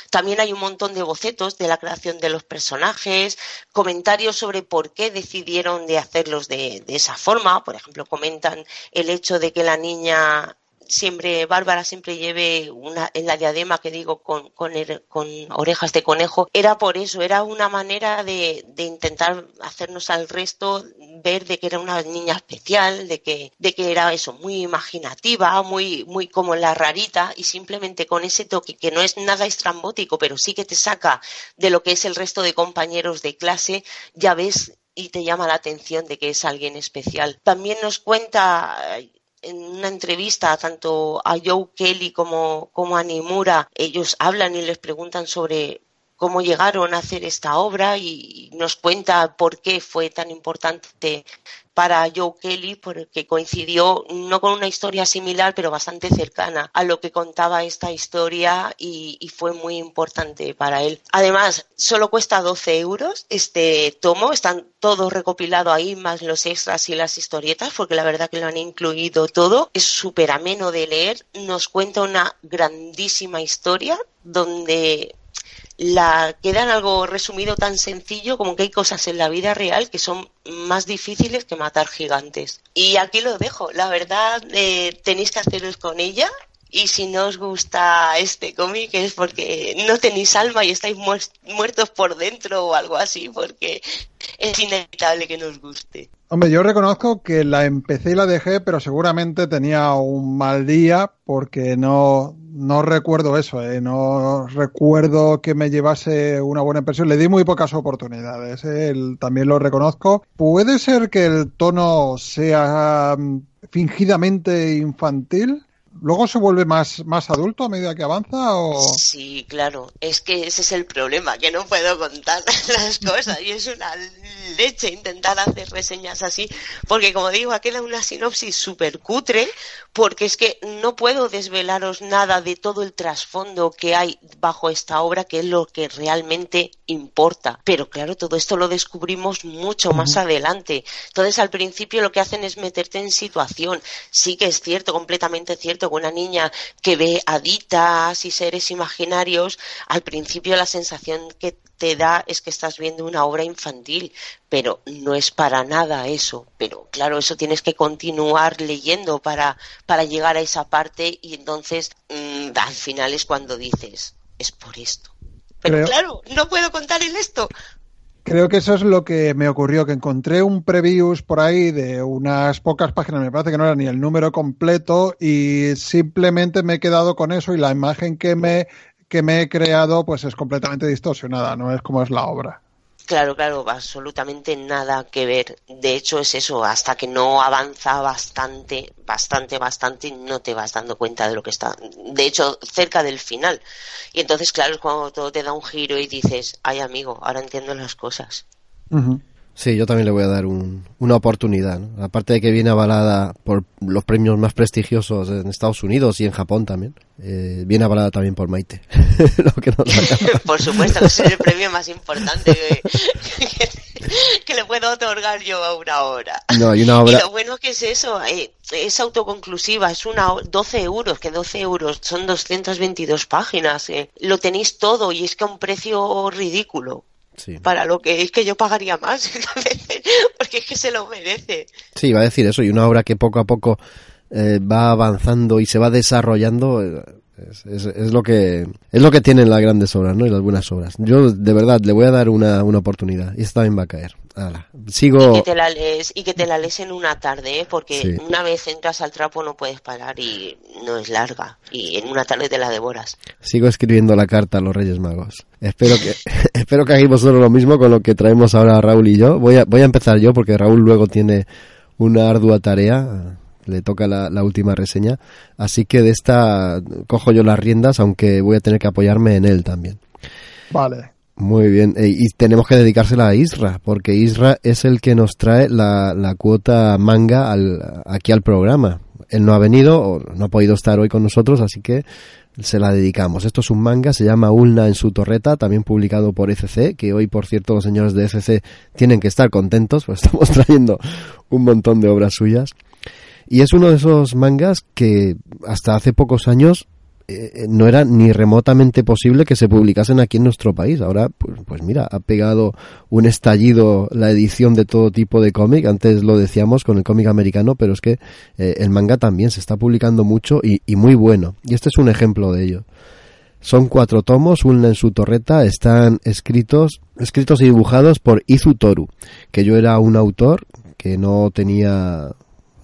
[0.09, 3.37] También hay un montón de bocetos de la creación de los personajes,
[3.71, 7.63] comentarios sobre por qué decidieron de hacerlos de, de esa forma.
[7.63, 10.57] Por ejemplo, comentan el hecho de que la niña
[10.89, 14.71] siempre Bárbara siempre lleve una en la diadema que digo con, con,
[15.07, 20.29] con, orejas de conejo era por eso era una manera de, de, intentar hacernos al
[20.29, 20.83] resto
[21.23, 25.61] ver de que era una niña especial de que de que era eso muy imaginativa
[25.63, 30.17] muy muy como la rarita y simplemente con ese toque que no es nada estrambótico
[30.17, 31.21] pero sí que te saca
[31.55, 33.83] de lo que es el resto de compañeros de clase
[34.13, 37.39] ya ves y te llama la atención de que es alguien especial.
[37.43, 38.75] También nos cuenta
[39.41, 44.77] en una entrevista tanto a Joe Kelly como, como a Nimura, ellos hablan y les
[44.77, 45.81] preguntan sobre
[46.15, 51.25] cómo llegaron a hacer esta obra y nos cuenta por qué fue tan importante
[51.77, 56.99] para Joe Kelly porque coincidió no con una historia similar pero bastante cercana a lo
[56.99, 60.99] que contaba esta historia y, fue muy importante para él.
[61.11, 66.95] Además, solo cuesta 12 euros este tomo, están todos recopilados ahí más los extras y
[66.95, 69.69] las historietas porque la verdad que lo han incluido todo.
[69.75, 75.13] Es súper ameno de leer, nos cuenta una grandísima historia donde
[75.77, 79.99] la queda algo resumido tan sencillo como que hay cosas en la vida real que
[79.99, 82.61] son más difíciles que matar gigantes.
[82.73, 83.71] Y aquí lo dejo.
[83.73, 86.29] La verdad, eh, tenéis que haceros con ella.
[86.69, 91.89] Y si no os gusta este cómic es porque no tenéis alma y estáis muertos
[91.89, 93.81] por dentro o algo así, porque
[94.37, 96.09] es inevitable que nos guste.
[96.29, 101.13] Hombre, yo reconozco que la empecé y la dejé, pero seguramente tenía un mal día
[101.23, 103.79] porque no, no recuerdo eso, ¿eh?
[103.79, 107.07] no recuerdo que me llevase una buena impresión.
[107.07, 108.93] Le di muy pocas oportunidades, ¿eh?
[109.19, 110.25] también lo reconozco.
[110.35, 115.66] Puede ser que el tono sea mm, fingidamente infantil
[116.01, 120.47] luego se vuelve más, más adulto a medida que avanza o sí claro es que
[120.47, 123.93] ese es el problema que no puedo contar las cosas y es una
[124.57, 126.49] leche intentar hacer reseñas así
[126.87, 129.47] porque como digo aquí es una sinopsis súper cutre
[129.97, 135.01] porque es que no puedo desvelaros nada de todo el trasfondo que hay bajo esta
[135.01, 137.59] obra que es lo que realmente importa.
[137.63, 140.83] Pero claro, todo esto lo descubrimos mucho más adelante.
[141.07, 143.81] Entonces, al principio lo que hacen es meterte en situación.
[144.11, 146.51] Sí que es cierto, completamente cierto, una niña
[146.81, 152.49] que ve haditas y seres imaginarios, al principio la sensación que te da es que
[152.49, 154.11] estás viendo una obra infantil,
[154.49, 156.47] pero no es para nada eso.
[156.57, 161.91] Pero claro, eso tienes que continuar leyendo para, para llegar a esa parte y entonces
[162.09, 165.11] mm, al final es cuando dices, es por esto.
[165.61, 167.49] Pero claro, no puedo contar en esto.
[168.27, 172.03] Creo que eso es lo que me ocurrió, que encontré un previews por ahí de
[172.03, 176.73] unas pocas páginas, me parece que no era ni el número completo y simplemente me
[176.73, 178.67] he quedado con eso y la imagen que me
[179.07, 182.61] que me he creado pues es completamente distorsionada, no es como es la obra.
[183.07, 185.57] Claro, claro, absolutamente nada que ver.
[185.65, 190.97] De hecho, es eso, hasta que no avanza bastante, bastante, bastante, no te vas dando
[190.97, 191.73] cuenta de lo que está.
[192.13, 193.61] De hecho, cerca del final.
[194.11, 197.39] Y entonces, claro, es cuando todo te da un giro y dices, ay amigo, ahora
[197.39, 198.45] entiendo las cosas.
[199.57, 201.81] Sí, yo también le voy a dar una oportunidad.
[201.99, 206.31] Aparte de que viene avalada por los premios más prestigiosos en Estados Unidos y en
[206.31, 206.93] Japón también,
[207.23, 208.83] eh, viene avalada también por Maite.
[210.45, 212.55] por supuesto, que es el premio más importante
[214.45, 216.43] que, le puedo otorgar yo a una obra.
[216.59, 217.17] No, hay una obra...
[217.17, 221.61] Y lo bueno que es eso, eh, es autoconclusiva, es una 12 euros, que 12
[221.61, 223.89] euros son 222 páginas.
[223.89, 224.11] Eh.
[224.19, 227.05] Lo tenéis todo y es que a un precio ridículo
[227.61, 229.29] para lo que es que yo pagaría más,
[230.37, 231.67] porque es que se lo merece.
[231.95, 233.77] Sí, va a decir eso, y una obra que poco a poco
[234.29, 237.03] eh, va avanzando y se va desarrollando,
[237.37, 240.25] es, es, lo que es lo que tienen las grandes obras, ¿no?
[240.25, 240.95] Y las buenas obras.
[240.97, 243.87] Yo de verdad le voy a dar una, una oportunidad y esta también va a
[243.87, 244.15] caer.
[244.87, 245.31] Sigo.
[245.31, 247.67] Y que te la lees y que te la lees en una tarde, ¿eh?
[247.69, 252.07] porque una vez entras al trapo no puedes parar y no es larga y en
[252.07, 253.17] una tarde te la devoras.
[253.39, 255.45] Sigo escribiendo la carta a los Reyes Magos.
[255.59, 256.13] Espero que
[256.53, 259.39] espero que hagáis vosotros lo mismo con lo que traemos ahora Raúl y yo.
[259.39, 261.47] Voy a voy a empezar yo porque Raúl luego tiene
[261.97, 263.37] una ardua tarea
[263.67, 265.19] le toca la, última reseña.
[265.57, 269.45] Así que de esta cojo yo las riendas, aunque voy a tener que apoyarme en
[269.45, 269.97] él también.
[270.71, 271.11] Vale.
[271.35, 275.37] Muy bien, e, y tenemos que dedicársela a Isra, porque Isra es el que nos
[275.37, 279.01] trae la, la cuota manga al, aquí al programa.
[279.29, 282.05] Él no ha venido, o no ha podido estar hoy con nosotros, así que
[282.59, 283.45] se la dedicamos.
[283.45, 287.13] Esto es un manga, se llama Ulna en su torreta, también publicado por FC, que
[287.13, 288.63] hoy, por cierto, los señores de FC
[288.95, 290.99] tienen que estar contentos, pues estamos trayendo
[291.49, 292.71] un montón de obras suyas.
[293.47, 296.87] Y es uno de esos mangas que hasta hace pocos años
[297.29, 301.01] eh, eh, no era ni remotamente posible que se publicasen aquí en nuestro país.
[301.01, 302.73] Ahora, pues, pues mira, ha pegado
[303.09, 305.85] un estallido la edición de todo tipo de cómic.
[305.87, 308.19] Antes lo decíamos con el cómic americano, pero es que
[308.57, 311.55] eh, el manga también se está publicando mucho y, y, muy bueno.
[311.63, 312.85] Y este es un ejemplo de ello.
[313.59, 319.09] Son cuatro tomos, una en su torreta, están escritos, escritos y dibujados por Izu Toru,
[319.51, 320.65] que yo era un autor
[320.95, 322.29] que no tenía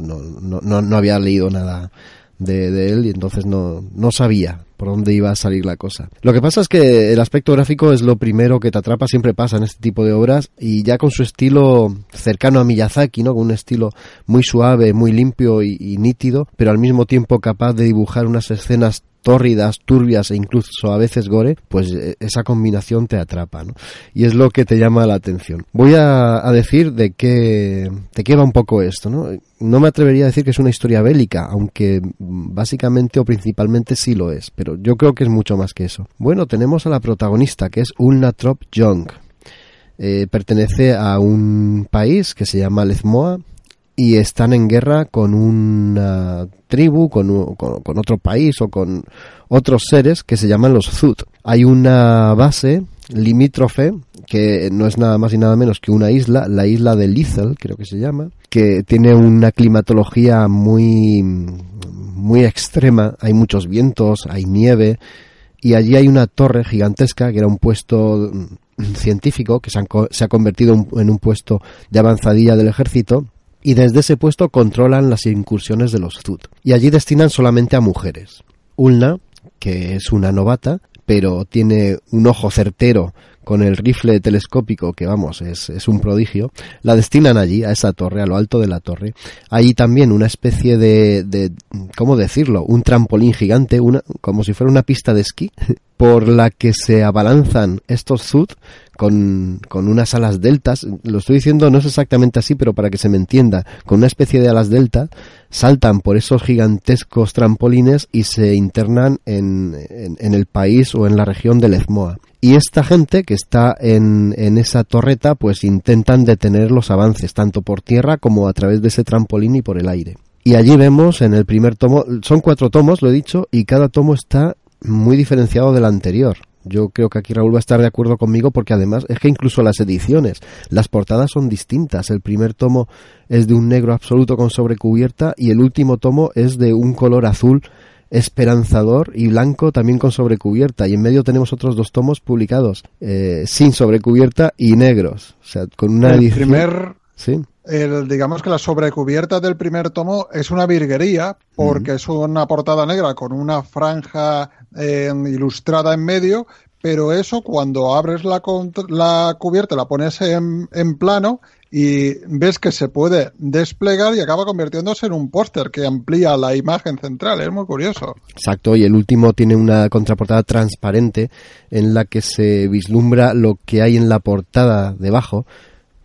[0.03, 1.91] no, no, no, había leído nada
[2.39, 6.09] de, él y entonces no, no sabía por dónde iba a salir la cosa.
[6.21, 9.34] Lo que pasa es que el aspecto gráfico es lo primero que te atrapa, siempre
[9.34, 13.34] pasa en este tipo de obras y ya con su estilo cercano a Miyazaki, ¿no?
[13.34, 13.89] Con un estilo
[14.25, 19.03] muy suave, muy limpio y nítido, pero al mismo tiempo capaz de dibujar unas escenas
[19.24, 23.74] tórridas, turbias e incluso a veces gore, pues eh, esa combinación te atrapa, ¿no?
[24.14, 25.66] Y es lo que te llama la atención.
[25.72, 29.30] Voy a, decir de qué, de qué va un poco esto, ¿no?
[29.60, 34.14] No me atrevería a decir que es una historia bélica, aunque básicamente o principalmente sí
[34.14, 36.08] lo es, pero yo creo que es mucho más que eso.
[36.18, 39.08] Bueno, tenemos a la protagonista, que es Ulna Trop Young.
[39.98, 43.40] Eh, pertenece a un país que se llama Lezmoa,
[43.95, 49.03] y están en guerra con una tribu, con, con, otro país o con
[49.49, 51.24] otros seres que se llaman los Zut.
[51.44, 53.94] Hay una base limítrofe
[54.26, 57.56] que no es nada más y nada menos que una isla, la isla de Lethal,
[57.60, 64.45] creo que se llama, que tiene una climatología muy muy extrema, hay muchos vientos, hay
[64.45, 64.98] nieve
[65.61, 68.32] y allí hay una torre gigantesca que era un puesto
[68.95, 69.80] científico que se,
[70.10, 73.26] se ha convertido en un puesto de avanzadilla del ejército
[73.64, 76.48] y desde ese puesto controlan las incursiones de los Zut.
[76.64, 78.44] Y allí destinan solamente a mujeres.
[78.76, 79.18] Ulna,
[79.60, 83.14] que es una novata, pero tiene un ojo certero
[83.44, 87.91] con el rifle telescópico, que vamos, es, es, un prodigio, la destinan allí, a esa
[87.91, 89.14] torre, a lo alto de la torre.
[89.49, 91.52] Hay también una especie de, de
[91.98, 92.64] ¿cómo decirlo?
[92.64, 95.52] Un trampolín gigante, una, como si fuera una pista de esquí,
[96.03, 98.49] por la que se abalanzan estos Zud
[98.97, 100.85] con, con, unas alas deltas.
[101.03, 104.07] Lo estoy diciendo no es exactamente así, pero para que se me entienda, con una
[104.07, 105.07] especie de alas delta,
[105.49, 111.23] saltan por esos gigantescos trampolines y se internan en, en, el país o en la
[111.23, 112.19] región de Lezmoa.
[112.41, 117.61] Y esta gente que está en, en esa torreta, pues intentan detener los avances, tanto
[117.61, 120.17] por tierra como a través de ese trampolín y por el aire.
[120.43, 123.88] Y allí vemos en el primer tomo, son cuatro tomos, lo he dicho, y cada
[123.88, 126.38] tomo está muy diferenciado del anterior.
[126.65, 129.27] Yo creo que aquí Raúl va a estar de acuerdo conmigo porque además es que
[129.27, 130.39] incluso las ediciones,
[130.69, 132.10] las portadas son distintas.
[132.10, 132.88] El primer tomo
[133.27, 137.26] es de un negro absoluto con sobrecubierta y el último tomo es de un color
[137.26, 137.61] azul
[138.10, 143.45] esperanzador y blanco también con sobrecubierta y en medio tenemos otros dos tomos publicados eh,
[143.47, 148.57] sin sobrecubierta y negros o sea con una el primer sí el, digamos que la
[148.57, 154.49] sobrecubierta del primer tomo es una virguería porque es una portada negra con una franja
[154.76, 156.48] eh, ilustrada en medio,
[156.81, 158.41] pero eso cuando abres la,
[158.90, 161.40] la cubierta, la pones en, en, plano
[161.72, 166.56] y ves que se puede desplegar y acaba convirtiéndose en un póster que amplía la
[166.56, 167.40] imagen central.
[167.40, 168.15] Es muy curioso.
[168.30, 171.31] Exacto, y el último tiene una contraportada transparente
[171.72, 175.45] en la que se vislumbra lo que hay en la portada debajo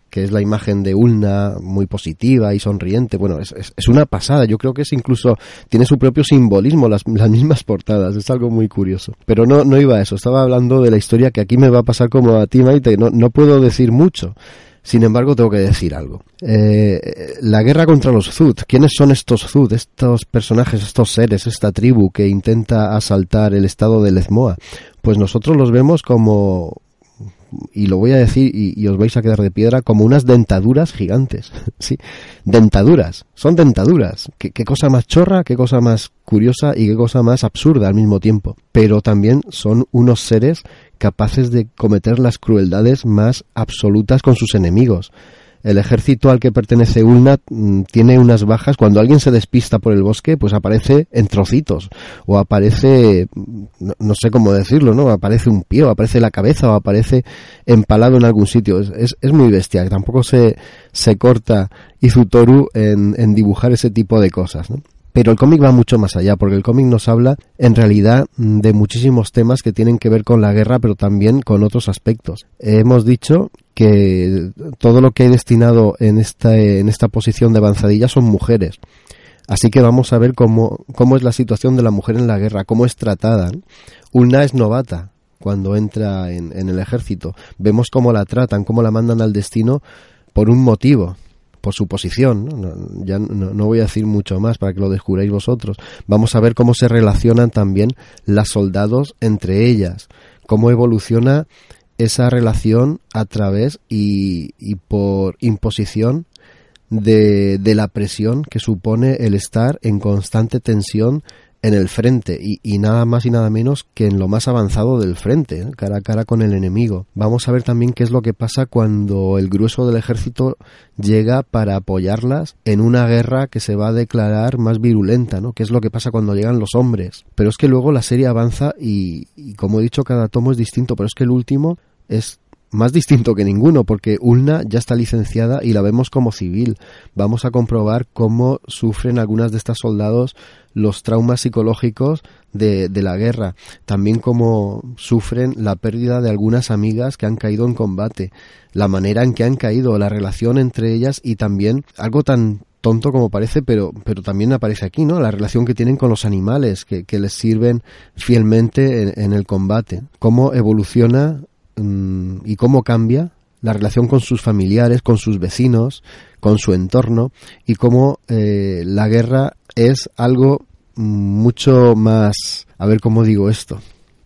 [0.09, 3.17] que es la imagen de Ulna muy positiva y sonriente.
[3.17, 4.45] Bueno, es, es, una pasada.
[4.45, 5.37] Yo creo que es incluso,
[5.69, 8.15] tiene su propio simbolismo las, las, mismas portadas.
[8.15, 9.13] Es algo muy curioso.
[9.25, 10.15] Pero no, no iba a eso.
[10.15, 12.97] Estaba hablando de la historia que aquí me va a pasar como a ti, Maite.
[12.97, 14.35] No, no puedo decir mucho.
[14.81, 16.23] Sin embargo, tengo que decir algo.
[16.41, 16.99] Eh,
[17.41, 18.55] la guerra contra los Zud.
[18.67, 19.73] ¿Quiénes son estos Zud?
[19.73, 24.55] Estos personajes, estos seres, esta tribu que intenta asaltar el estado de Lezmoa.
[25.01, 26.81] Pues nosotros los vemos como
[27.73, 30.93] y lo voy a decir y, os vais a quedar de piedra, como unas dentaduras
[30.93, 31.51] gigantes.
[31.79, 31.97] sí,
[32.45, 34.31] dentaduras, son dentaduras.
[34.37, 37.95] ¿Qué, qué cosa más chorra, qué cosa más curiosa y qué cosa más absurda al
[37.95, 38.55] mismo tiempo.
[38.71, 40.63] Pero también son unos seres
[40.97, 45.11] capaces de cometer las crueldades más absolutas con sus enemigos
[45.63, 48.77] el ejército al que pertenece Ulna mm, tiene unas bajas.
[48.77, 51.89] Cuando alguien se despista por el bosque, pues aparece en trocitos.
[52.25, 53.63] O aparece, mm,
[53.99, 55.09] no, sé cómo decirlo, ¿no?
[55.09, 57.23] Aparece un pie, aparece la cabeza, o aparece
[57.65, 58.79] empalado en algún sitio.
[58.79, 59.87] Es, es, muy bestia.
[59.89, 60.57] Tampoco se,
[60.91, 61.69] se corta
[61.99, 64.81] Izutoru en, en dibujar ese tipo de cosas, ¿no?
[65.11, 68.73] Pero el cómic va mucho más allá, porque el cómic nos habla en realidad de
[68.73, 72.45] muchísimos temas que tienen que ver con la guerra, pero también con otros aspectos.
[72.59, 78.09] Hemos dicho que todo lo que hay destinado en esta, en esta posición de avanzadilla
[78.09, 78.75] son mujeres.
[79.47, 82.37] Así que vamos a ver cómo, cómo es la situación de la mujer en la
[82.37, 83.49] guerra, cómo es tratada.
[84.11, 87.35] Una es novata cuando entra en, el ejército.
[87.57, 89.81] Vemos cómo la tratan, cómo la mandan al destino
[90.33, 91.15] por un motivo
[91.61, 92.49] por su posición.
[92.49, 93.05] ¿no?
[93.05, 95.77] ya no, voy a decir mucho más para que lo descubráis vosotros.
[96.05, 97.91] Vamos a ver cómo se relacionan también
[98.25, 100.09] las soldados entre ellas,
[100.47, 101.47] cómo evoluciona
[101.99, 104.53] esa relación a través y,
[104.87, 106.25] por imposición
[106.89, 111.23] de, de, la presión que supone el estar en constante tensión
[111.61, 115.15] en el frente y, nada más y nada menos que en lo más avanzado del
[115.15, 115.71] frente, ¿eh?
[115.75, 117.05] cara a cara con el enemigo.
[117.15, 120.57] Vamos a ver también qué es lo que pasa cuando el grueso del ejército
[120.97, 125.53] llega para apoyarlas en una guerra que se va a declarar más virulenta, ¿no?
[125.53, 127.25] ¿Qué es lo que pasa cuando llegan los hombres?
[127.35, 130.95] Pero es que luego la serie avanza y como he dicho, cada tomo es distinto,
[130.95, 131.77] pero es que el último
[132.09, 132.39] es
[132.71, 136.77] más distinto que ninguno, porque Ulna ya está licenciada y la vemos como civil.
[137.15, 140.35] Vamos a comprobar cómo sufren algunas de estas soldados
[140.73, 142.21] los traumas psicológicos
[142.53, 143.55] de, de, la guerra,
[143.85, 148.31] también cómo sufren la pérdida de algunas amigas que han caído en combate,
[148.71, 153.11] la manera en que han caído, la relación entre ellas y también algo tan tonto
[153.11, 155.19] como parece, pero, pero también aparece aquí, ¿no?
[155.19, 157.81] La relación que tienen con los animales que, que les sirven
[158.15, 160.03] fielmente en, en el combate.
[160.19, 161.41] Cómo evoluciona
[161.79, 163.31] Mm, y cómo cambia
[163.61, 166.03] la relación con sus familiares, con sus vecinos,
[166.41, 167.31] con su entorno
[167.65, 170.65] y cómo eh, la guerra es algo
[170.95, 173.79] mucho más, a ver cómo digo esto,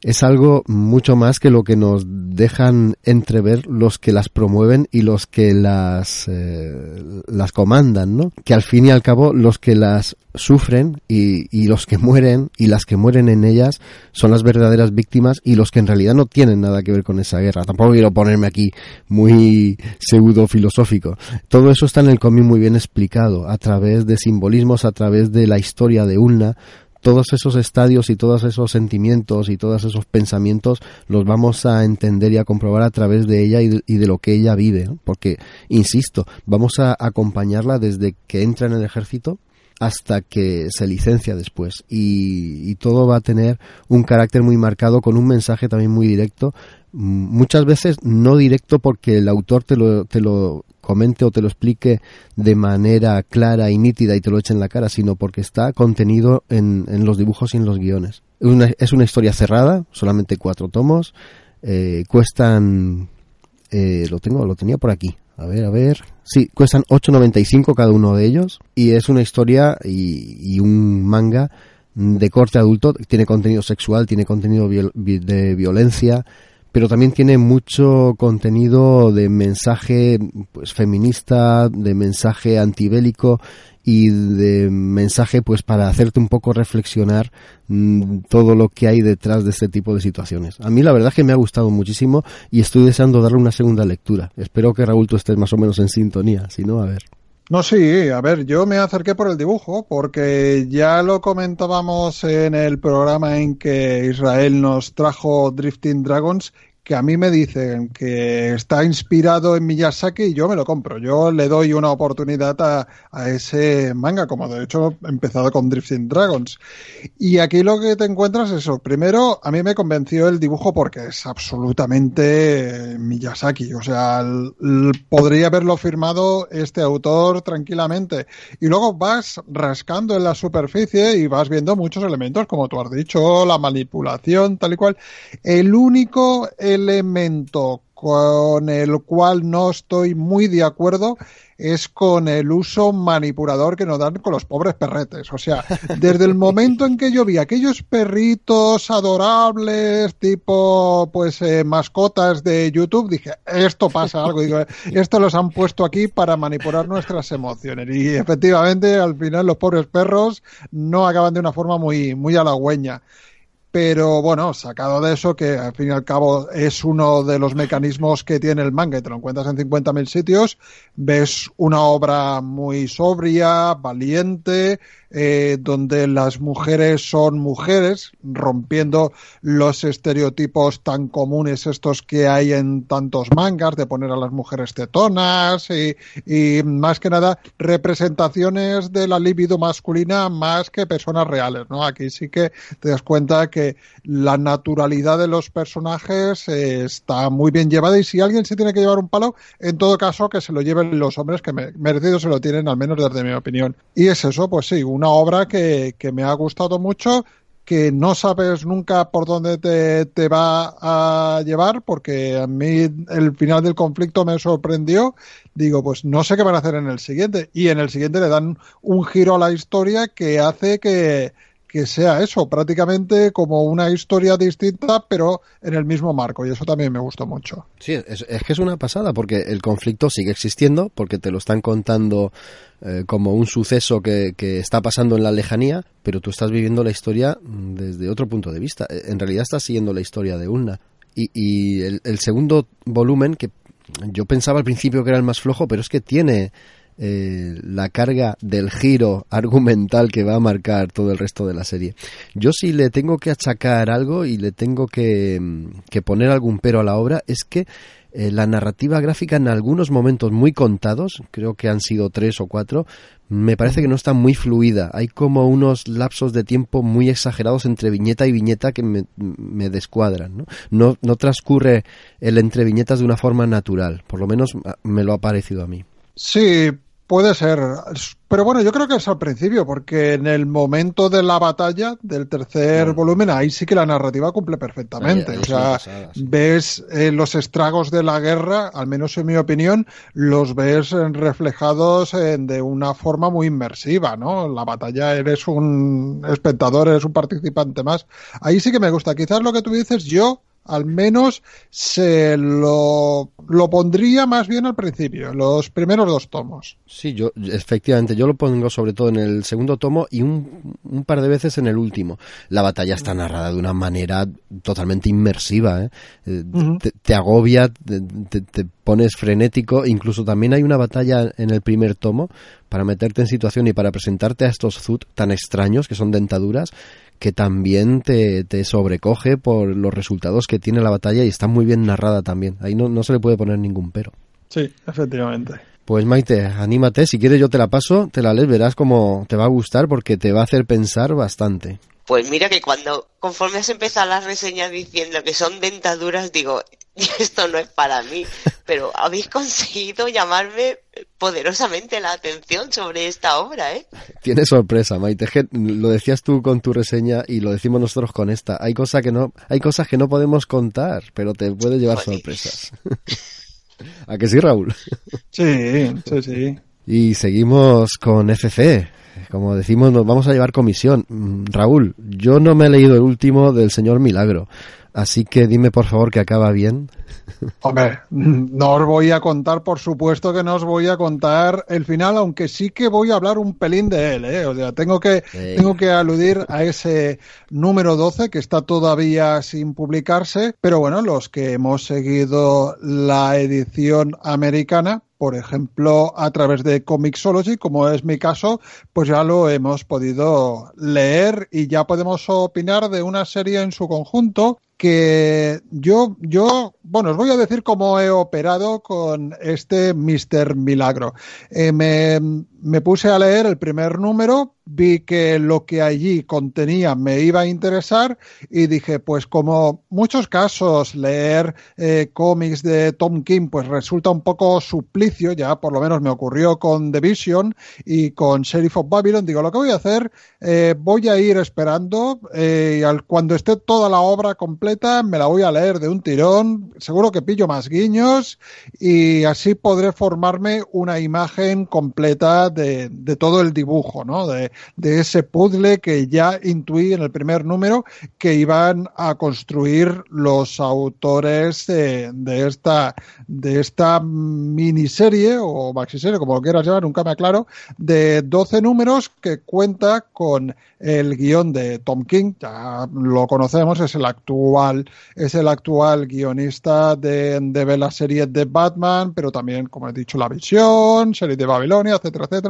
[0.03, 5.01] es algo mucho más que lo que nos dejan entrever los que las promueven y
[5.01, 8.33] los que las, eh, las comandan, ¿no?
[8.43, 12.49] Que al fin y al cabo los que las sufren y, y, los que mueren
[12.57, 13.79] y las que mueren en ellas
[14.13, 17.19] son las verdaderas víctimas y los que en realidad no tienen nada que ver con
[17.19, 17.63] esa guerra.
[17.63, 18.71] Tampoco quiero ponerme aquí
[19.07, 21.17] muy pseudo filosófico.
[21.47, 25.31] Todo eso está en el cómic muy bien explicado a través de simbolismos, a través
[25.31, 26.57] de la historia de Ulna,
[27.03, 32.31] todos esos estadios y todos esos sentimientos y todos esos pensamientos los vamos a entender
[32.31, 36.25] y a comprobar a través de ella y de, lo que ella vive, porque, insisto,
[36.45, 39.37] vamos a acompañarla desde que entra en el ejército
[39.79, 41.83] hasta que se licencia después.
[41.89, 46.53] Y, todo va a tener un carácter muy marcado con un mensaje también muy directo.
[46.91, 51.47] Muchas veces no directo porque el autor te lo, te lo comente o te lo
[51.47, 52.01] explique
[52.35, 55.71] de manera clara y nítida y te lo eche en la cara, sino porque está
[55.71, 58.23] contenido en, los dibujos y en los guiones.
[58.39, 61.13] es una historia cerrada, solamente cuatro tomos,
[61.61, 63.07] eh, cuestan,
[63.71, 65.99] eh, lo tengo, lo tenía por aquí, a ver, a ver.
[66.23, 71.51] Sí, cuestan 8.95 cada uno de ellos y es una historia y, un manga
[71.95, 72.93] de corte adulto.
[72.93, 76.25] Tiene contenido sexual, tiene contenido de violencia,
[76.73, 80.17] pero también tiene mucho contenido de mensaje
[80.51, 83.39] pues feminista, de mensaje antibélico
[83.83, 87.31] y de mensaje pues para hacerte un poco reflexionar
[87.67, 90.59] mm, todo lo que hay detrás de este tipo de situaciones.
[90.61, 93.51] A mí la verdad es que me ha gustado muchísimo y estoy deseando darle una
[93.51, 94.31] segunda lectura.
[94.35, 97.03] Espero que Raúl tú estés más o menos en sintonía, si no, a ver.
[97.49, 102.55] No, sí, a ver, yo me acerqué por el dibujo, porque ya lo comentábamos en
[102.55, 106.53] el programa en que Israel nos trajo Drifting Dragons
[106.83, 110.97] que a mí me dicen que está inspirado en Miyazaki y yo me lo compro.
[110.97, 116.09] Yo le doy una oportunidad a, ese manga, como de hecho he empezado con Drifting
[116.09, 116.59] Dragons.
[117.17, 118.79] Y aquí lo que te encuentras es eso.
[118.79, 123.73] Primero, a mí me convenció el dibujo porque es absolutamente Miyazaki.
[123.73, 124.21] O sea,
[125.07, 128.27] podría haberlo firmado este autor tranquilamente.
[128.59, 132.91] Y luego vas rascando en la superficie y vas viendo muchos elementos, como tú has
[132.91, 134.97] dicho, la manipulación, tal y cual.
[135.43, 141.17] El único elemento con el cual no estoy muy de acuerdo
[141.57, 145.31] es con el uso manipulador que nos dan con los pobres perretes.
[145.31, 145.63] O sea,
[145.99, 152.69] desde el momento en que yo vi aquellos perritos adorables, tipo, pues, eh, mascotas de
[152.71, 154.41] YouTube, dije, esto pasa algo.
[154.41, 154.59] Digo,
[154.91, 157.87] esto los han puesto aquí para manipular nuestras emociones.
[157.95, 163.01] Y efectivamente, al final, los pobres perros no acaban de una forma muy, muy halagüeña.
[163.73, 167.55] Pero bueno, sacado de eso, que al fin y al cabo es uno de los
[167.55, 170.59] mecanismos que tiene el manga y te lo encuentras en 50.000 sitios,
[170.95, 174.79] ves una obra muy sobria, valiente,
[175.13, 182.85] eh, donde las mujeres son mujeres, rompiendo los estereotipos tan comunes estos que hay en
[182.85, 185.95] tantos mangas, de poner a las mujeres tetonas y,
[186.25, 191.83] y más que nada representaciones de la libido masculina más que personas reales, ¿no?
[191.83, 197.51] Aquí sí que te das cuenta que la naturalidad de los personajes eh, está muy
[197.51, 200.41] bien llevada y si alguien se tiene que llevar un palo, en todo caso que
[200.41, 203.75] se lo lleven los hombres que merecido se lo tienen, al menos desde mi opinión.
[203.95, 207.25] Y es eso, pues sí, una obra que, que me ha gustado mucho,
[207.65, 213.35] que no sabes nunca por dónde te, te, va a llevar, porque a mí el
[213.37, 215.15] final del conflicto me sorprendió.
[215.55, 217.49] Digo, pues no sé qué van a hacer en el siguiente.
[217.53, 221.33] Y en el siguiente le dan un giro a la historia que hace que,
[221.73, 226.65] que sea eso, prácticamente como una historia distinta, pero en el mismo marco, y eso
[226.65, 227.65] también me gustó mucho.
[227.79, 231.61] Sí, es, que es una pasada, porque el conflicto sigue existiendo, porque te lo están
[231.61, 232.31] contando
[232.81, 236.83] eh, como un suceso que, que, está pasando en la lejanía, pero tú estás viviendo
[236.83, 238.85] la historia desde otro punto de vista.
[238.87, 240.79] Eh, en realidad estás siguiendo la historia de una.
[241.15, 243.49] Y, y el, el segundo volumen, que
[244.11, 246.51] yo pensaba al principio que era el más flojo, pero es que tiene
[246.97, 251.63] eh, la carga del giro argumental que va a marcar todo el resto de la
[251.63, 251.95] serie.
[252.33, 255.39] Yo si le tengo que achacar algo y le tengo que,
[255.89, 257.65] que poner algún pero a la obra es que
[258.15, 262.45] eh, la narrativa gráfica en algunos momentos muy contados, creo que han sido tres o
[262.45, 262.85] cuatro,
[263.27, 264.91] me parece que no está muy fluida.
[264.93, 269.71] Hay como unos lapsos de tiempo muy exagerados entre viñeta y viñeta que me, me
[269.71, 270.37] descuadran.
[270.37, 270.45] ¿no?
[270.69, 271.83] No, no transcurre
[272.19, 274.51] el entre viñetas de una forma natural, por lo menos
[274.83, 275.83] me lo ha parecido a mí.
[276.15, 276.71] Sí,
[277.07, 277.59] puede ser.
[278.27, 281.95] Pero bueno, yo creo que es al principio, porque en el momento de la batalla
[282.01, 285.37] del tercer volumen, ahí sí que la narrativa cumple perfectamente.
[285.37, 285.79] o sea,
[286.15, 292.11] ves eh, los estragos de la guerra, al menos en mi opinión, los ves reflejados
[292.13, 294.47] de una forma muy inmersiva, ¿no?
[294.47, 298.07] La batalla eres un espectador, eres un participante más.
[298.41, 299.13] Ahí sí que me gusta.
[299.13, 304.75] Quizás lo que tú dices, yo al menos se lo, lo pondría más bien al
[304.75, 306.77] principio, los primeros dos tomos.
[306.85, 311.03] Sí, yo efectivamente, yo lo pongo sobre todo en el segundo tomo y un, un
[311.03, 312.17] par de veces en el último.
[312.49, 314.27] La batalla está narrada de una manera
[314.61, 315.89] totalmente inmersiva, ¿eh?
[316.25, 316.43] eh
[317.01, 322.29] te, agobia, te, te, pones frenético, incluso también hay una batalla en el primer tomo
[322.69, 326.71] para meterte en situación y para presentarte a estos Zut tan extraños que son dentaduras
[327.19, 331.63] que también te, te, sobrecoge por los resultados que tiene la batalla y está muy
[331.63, 332.57] bien narrada también.
[332.59, 334.11] Ahí no, no se le puede poner ningún pero.
[334.49, 335.53] Sí, efectivamente.
[335.85, 339.35] Pues Maite, anímate, si quieres yo te la paso, te la lees, verás cómo te
[339.35, 341.79] va a gustar porque te va a hacer pensar bastante.
[342.05, 346.61] Pues mira que cuando, conforme has empezado las reseñas diciendo que son dentaduras, digo,
[347.19, 348.25] esto no es para mí,
[348.65, 350.79] pero habéis conseguido llamarme
[351.17, 353.87] poderosamente la atención sobre esta obra, ¿eh?
[354.21, 355.27] Tiene sorpresa, Maite.
[355.51, 358.57] Lo decías tú con tu reseña y lo decimos nosotros con esta.
[358.59, 362.71] Hay cosas que no, hay cosas que no podemos contar, pero te puede llevar sorpresas.
[364.07, 364.73] ¿A que sí, Raúl?
[365.31, 366.59] Sí, sí, sí.
[366.85, 368.89] Y seguimos con FC.
[369.29, 371.05] Como decimos, nos vamos a llevar comisión.
[371.07, 374.47] Mm, Raúl, yo no me he leído el último del señor Milagro,
[374.93, 376.89] así que dime por favor que acaba bien.
[377.61, 381.85] Hombre, no os voy a contar, por supuesto que no os voy a contar el
[381.85, 384.45] final, aunque sí que voy a hablar un pelín de él, ¿eh?
[384.45, 387.19] O sea, tengo que, tengo que aludir a ese
[387.49, 394.15] número 12 que está todavía sin publicarse, pero bueno, los que hemos seguido la edición
[394.23, 398.59] americana, por ejemplo, a través de Comixology, como es mi caso,
[398.91, 403.87] pues ya lo hemos podido leer y ya podemos opinar de una serie en su
[403.87, 410.55] conjunto que yo, yo, bueno, os voy a decir cómo he operado con este Mr.
[410.57, 411.13] Milagro.
[411.49, 412.19] Eh, me,
[412.63, 417.41] me puse a leer el primer número, vi que lo que allí contenía me iba
[417.41, 418.17] a interesar
[418.49, 424.21] y dije, pues como muchos casos leer eh, cómics de Tom King pues resulta un
[424.21, 427.53] poco suplicio, ya por lo menos me ocurrió con The Vision
[427.83, 430.09] y con Sheriff of Babylon, digo, lo que voy a hacer,
[430.39, 435.17] eh, voy a ir esperando eh, y al, cuando esté toda la obra completa me
[435.17, 438.39] la voy a leer de un tirón, seguro que pillo más guiños
[438.79, 444.27] y así podré formarme una imagen completa de, todo el dibujo, ¿no?
[444.27, 447.85] De, de, ese puzzle que ya intuí en el primer número
[448.17, 452.95] que iban a construir los autores de, de esta,
[453.27, 457.47] de esta miniserie o maxiserie, como lo quieras llamar, nunca me aclaro,
[457.77, 463.95] de 12 números que cuenta con el guion de Tom King, ya lo conocemos, es
[463.95, 469.87] el actual, es el actual guionista de, de la serie de Batman, pero también, como
[469.87, 472.42] he dicho, La Visión, serie de Babilonia, etcétera, etcétera.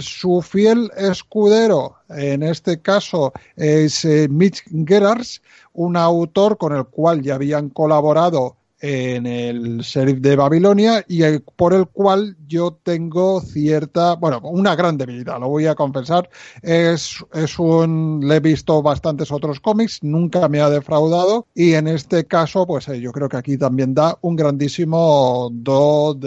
[0.00, 5.42] Su fiel escudero, en este caso, es eh, Mitch Gerards,
[5.72, 11.22] un autor con el cual ya habían colaborado en el sheriff de Babilonia y
[11.56, 16.30] por el cual yo tengo cierta, bueno, una gran debilidad, lo voy a confesar.
[16.62, 21.88] Es, es un, le he visto bastantes otros cómics, nunca me ha defraudado y en
[21.88, 26.20] este caso, pues eh, yo creo que aquí también da un grandísimo don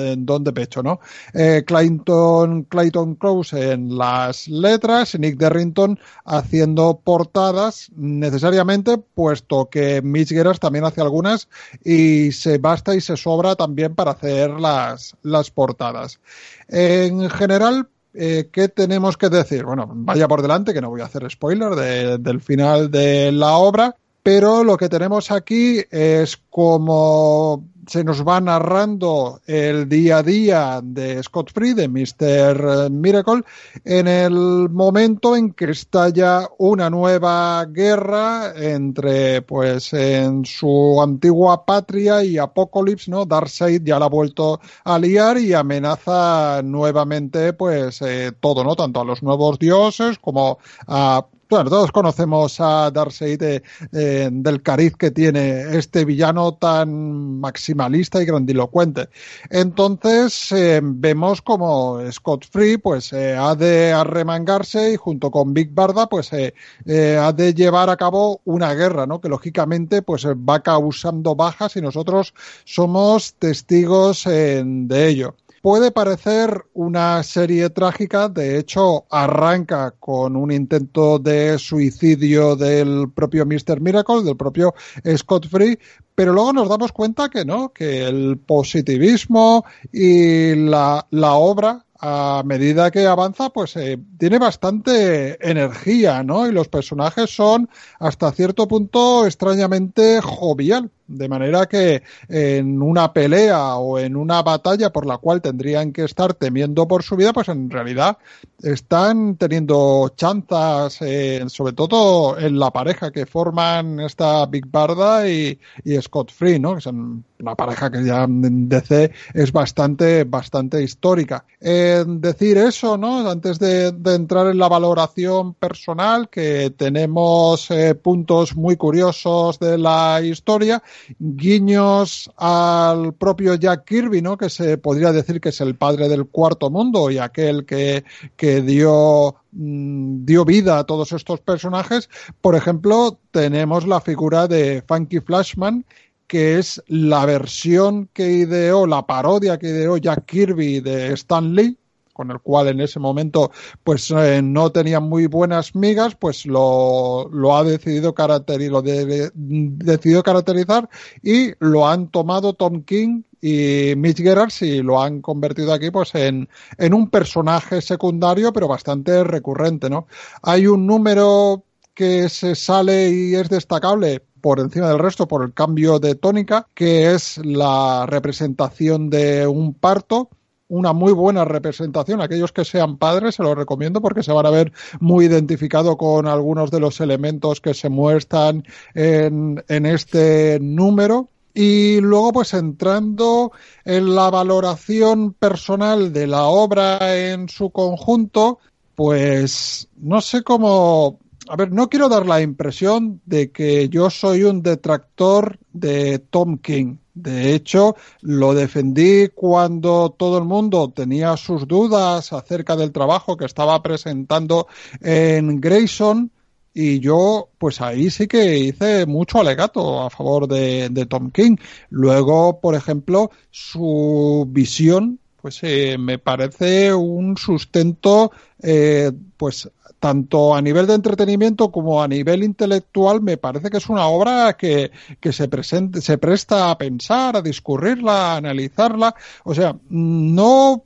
[0.44, 1.00] de pecho, ¿no?
[1.34, 10.30] Eh, Clayton, Clayton Close en las letras, Nick Derrington haciendo portadas necesariamente, puesto que Mitch
[10.30, 11.48] Geras también hace algunas
[11.84, 16.20] y se basta y se sobra también para hacer las, las portadas.
[16.68, 19.64] En general, eh, ¿qué tenemos que decir?
[19.64, 23.54] Bueno, vaya por delante, que no voy a hacer spoiler de, del final de la
[23.58, 30.24] obra, pero lo que tenemos aquí es como se nos va narrando el día a
[30.24, 32.90] día de Scott Free, de Mr.
[32.90, 33.42] Miracle,
[33.84, 42.24] en el momento en que estalla una nueva guerra entre, pues, en su antigua patria
[42.24, 43.26] y Apocalypse, ¿no?
[43.26, 48.76] Darkseid ya la ha vuelto a liar y amenaza nuevamente, pues, eh, todo, ¿no?
[48.76, 54.96] Tanto a los nuevos dioses como a bueno, todos conocemos a Darkseid eh, del cariz
[54.96, 59.10] que tiene este villano tan maximalista y grandilocuente.
[59.50, 65.74] Entonces eh, vemos como Scott Free pues eh, ha de arremangarse y junto con Big
[65.74, 69.20] Barda pues ha de llevar a cabo una guerra, ¿no?
[69.20, 72.34] Que lógicamente pues va causando bajas y nosotros
[72.64, 75.36] somos testigos de ello.
[75.62, 83.46] Puede parecer una serie trágica, de hecho arranca con un intento de suicidio del propio
[83.46, 83.80] Mr.
[83.80, 84.74] Miracle, del propio
[85.16, 85.78] Scott Free,
[86.16, 89.64] pero luego nos damos cuenta que no, que el positivismo
[89.94, 96.48] y la, la obra a medida que avanza, pues eh, tiene bastante energía, ¿no?
[96.48, 97.70] Y los personajes son
[98.00, 100.90] hasta cierto punto extrañamente jovial.
[101.08, 106.06] De manera que en una pelea o en una batalla por la cual tendrían que
[106.06, 108.18] estar temiendo por su vida, pues en realidad
[108.64, 115.60] están teniendo chanzas, eh, sobre todo en la pareja que forman esta Big Barda y,
[116.02, 116.76] Scott Free, ¿no?
[116.76, 121.44] Que son una pareja que ya en DC es bastante, bastante histórica.
[121.60, 123.30] Eh, de decir eso, ¿no?
[123.30, 130.22] Antes de, entrar en la valoración personal, que tenemos eh, puntos muy curiosos de la
[130.22, 130.82] historia,
[131.20, 134.38] guiños al propio Jack Kirby, ¿no?
[134.38, 138.04] Que se podría decir que es el padre del cuarto mundo y aquel que,
[138.36, 142.10] que dio mm, dio vida a todos estos personajes.
[142.42, 145.86] Por ejemplo, tenemos la figura de Funky Flashman,
[146.32, 151.78] que es la versión que ideó, la parodia que ideó Jack Kirby de Stan Lee,
[152.22, 153.50] con el cual en ese momento
[153.84, 160.88] pues eh, no tenía muy buenas migas, pues lo, ha decidido, caracterizar, lo caracterizar
[161.24, 166.14] y lo han tomado Tom King y Mitch Gerards y lo han convertido aquí pues
[166.14, 170.06] en, en un personaje secundario pero bastante recurrente, ¿no?
[170.44, 171.64] Hay un número
[171.96, 176.68] que se sale y es destacable por encima del resto por el cambio de tónica,
[176.76, 180.30] que es la representación de un parto
[180.72, 182.22] una muy buena representación.
[182.22, 184.72] Aquellos que sean padres se lo recomiendo porque se van a ver
[185.02, 191.28] muy identificado con algunos de los elementos que se muestran en, en este número.
[191.54, 193.52] Y luego, pues entrando
[193.84, 198.60] en la valoración personal de la obra en su conjunto,
[198.96, 201.20] pues no sé cómo
[201.50, 206.58] a ver, no quiero dar la impresión de que yo soy un detractor de Tom
[206.60, 206.98] King.
[207.14, 213.46] De hecho, lo defendí cuando todo el mundo tenía sus dudas acerca del trabajo que
[213.46, 214.68] estaba presentando
[215.02, 216.32] en Grayson.
[216.74, 221.58] Y yo, pues ahí sí que hice mucho alegato a favor de, Tom King.
[221.90, 228.32] Luego, por ejemplo, su visión, pues eh, me parece un sustento,
[228.62, 229.70] eh, pues
[230.02, 234.58] tanto a nivel de entretenimiento como a nivel intelectual, me parece que es una obra
[234.58, 239.14] que, que se, presente, se presta a pensar, a discurrirla, a analizarla.
[239.44, 240.86] O sea, no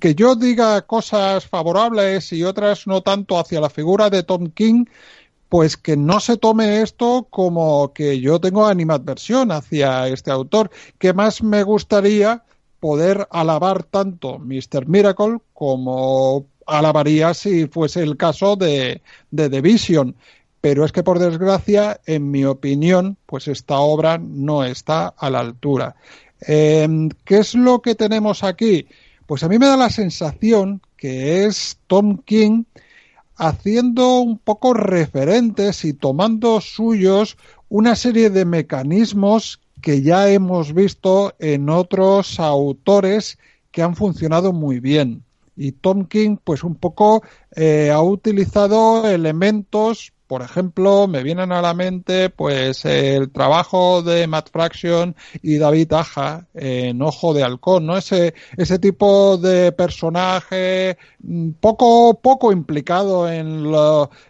[0.00, 4.84] que yo diga cosas favorables y otras no tanto hacia la figura de Tom King,
[5.48, 11.14] pues que no se tome esto como que yo tengo animadversión hacia este autor, que
[11.14, 12.44] más me gustaría
[12.80, 14.86] poder alabar tanto Mr.
[14.86, 20.16] Miracle como alabaría si fuese el caso de, de The Vision.
[20.60, 25.40] Pero es que, por desgracia, en mi opinión, pues esta obra no está a la
[25.40, 25.94] altura.
[26.40, 28.86] Em, ¿Qué es lo que tenemos aquí?
[29.26, 32.64] Pues a mí me da la sensación que es Tom King
[33.36, 37.36] haciendo un poco referentes y tomando suyos
[37.68, 43.38] una serie de mecanismos que ya hemos visto en otros autores
[43.70, 45.25] que han funcionado muy bien.
[45.56, 47.22] Y Tom King, pues un poco
[47.54, 54.26] eh, ha utilizado elementos, por ejemplo, me vienen a la mente pues el trabajo de
[54.26, 57.96] Matt Fraction y David Aja en Ojo de Halcón, ¿no?
[57.96, 63.72] Ese, ese tipo de personaje mm, poco, poco implicado en,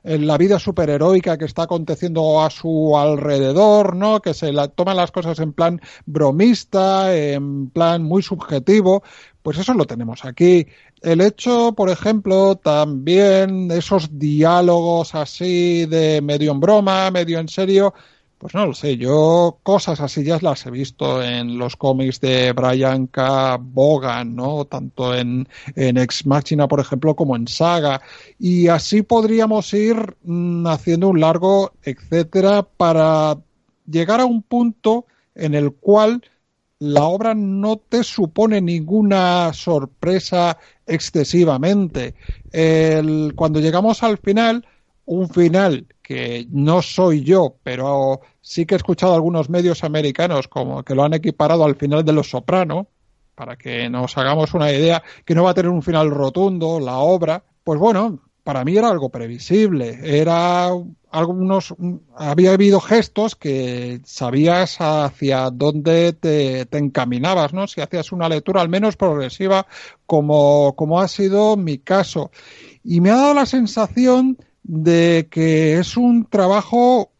[0.04, 4.20] en la vida superheroica que está aconteciendo a su alrededor, ¿no?
[4.20, 9.02] Que se la, toma las cosas en plan bromista, en plan muy subjetivo,
[9.46, 10.66] pues eso lo tenemos aquí.
[11.02, 17.94] El hecho, por ejemplo, también esos diálogos así de medio en broma, medio en serio,
[18.38, 22.50] pues no lo sé, yo cosas así ya las he visto en los cómics de
[22.54, 23.56] Brian K.
[23.60, 24.64] Bogan, ¿no?
[24.64, 28.02] Tanto en, en Ex Machina, por ejemplo, como en Saga.
[28.40, 33.38] Y así podríamos ir mm, haciendo un largo, etcétera, para
[33.88, 35.06] llegar a un punto
[35.36, 36.20] en el cual
[36.78, 42.14] la obra no te supone ninguna sorpresa excesivamente.
[43.34, 44.66] cuando llegamos al final,
[45.06, 50.82] un final que no soy yo, pero sí que he escuchado algunos medios americanos como
[50.82, 52.88] que lo han equiparado al final de Los Soprano,
[53.34, 56.98] para que nos hagamos una idea que no va a tener un final rotundo la
[56.98, 59.98] obra, pues bueno, para mí era algo previsible.
[60.02, 60.70] Era
[61.16, 61.74] algunos,
[62.14, 67.66] había habido gestos que sabías hacia dónde te, encaminabas, ¿no?
[67.66, 69.66] Si hacías una lectura al menos progresiva,
[70.04, 72.30] como, como ha sido mi caso.
[72.84, 77.12] Y me ha dado la sensación de que es un trabajo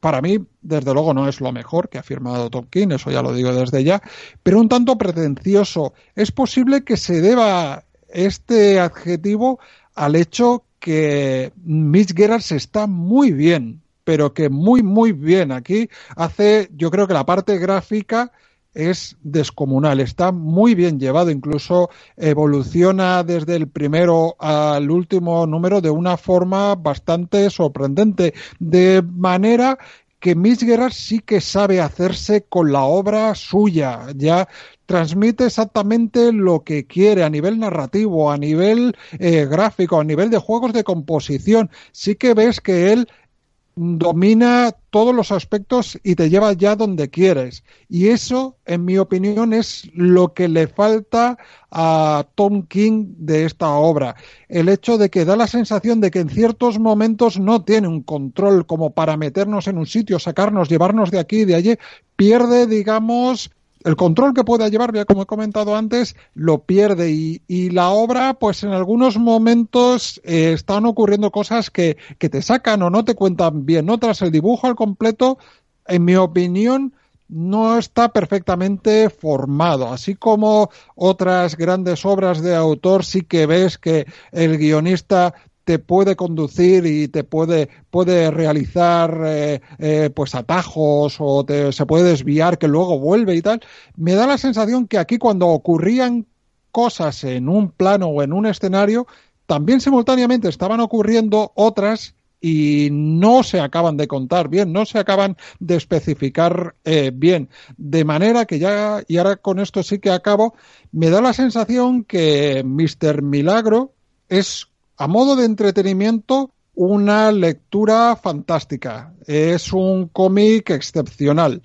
[0.00, 3.34] para mí, desde luego, no es lo mejor que ha firmado Tolkien, eso ya lo
[3.34, 4.02] digo desde ya,
[4.42, 5.92] pero un tanto pretencioso.
[6.16, 9.60] Es posible que se deba este adjetivo
[9.94, 12.12] al hecho que Mitch
[12.50, 15.52] está muy bien, pero que muy, muy bien.
[15.52, 18.32] Aquí hace, yo creo que la parte gráfica
[18.74, 25.90] es descomunal, está muy bien llevado, incluso evoluciona desde el primero al último número de
[25.90, 29.78] una forma bastante sorprendente, de manera
[30.18, 34.06] que Mitch Gerard sí que sabe hacerse con la obra suya.
[34.16, 34.48] Ya
[34.92, 40.36] transmite exactamente lo que quiere a nivel narrativo, a nivel eh, gráfico, a nivel de
[40.36, 41.70] juegos de composición.
[41.92, 43.08] Sí que ves que él
[43.74, 47.64] domina todos los aspectos y te lleva ya donde quieres.
[47.88, 51.38] Y eso, en mi opinión, es lo que le falta
[51.70, 54.14] a Tom King de esta obra.
[54.50, 58.02] El hecho de que da la sensación de que en ciertos momentos no tiene un
[58.02, 61.78] control como para meternos en un sitio, sacarnos, llevarnos de aquí y de allí.
[62.14, 63.50] Pierde, digamos,
[63.84, 68.34] el control que pueda llevar, ya como he comentado antes, lo pierde y, la obra,
[68.34, 73.14] pues en algunos momentos eh, están ocurriendo cosas que, que, te sacan o no te
[73.14, 73.88] cuentan bien.
[73.90, 75.38] Otras, el dibujo al completo,
[75.86, 76.92] en mi opinión,
[77.28, 79.88] no está perfectamente formado.
[79.90, 86.16] Así como otras grandes obras de autor, sí que ves que el guionista te puede
[86.16, 92.68] conducir y te puede, puede realizar eh, eh, pues atajos o se puede desviar que
[92.68, 93.60] luego vuelve y tal.
[93.96, 96.26] Me da la sensación que aquí cuando ocurrían
[96.70, 99.06] cosas en un plano o en un escenario,
[99.46, 105.36] también simultáneamente estaban ocurriendo otras y no se acaban de contar bien, no se acaban
[105.60, 107.48] de especificar eh, bien.
[107.76, 110.54] De manera que ya, y ahora con esto sí que acabo,
[110.90, 113.22] me da la sensación que Mr.
[113.22, 113.92] Milagro
[114.28, 114.71] es
[115.02, 119.12] a modo de entretenimiento, una lectura fantástica.
[119.26, 121.60] Es un cómic excepcional,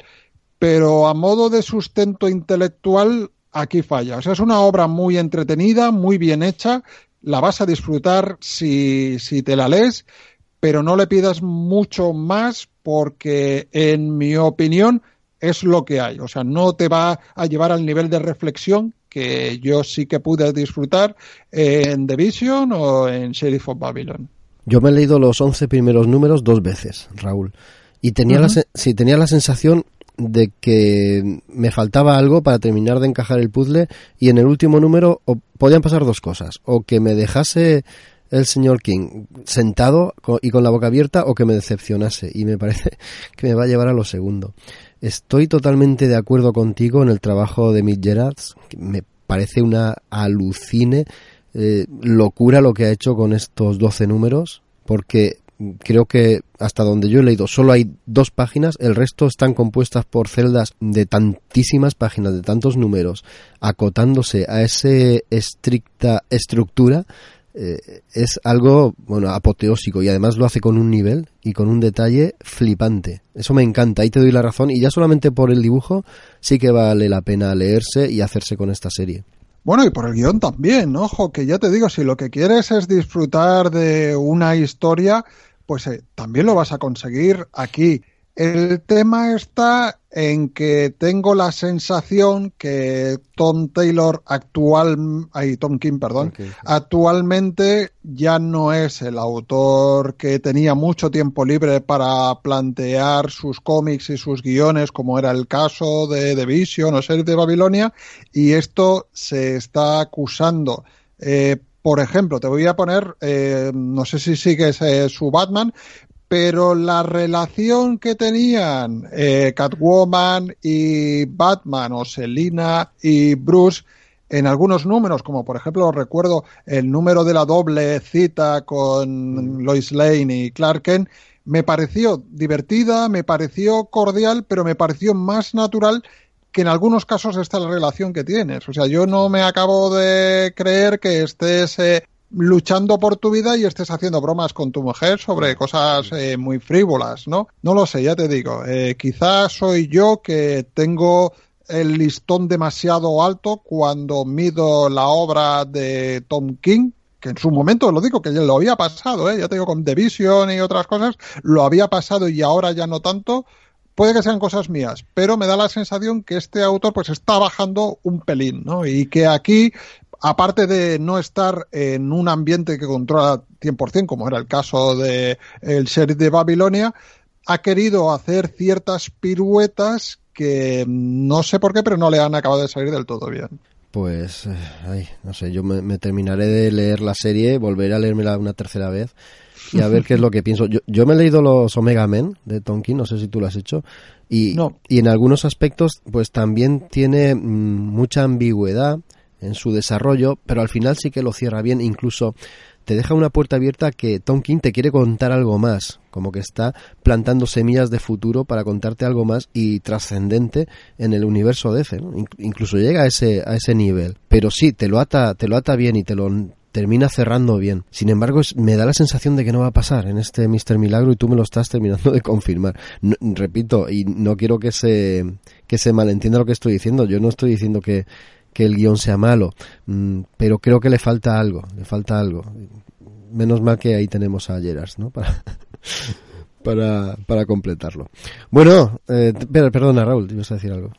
[0.58, 4.18] pero a modo de sustento intelectual, aquí falla.
[4.18, 6.82] O sea, es una obra muy entretenida, muy bien hecha,
[7.22, 10.08] la vas a disfrutar si, si te la lees,
[10.60, 15.04] pero no le pidas mucho más porque, en mi opinión,
[15.40, 16.20] es lo que hay.
[16.20, 20.20] O sea, no te va a llevar al nivel de reflexión que yo sí que
[20.20, 21.16] pude disfrutar
[21.52, 24.30] en The Vision o en Sheriff of Babylon.
[24.66, 27.54] Yo me he leído los 11 primeros números dos veces, Raúl,
[28.02, 29.86] y tenía, la, sí, tenía la sensación
[30.18, 33.88] de que me faltaba algo para terminar de encajar el puzzle
[34.20, 35.22] y en el último número
[35.58, 37.84] podían pasar dos cosas, o que me dejase
[38.30, 42.58] el señor King sentado y con la boca abierta o que me decepcionase y me
[42.58, 42.98] parece
[43.36, 44.54] que me va a llevar a lo segundo.
[45.02, 48.56] Estoy totalmente de acuerdo contigo en el trabajo de Mick Gerards.
[48.78, 51.06] Me parece una alucine
[51.54, 55.40] eh, locura lo que ha hecho con estos 12 números, porque
[55.80, 60.06] creo que hasta donde yo he leído solo hay dos páginas, el resto están compuestas
[60.06, 63.24] por celdas de tantísimas páginas, de tantos números,
[63.60, 64.90] acotándose a esa
[65.30, 67.06] estricta estructura
[67.60, 71.80] eh, es algo, bueno, apoteósico y además lo hace con un nivel y con un
[71.80, 73.24] detalle flipante.
[73.34, 76.06] Eso me encanta, ahí te doy la razón y ya solamente por el dibujo
[76.40, 79.24] sí que vale la pena leerse y hacerse con esta serie.
[79.64, 82.70] Bueno, y por el guion también, ojo, que ya te digo, si lo que quieres
[82.70, 85.26] es disfrutar de una historia,
[85.66, 88.04] pues eh, también lo vas a conseguir aquí.
[88.36, 96.00] El tema está en que tengo la sensación que Tom Taylor actual, ay, Tom King,
[96.00, 96.34] perdón,
[96.66, 104.10] actualmente ya no es el autor que tenía mucho tiempo libre para plantear sus cómics
[104.10, 107.94] y sus guiones, como era el caso de The Vision o Series de Babilonia,
[108.34, 110.84] y esto se está acusando.
[111.20, 111.58] Eh,
[111.88, 115.74] por ejemplo, te voy a poner, eh, no sé si sigues eh, su Batman,
[116.28, 123.84] pero la relación que tenían eh, Catwoman y Batman o Selina y Bruce
[124.30, 129.92] en algunos números, como por ejemplo recuerdo el número de la doble cita con Lois
[129.94, 131.10] Lane y Clark Kent,
[131.46, 136.04] me pareció divertida, me pareció cordial, pero me pareció más natural
[136.52, 138.68] que en algunos casos esta la relación que tienes.
[138.68, 143.58] O sea, yo no me acabo de creer que estés eh, luchando por tu vida
[143.58, 147.48] y estés haciendo bromas con tu mujer sobre cosas eh, muy frívolas, ¿no?
[147.62, 148.66] No lo sé, ya te digo.
[148.66, 151.34] Eh, quizás soy yo que tengo
[151.68, 157.92] el listón demasiado alto cuando mido la obra de Tom King, que en su momento
[157.92, 159.40] lo digo que ya lo había pasado, ¿eh?
[159.40, 162.88] ya te digo con The Vision y otras cosas, lo había pasado y ahora ya
[162.88, 163.46] no tanto.
[163.96, 167.40] Puede que sean cosas mías, pero me da la sensación que este autor pues está
[167.40, 168.86] bajando un pelín, ¿no?
[168.86, 169.74] Y que aquí
[170.22, 175.38] aparte de no estar en un ambiente que controla 100%, como era el caso de
[175.62, 176.94] el sheriff de Babilonia,
[177.46, 182.62] ha querido hacer ciertas piruetas que no sé por qué, pero no le han acabado
[182.62, 183.60] de salir del todo bien.
[183.92, 184.56] Pues, eh,
[184.88, 188.90] ay, no sé, yo me, terminaré de leer la serie, volveré a leérmela una tercera
[188.90, 189.16] vez
[189.74, 190.68] y a ver qué es lo que pienso.
[190.68, 193.56] Yo, me he leído los Omega Men de Tonkin, no sé si tú lo has
[193.56, 193.84] hecho,
[194.30, 194.56] y,
[194.88, 199.00] y en algunos aspectos pues también tiene mm, mucha ambigüedad
[199.42, 202.36] en su desarrollo, pero al final sí que lo cierra bien, incluso
[202.86, 206.40] te deja una puerta abierta que Tom King te quiere contar algo más, como que
[206.40, 206.74] está
[207.04, 212.00] plantando semillas de futuro para contarte algo más y trascendente en el universo de DC,
[212.38, 215.76] incluso llega a ese a ese nivel, pero sí te lo ata te lo ata
[215.76, 216.30] bien y te lo
[216.78, 217.86] termina cerrando bien.
[217.90, 220.78] Sin embargo, me da la sensación de que no va a pasar en este Mister
[220.78, 222.80] Milagro y tú me lo estás terminando de confirmar.
[223.20, 225.26] repito, y no quiero que se,
[225.66, 227.06] que se malentienda lo que estoy diciendo.
[227.06, 228.06] Yo no estoy diciendo que,
[228.58, 229.54] que el guion sea malo,
[229.86, 232.42] mm, pero creo que le falta algo, le falta algo.
[233.32, 235.12] Menos mal que ahí tenemos a Gerard, ¿no?
[235.12, 235.44] Para,
[236.64, 238.08] para, para completarlo.
[238.50, 239.32] Bueno, eh,
[239.72, 240.92] perdona Raúl, ibas a decir algo.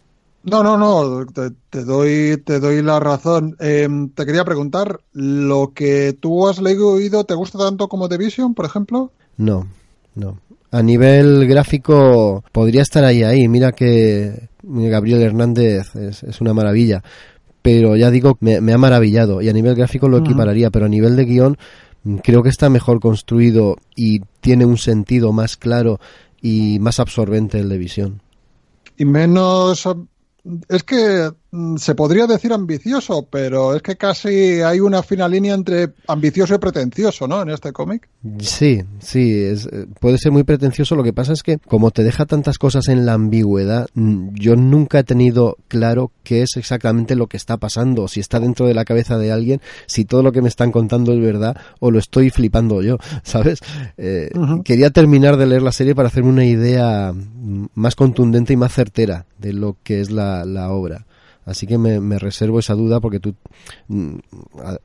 [0.44, 3.56] No, no, no, te, doy, te doy la razón.
[3.59, 8.55] Em, te quería preguntar, ¿lo que tú has leído te gusta tanto como The Vision,
[8.55, 9.10] por ejemplo?
[9.36, 9.66] No,
[10.14, 10.39] no.
[10.70, 13.48] A nivel gráfico podría estar ahí, ahí.
[13.48, 17.02] Mira que Gabriel Hernández es, una maravilla.
[17.62, 19.43] Pero ya digo, me, ha maravillado.
[19.43, 21.59] Y a nivel gráfico lo equipararía, pero a nivel de guion
[22.05, 26.01] mm, creo que está mejor construido y tiene un sentido más claro
[26.40, 28.22] y más absorbente el de Visión.
[28.97, 29.86] Y menos
[30.68, 31.30] es que
[31.78, 36.58] se podría decir ambicioso, pero es que casi hay una fina línea entre ambicioso y
[36.58, 37.40] pretencioso, ¿no?
[37.40, 38.06] En este cómic.
[38.40, 40.94] Sí, sí, es, eh, puede ser muy pretencioso.
[40.94, 44.56] Lo que pasa es que como te deja tantas cosas en la ambigüedad, mm, yo
[44.56, 48.74] nunca he tenido claro qué es exactamente lo que está pasando, si está dentro de
[48.74, 51.98] la cabeza de alguien, si todo lo que me están contando es verdad o lo
[51.98, 53.60] estoy flipando yo, ¿sabes?
[53.96, 54.30] Eh,
[54.64, 58.74] quería terminar de leer la serie para hacerme una idea mm, más contundente y más
[58.74, 61.06] certera de lo que es la, la obra.
[61.48, 63.34] Así que me, reservo esa duda porque tú
[63.88, 64.18] mm,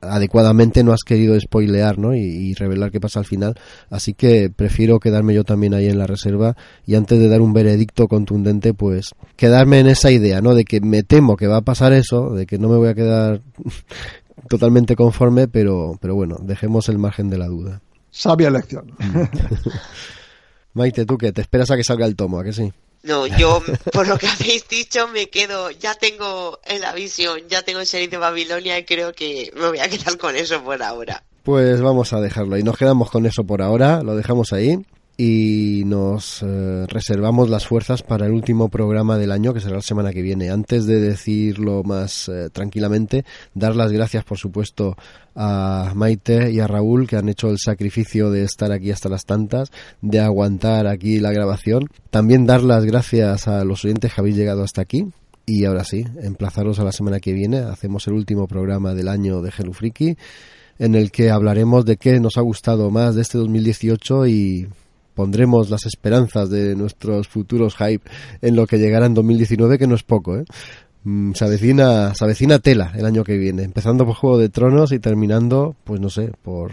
[0.00, 2.14] adecuadamente no has querido spoilear ¿no?
[2.14, 3.54] Y, revelar qué pasa al final.
[3.90, 7.52] Así que prefiero quedarme yo también ahí en la reserva y antes de dar un
[7.52, 10.54] veredicto contundente, pues quedarme en esa idea, ¿no?
[10.54, 12.94] De que me temo que va a pasar eso, de que no me voy a
[12.94, 13.42] quedar
[14.48, 17.82] totalmente conforme, pero, pero bueno, dejemos el margen de la duda.
[18.10, 18.90] Sabia elección.
[20.72, 21.30] Maite, ¿tú qué?
[21.30, 22.72] ¿Te esperas a que salga el tomo, a que sí?
[23.04, 23.62] No, yo,
[23.92, 27.86] por lo que habéis dicho, me quedo, ya tengo en la visión, ya tengo el
[27.86, 31.22] serie de Babilonia y creo que me voy a quedar con eso por ahora.
[31.42, 34.78] Pues vamos a dejarlo y nos quedamos con eso por ahora, lo dejamos ahí
[35.16, 39.82] y nos eh, reservamos las fuerzas para el último programa del año que será la
[39.82, 40.50] semana que viene.
[40.50, 43.24] Antes de decirlo más eh, tranquilamente,
[43.54, 44.96] dar las gracias por supuesto
[45.36, 49.24] a Maite y a Raúl que han hecho el sacrificio de estar aquí hasta las
[49.24, 49.70] tantas,
[50.02, 51.88] de aguantar aquí la grabación.
[52.10, 55.06] También dar las gracias a los oyentes que habéis llegado hasta aquí.
[55.46, 57.58] Y ahora sí, emplazaros a la semana que viene.
[57.58, 60.16] Hacemos el último programa del año de Hello Freaky
[60.78, 64.68] en el que hablaremos de qué nos ha gustado más de este 2018 y
[65.14, 68.08] pondremos las esperanzas de nuestros futuros hype
[68.42, 70.44] en lo que llegará en 2019, que no es poco, ¿eh?
[71.04, 74.92] Mm, se avecina, se avecina tela el año que viene, empezando por Juego de Tronos
[74.92, 76.72] y terminando, pues no sé, por,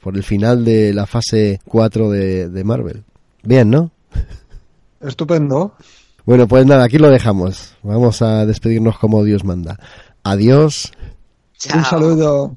[0.00, 3.04] por el final de la fase 4 de, de Marvel.
[3.42, 3.90] Bien, ¿no?
[5.00, 5.74] Estupendo.
[6.24, 7.74] Bueno, pues nada, aquí lo dejamos.
[7.82, 9.78] Vamos a despedirnos como Dios manda.
[10.22, 10.92] Adiós.
[11.74, 12.56] Un saludo.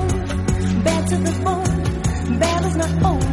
[2.83, 3.30] Oh.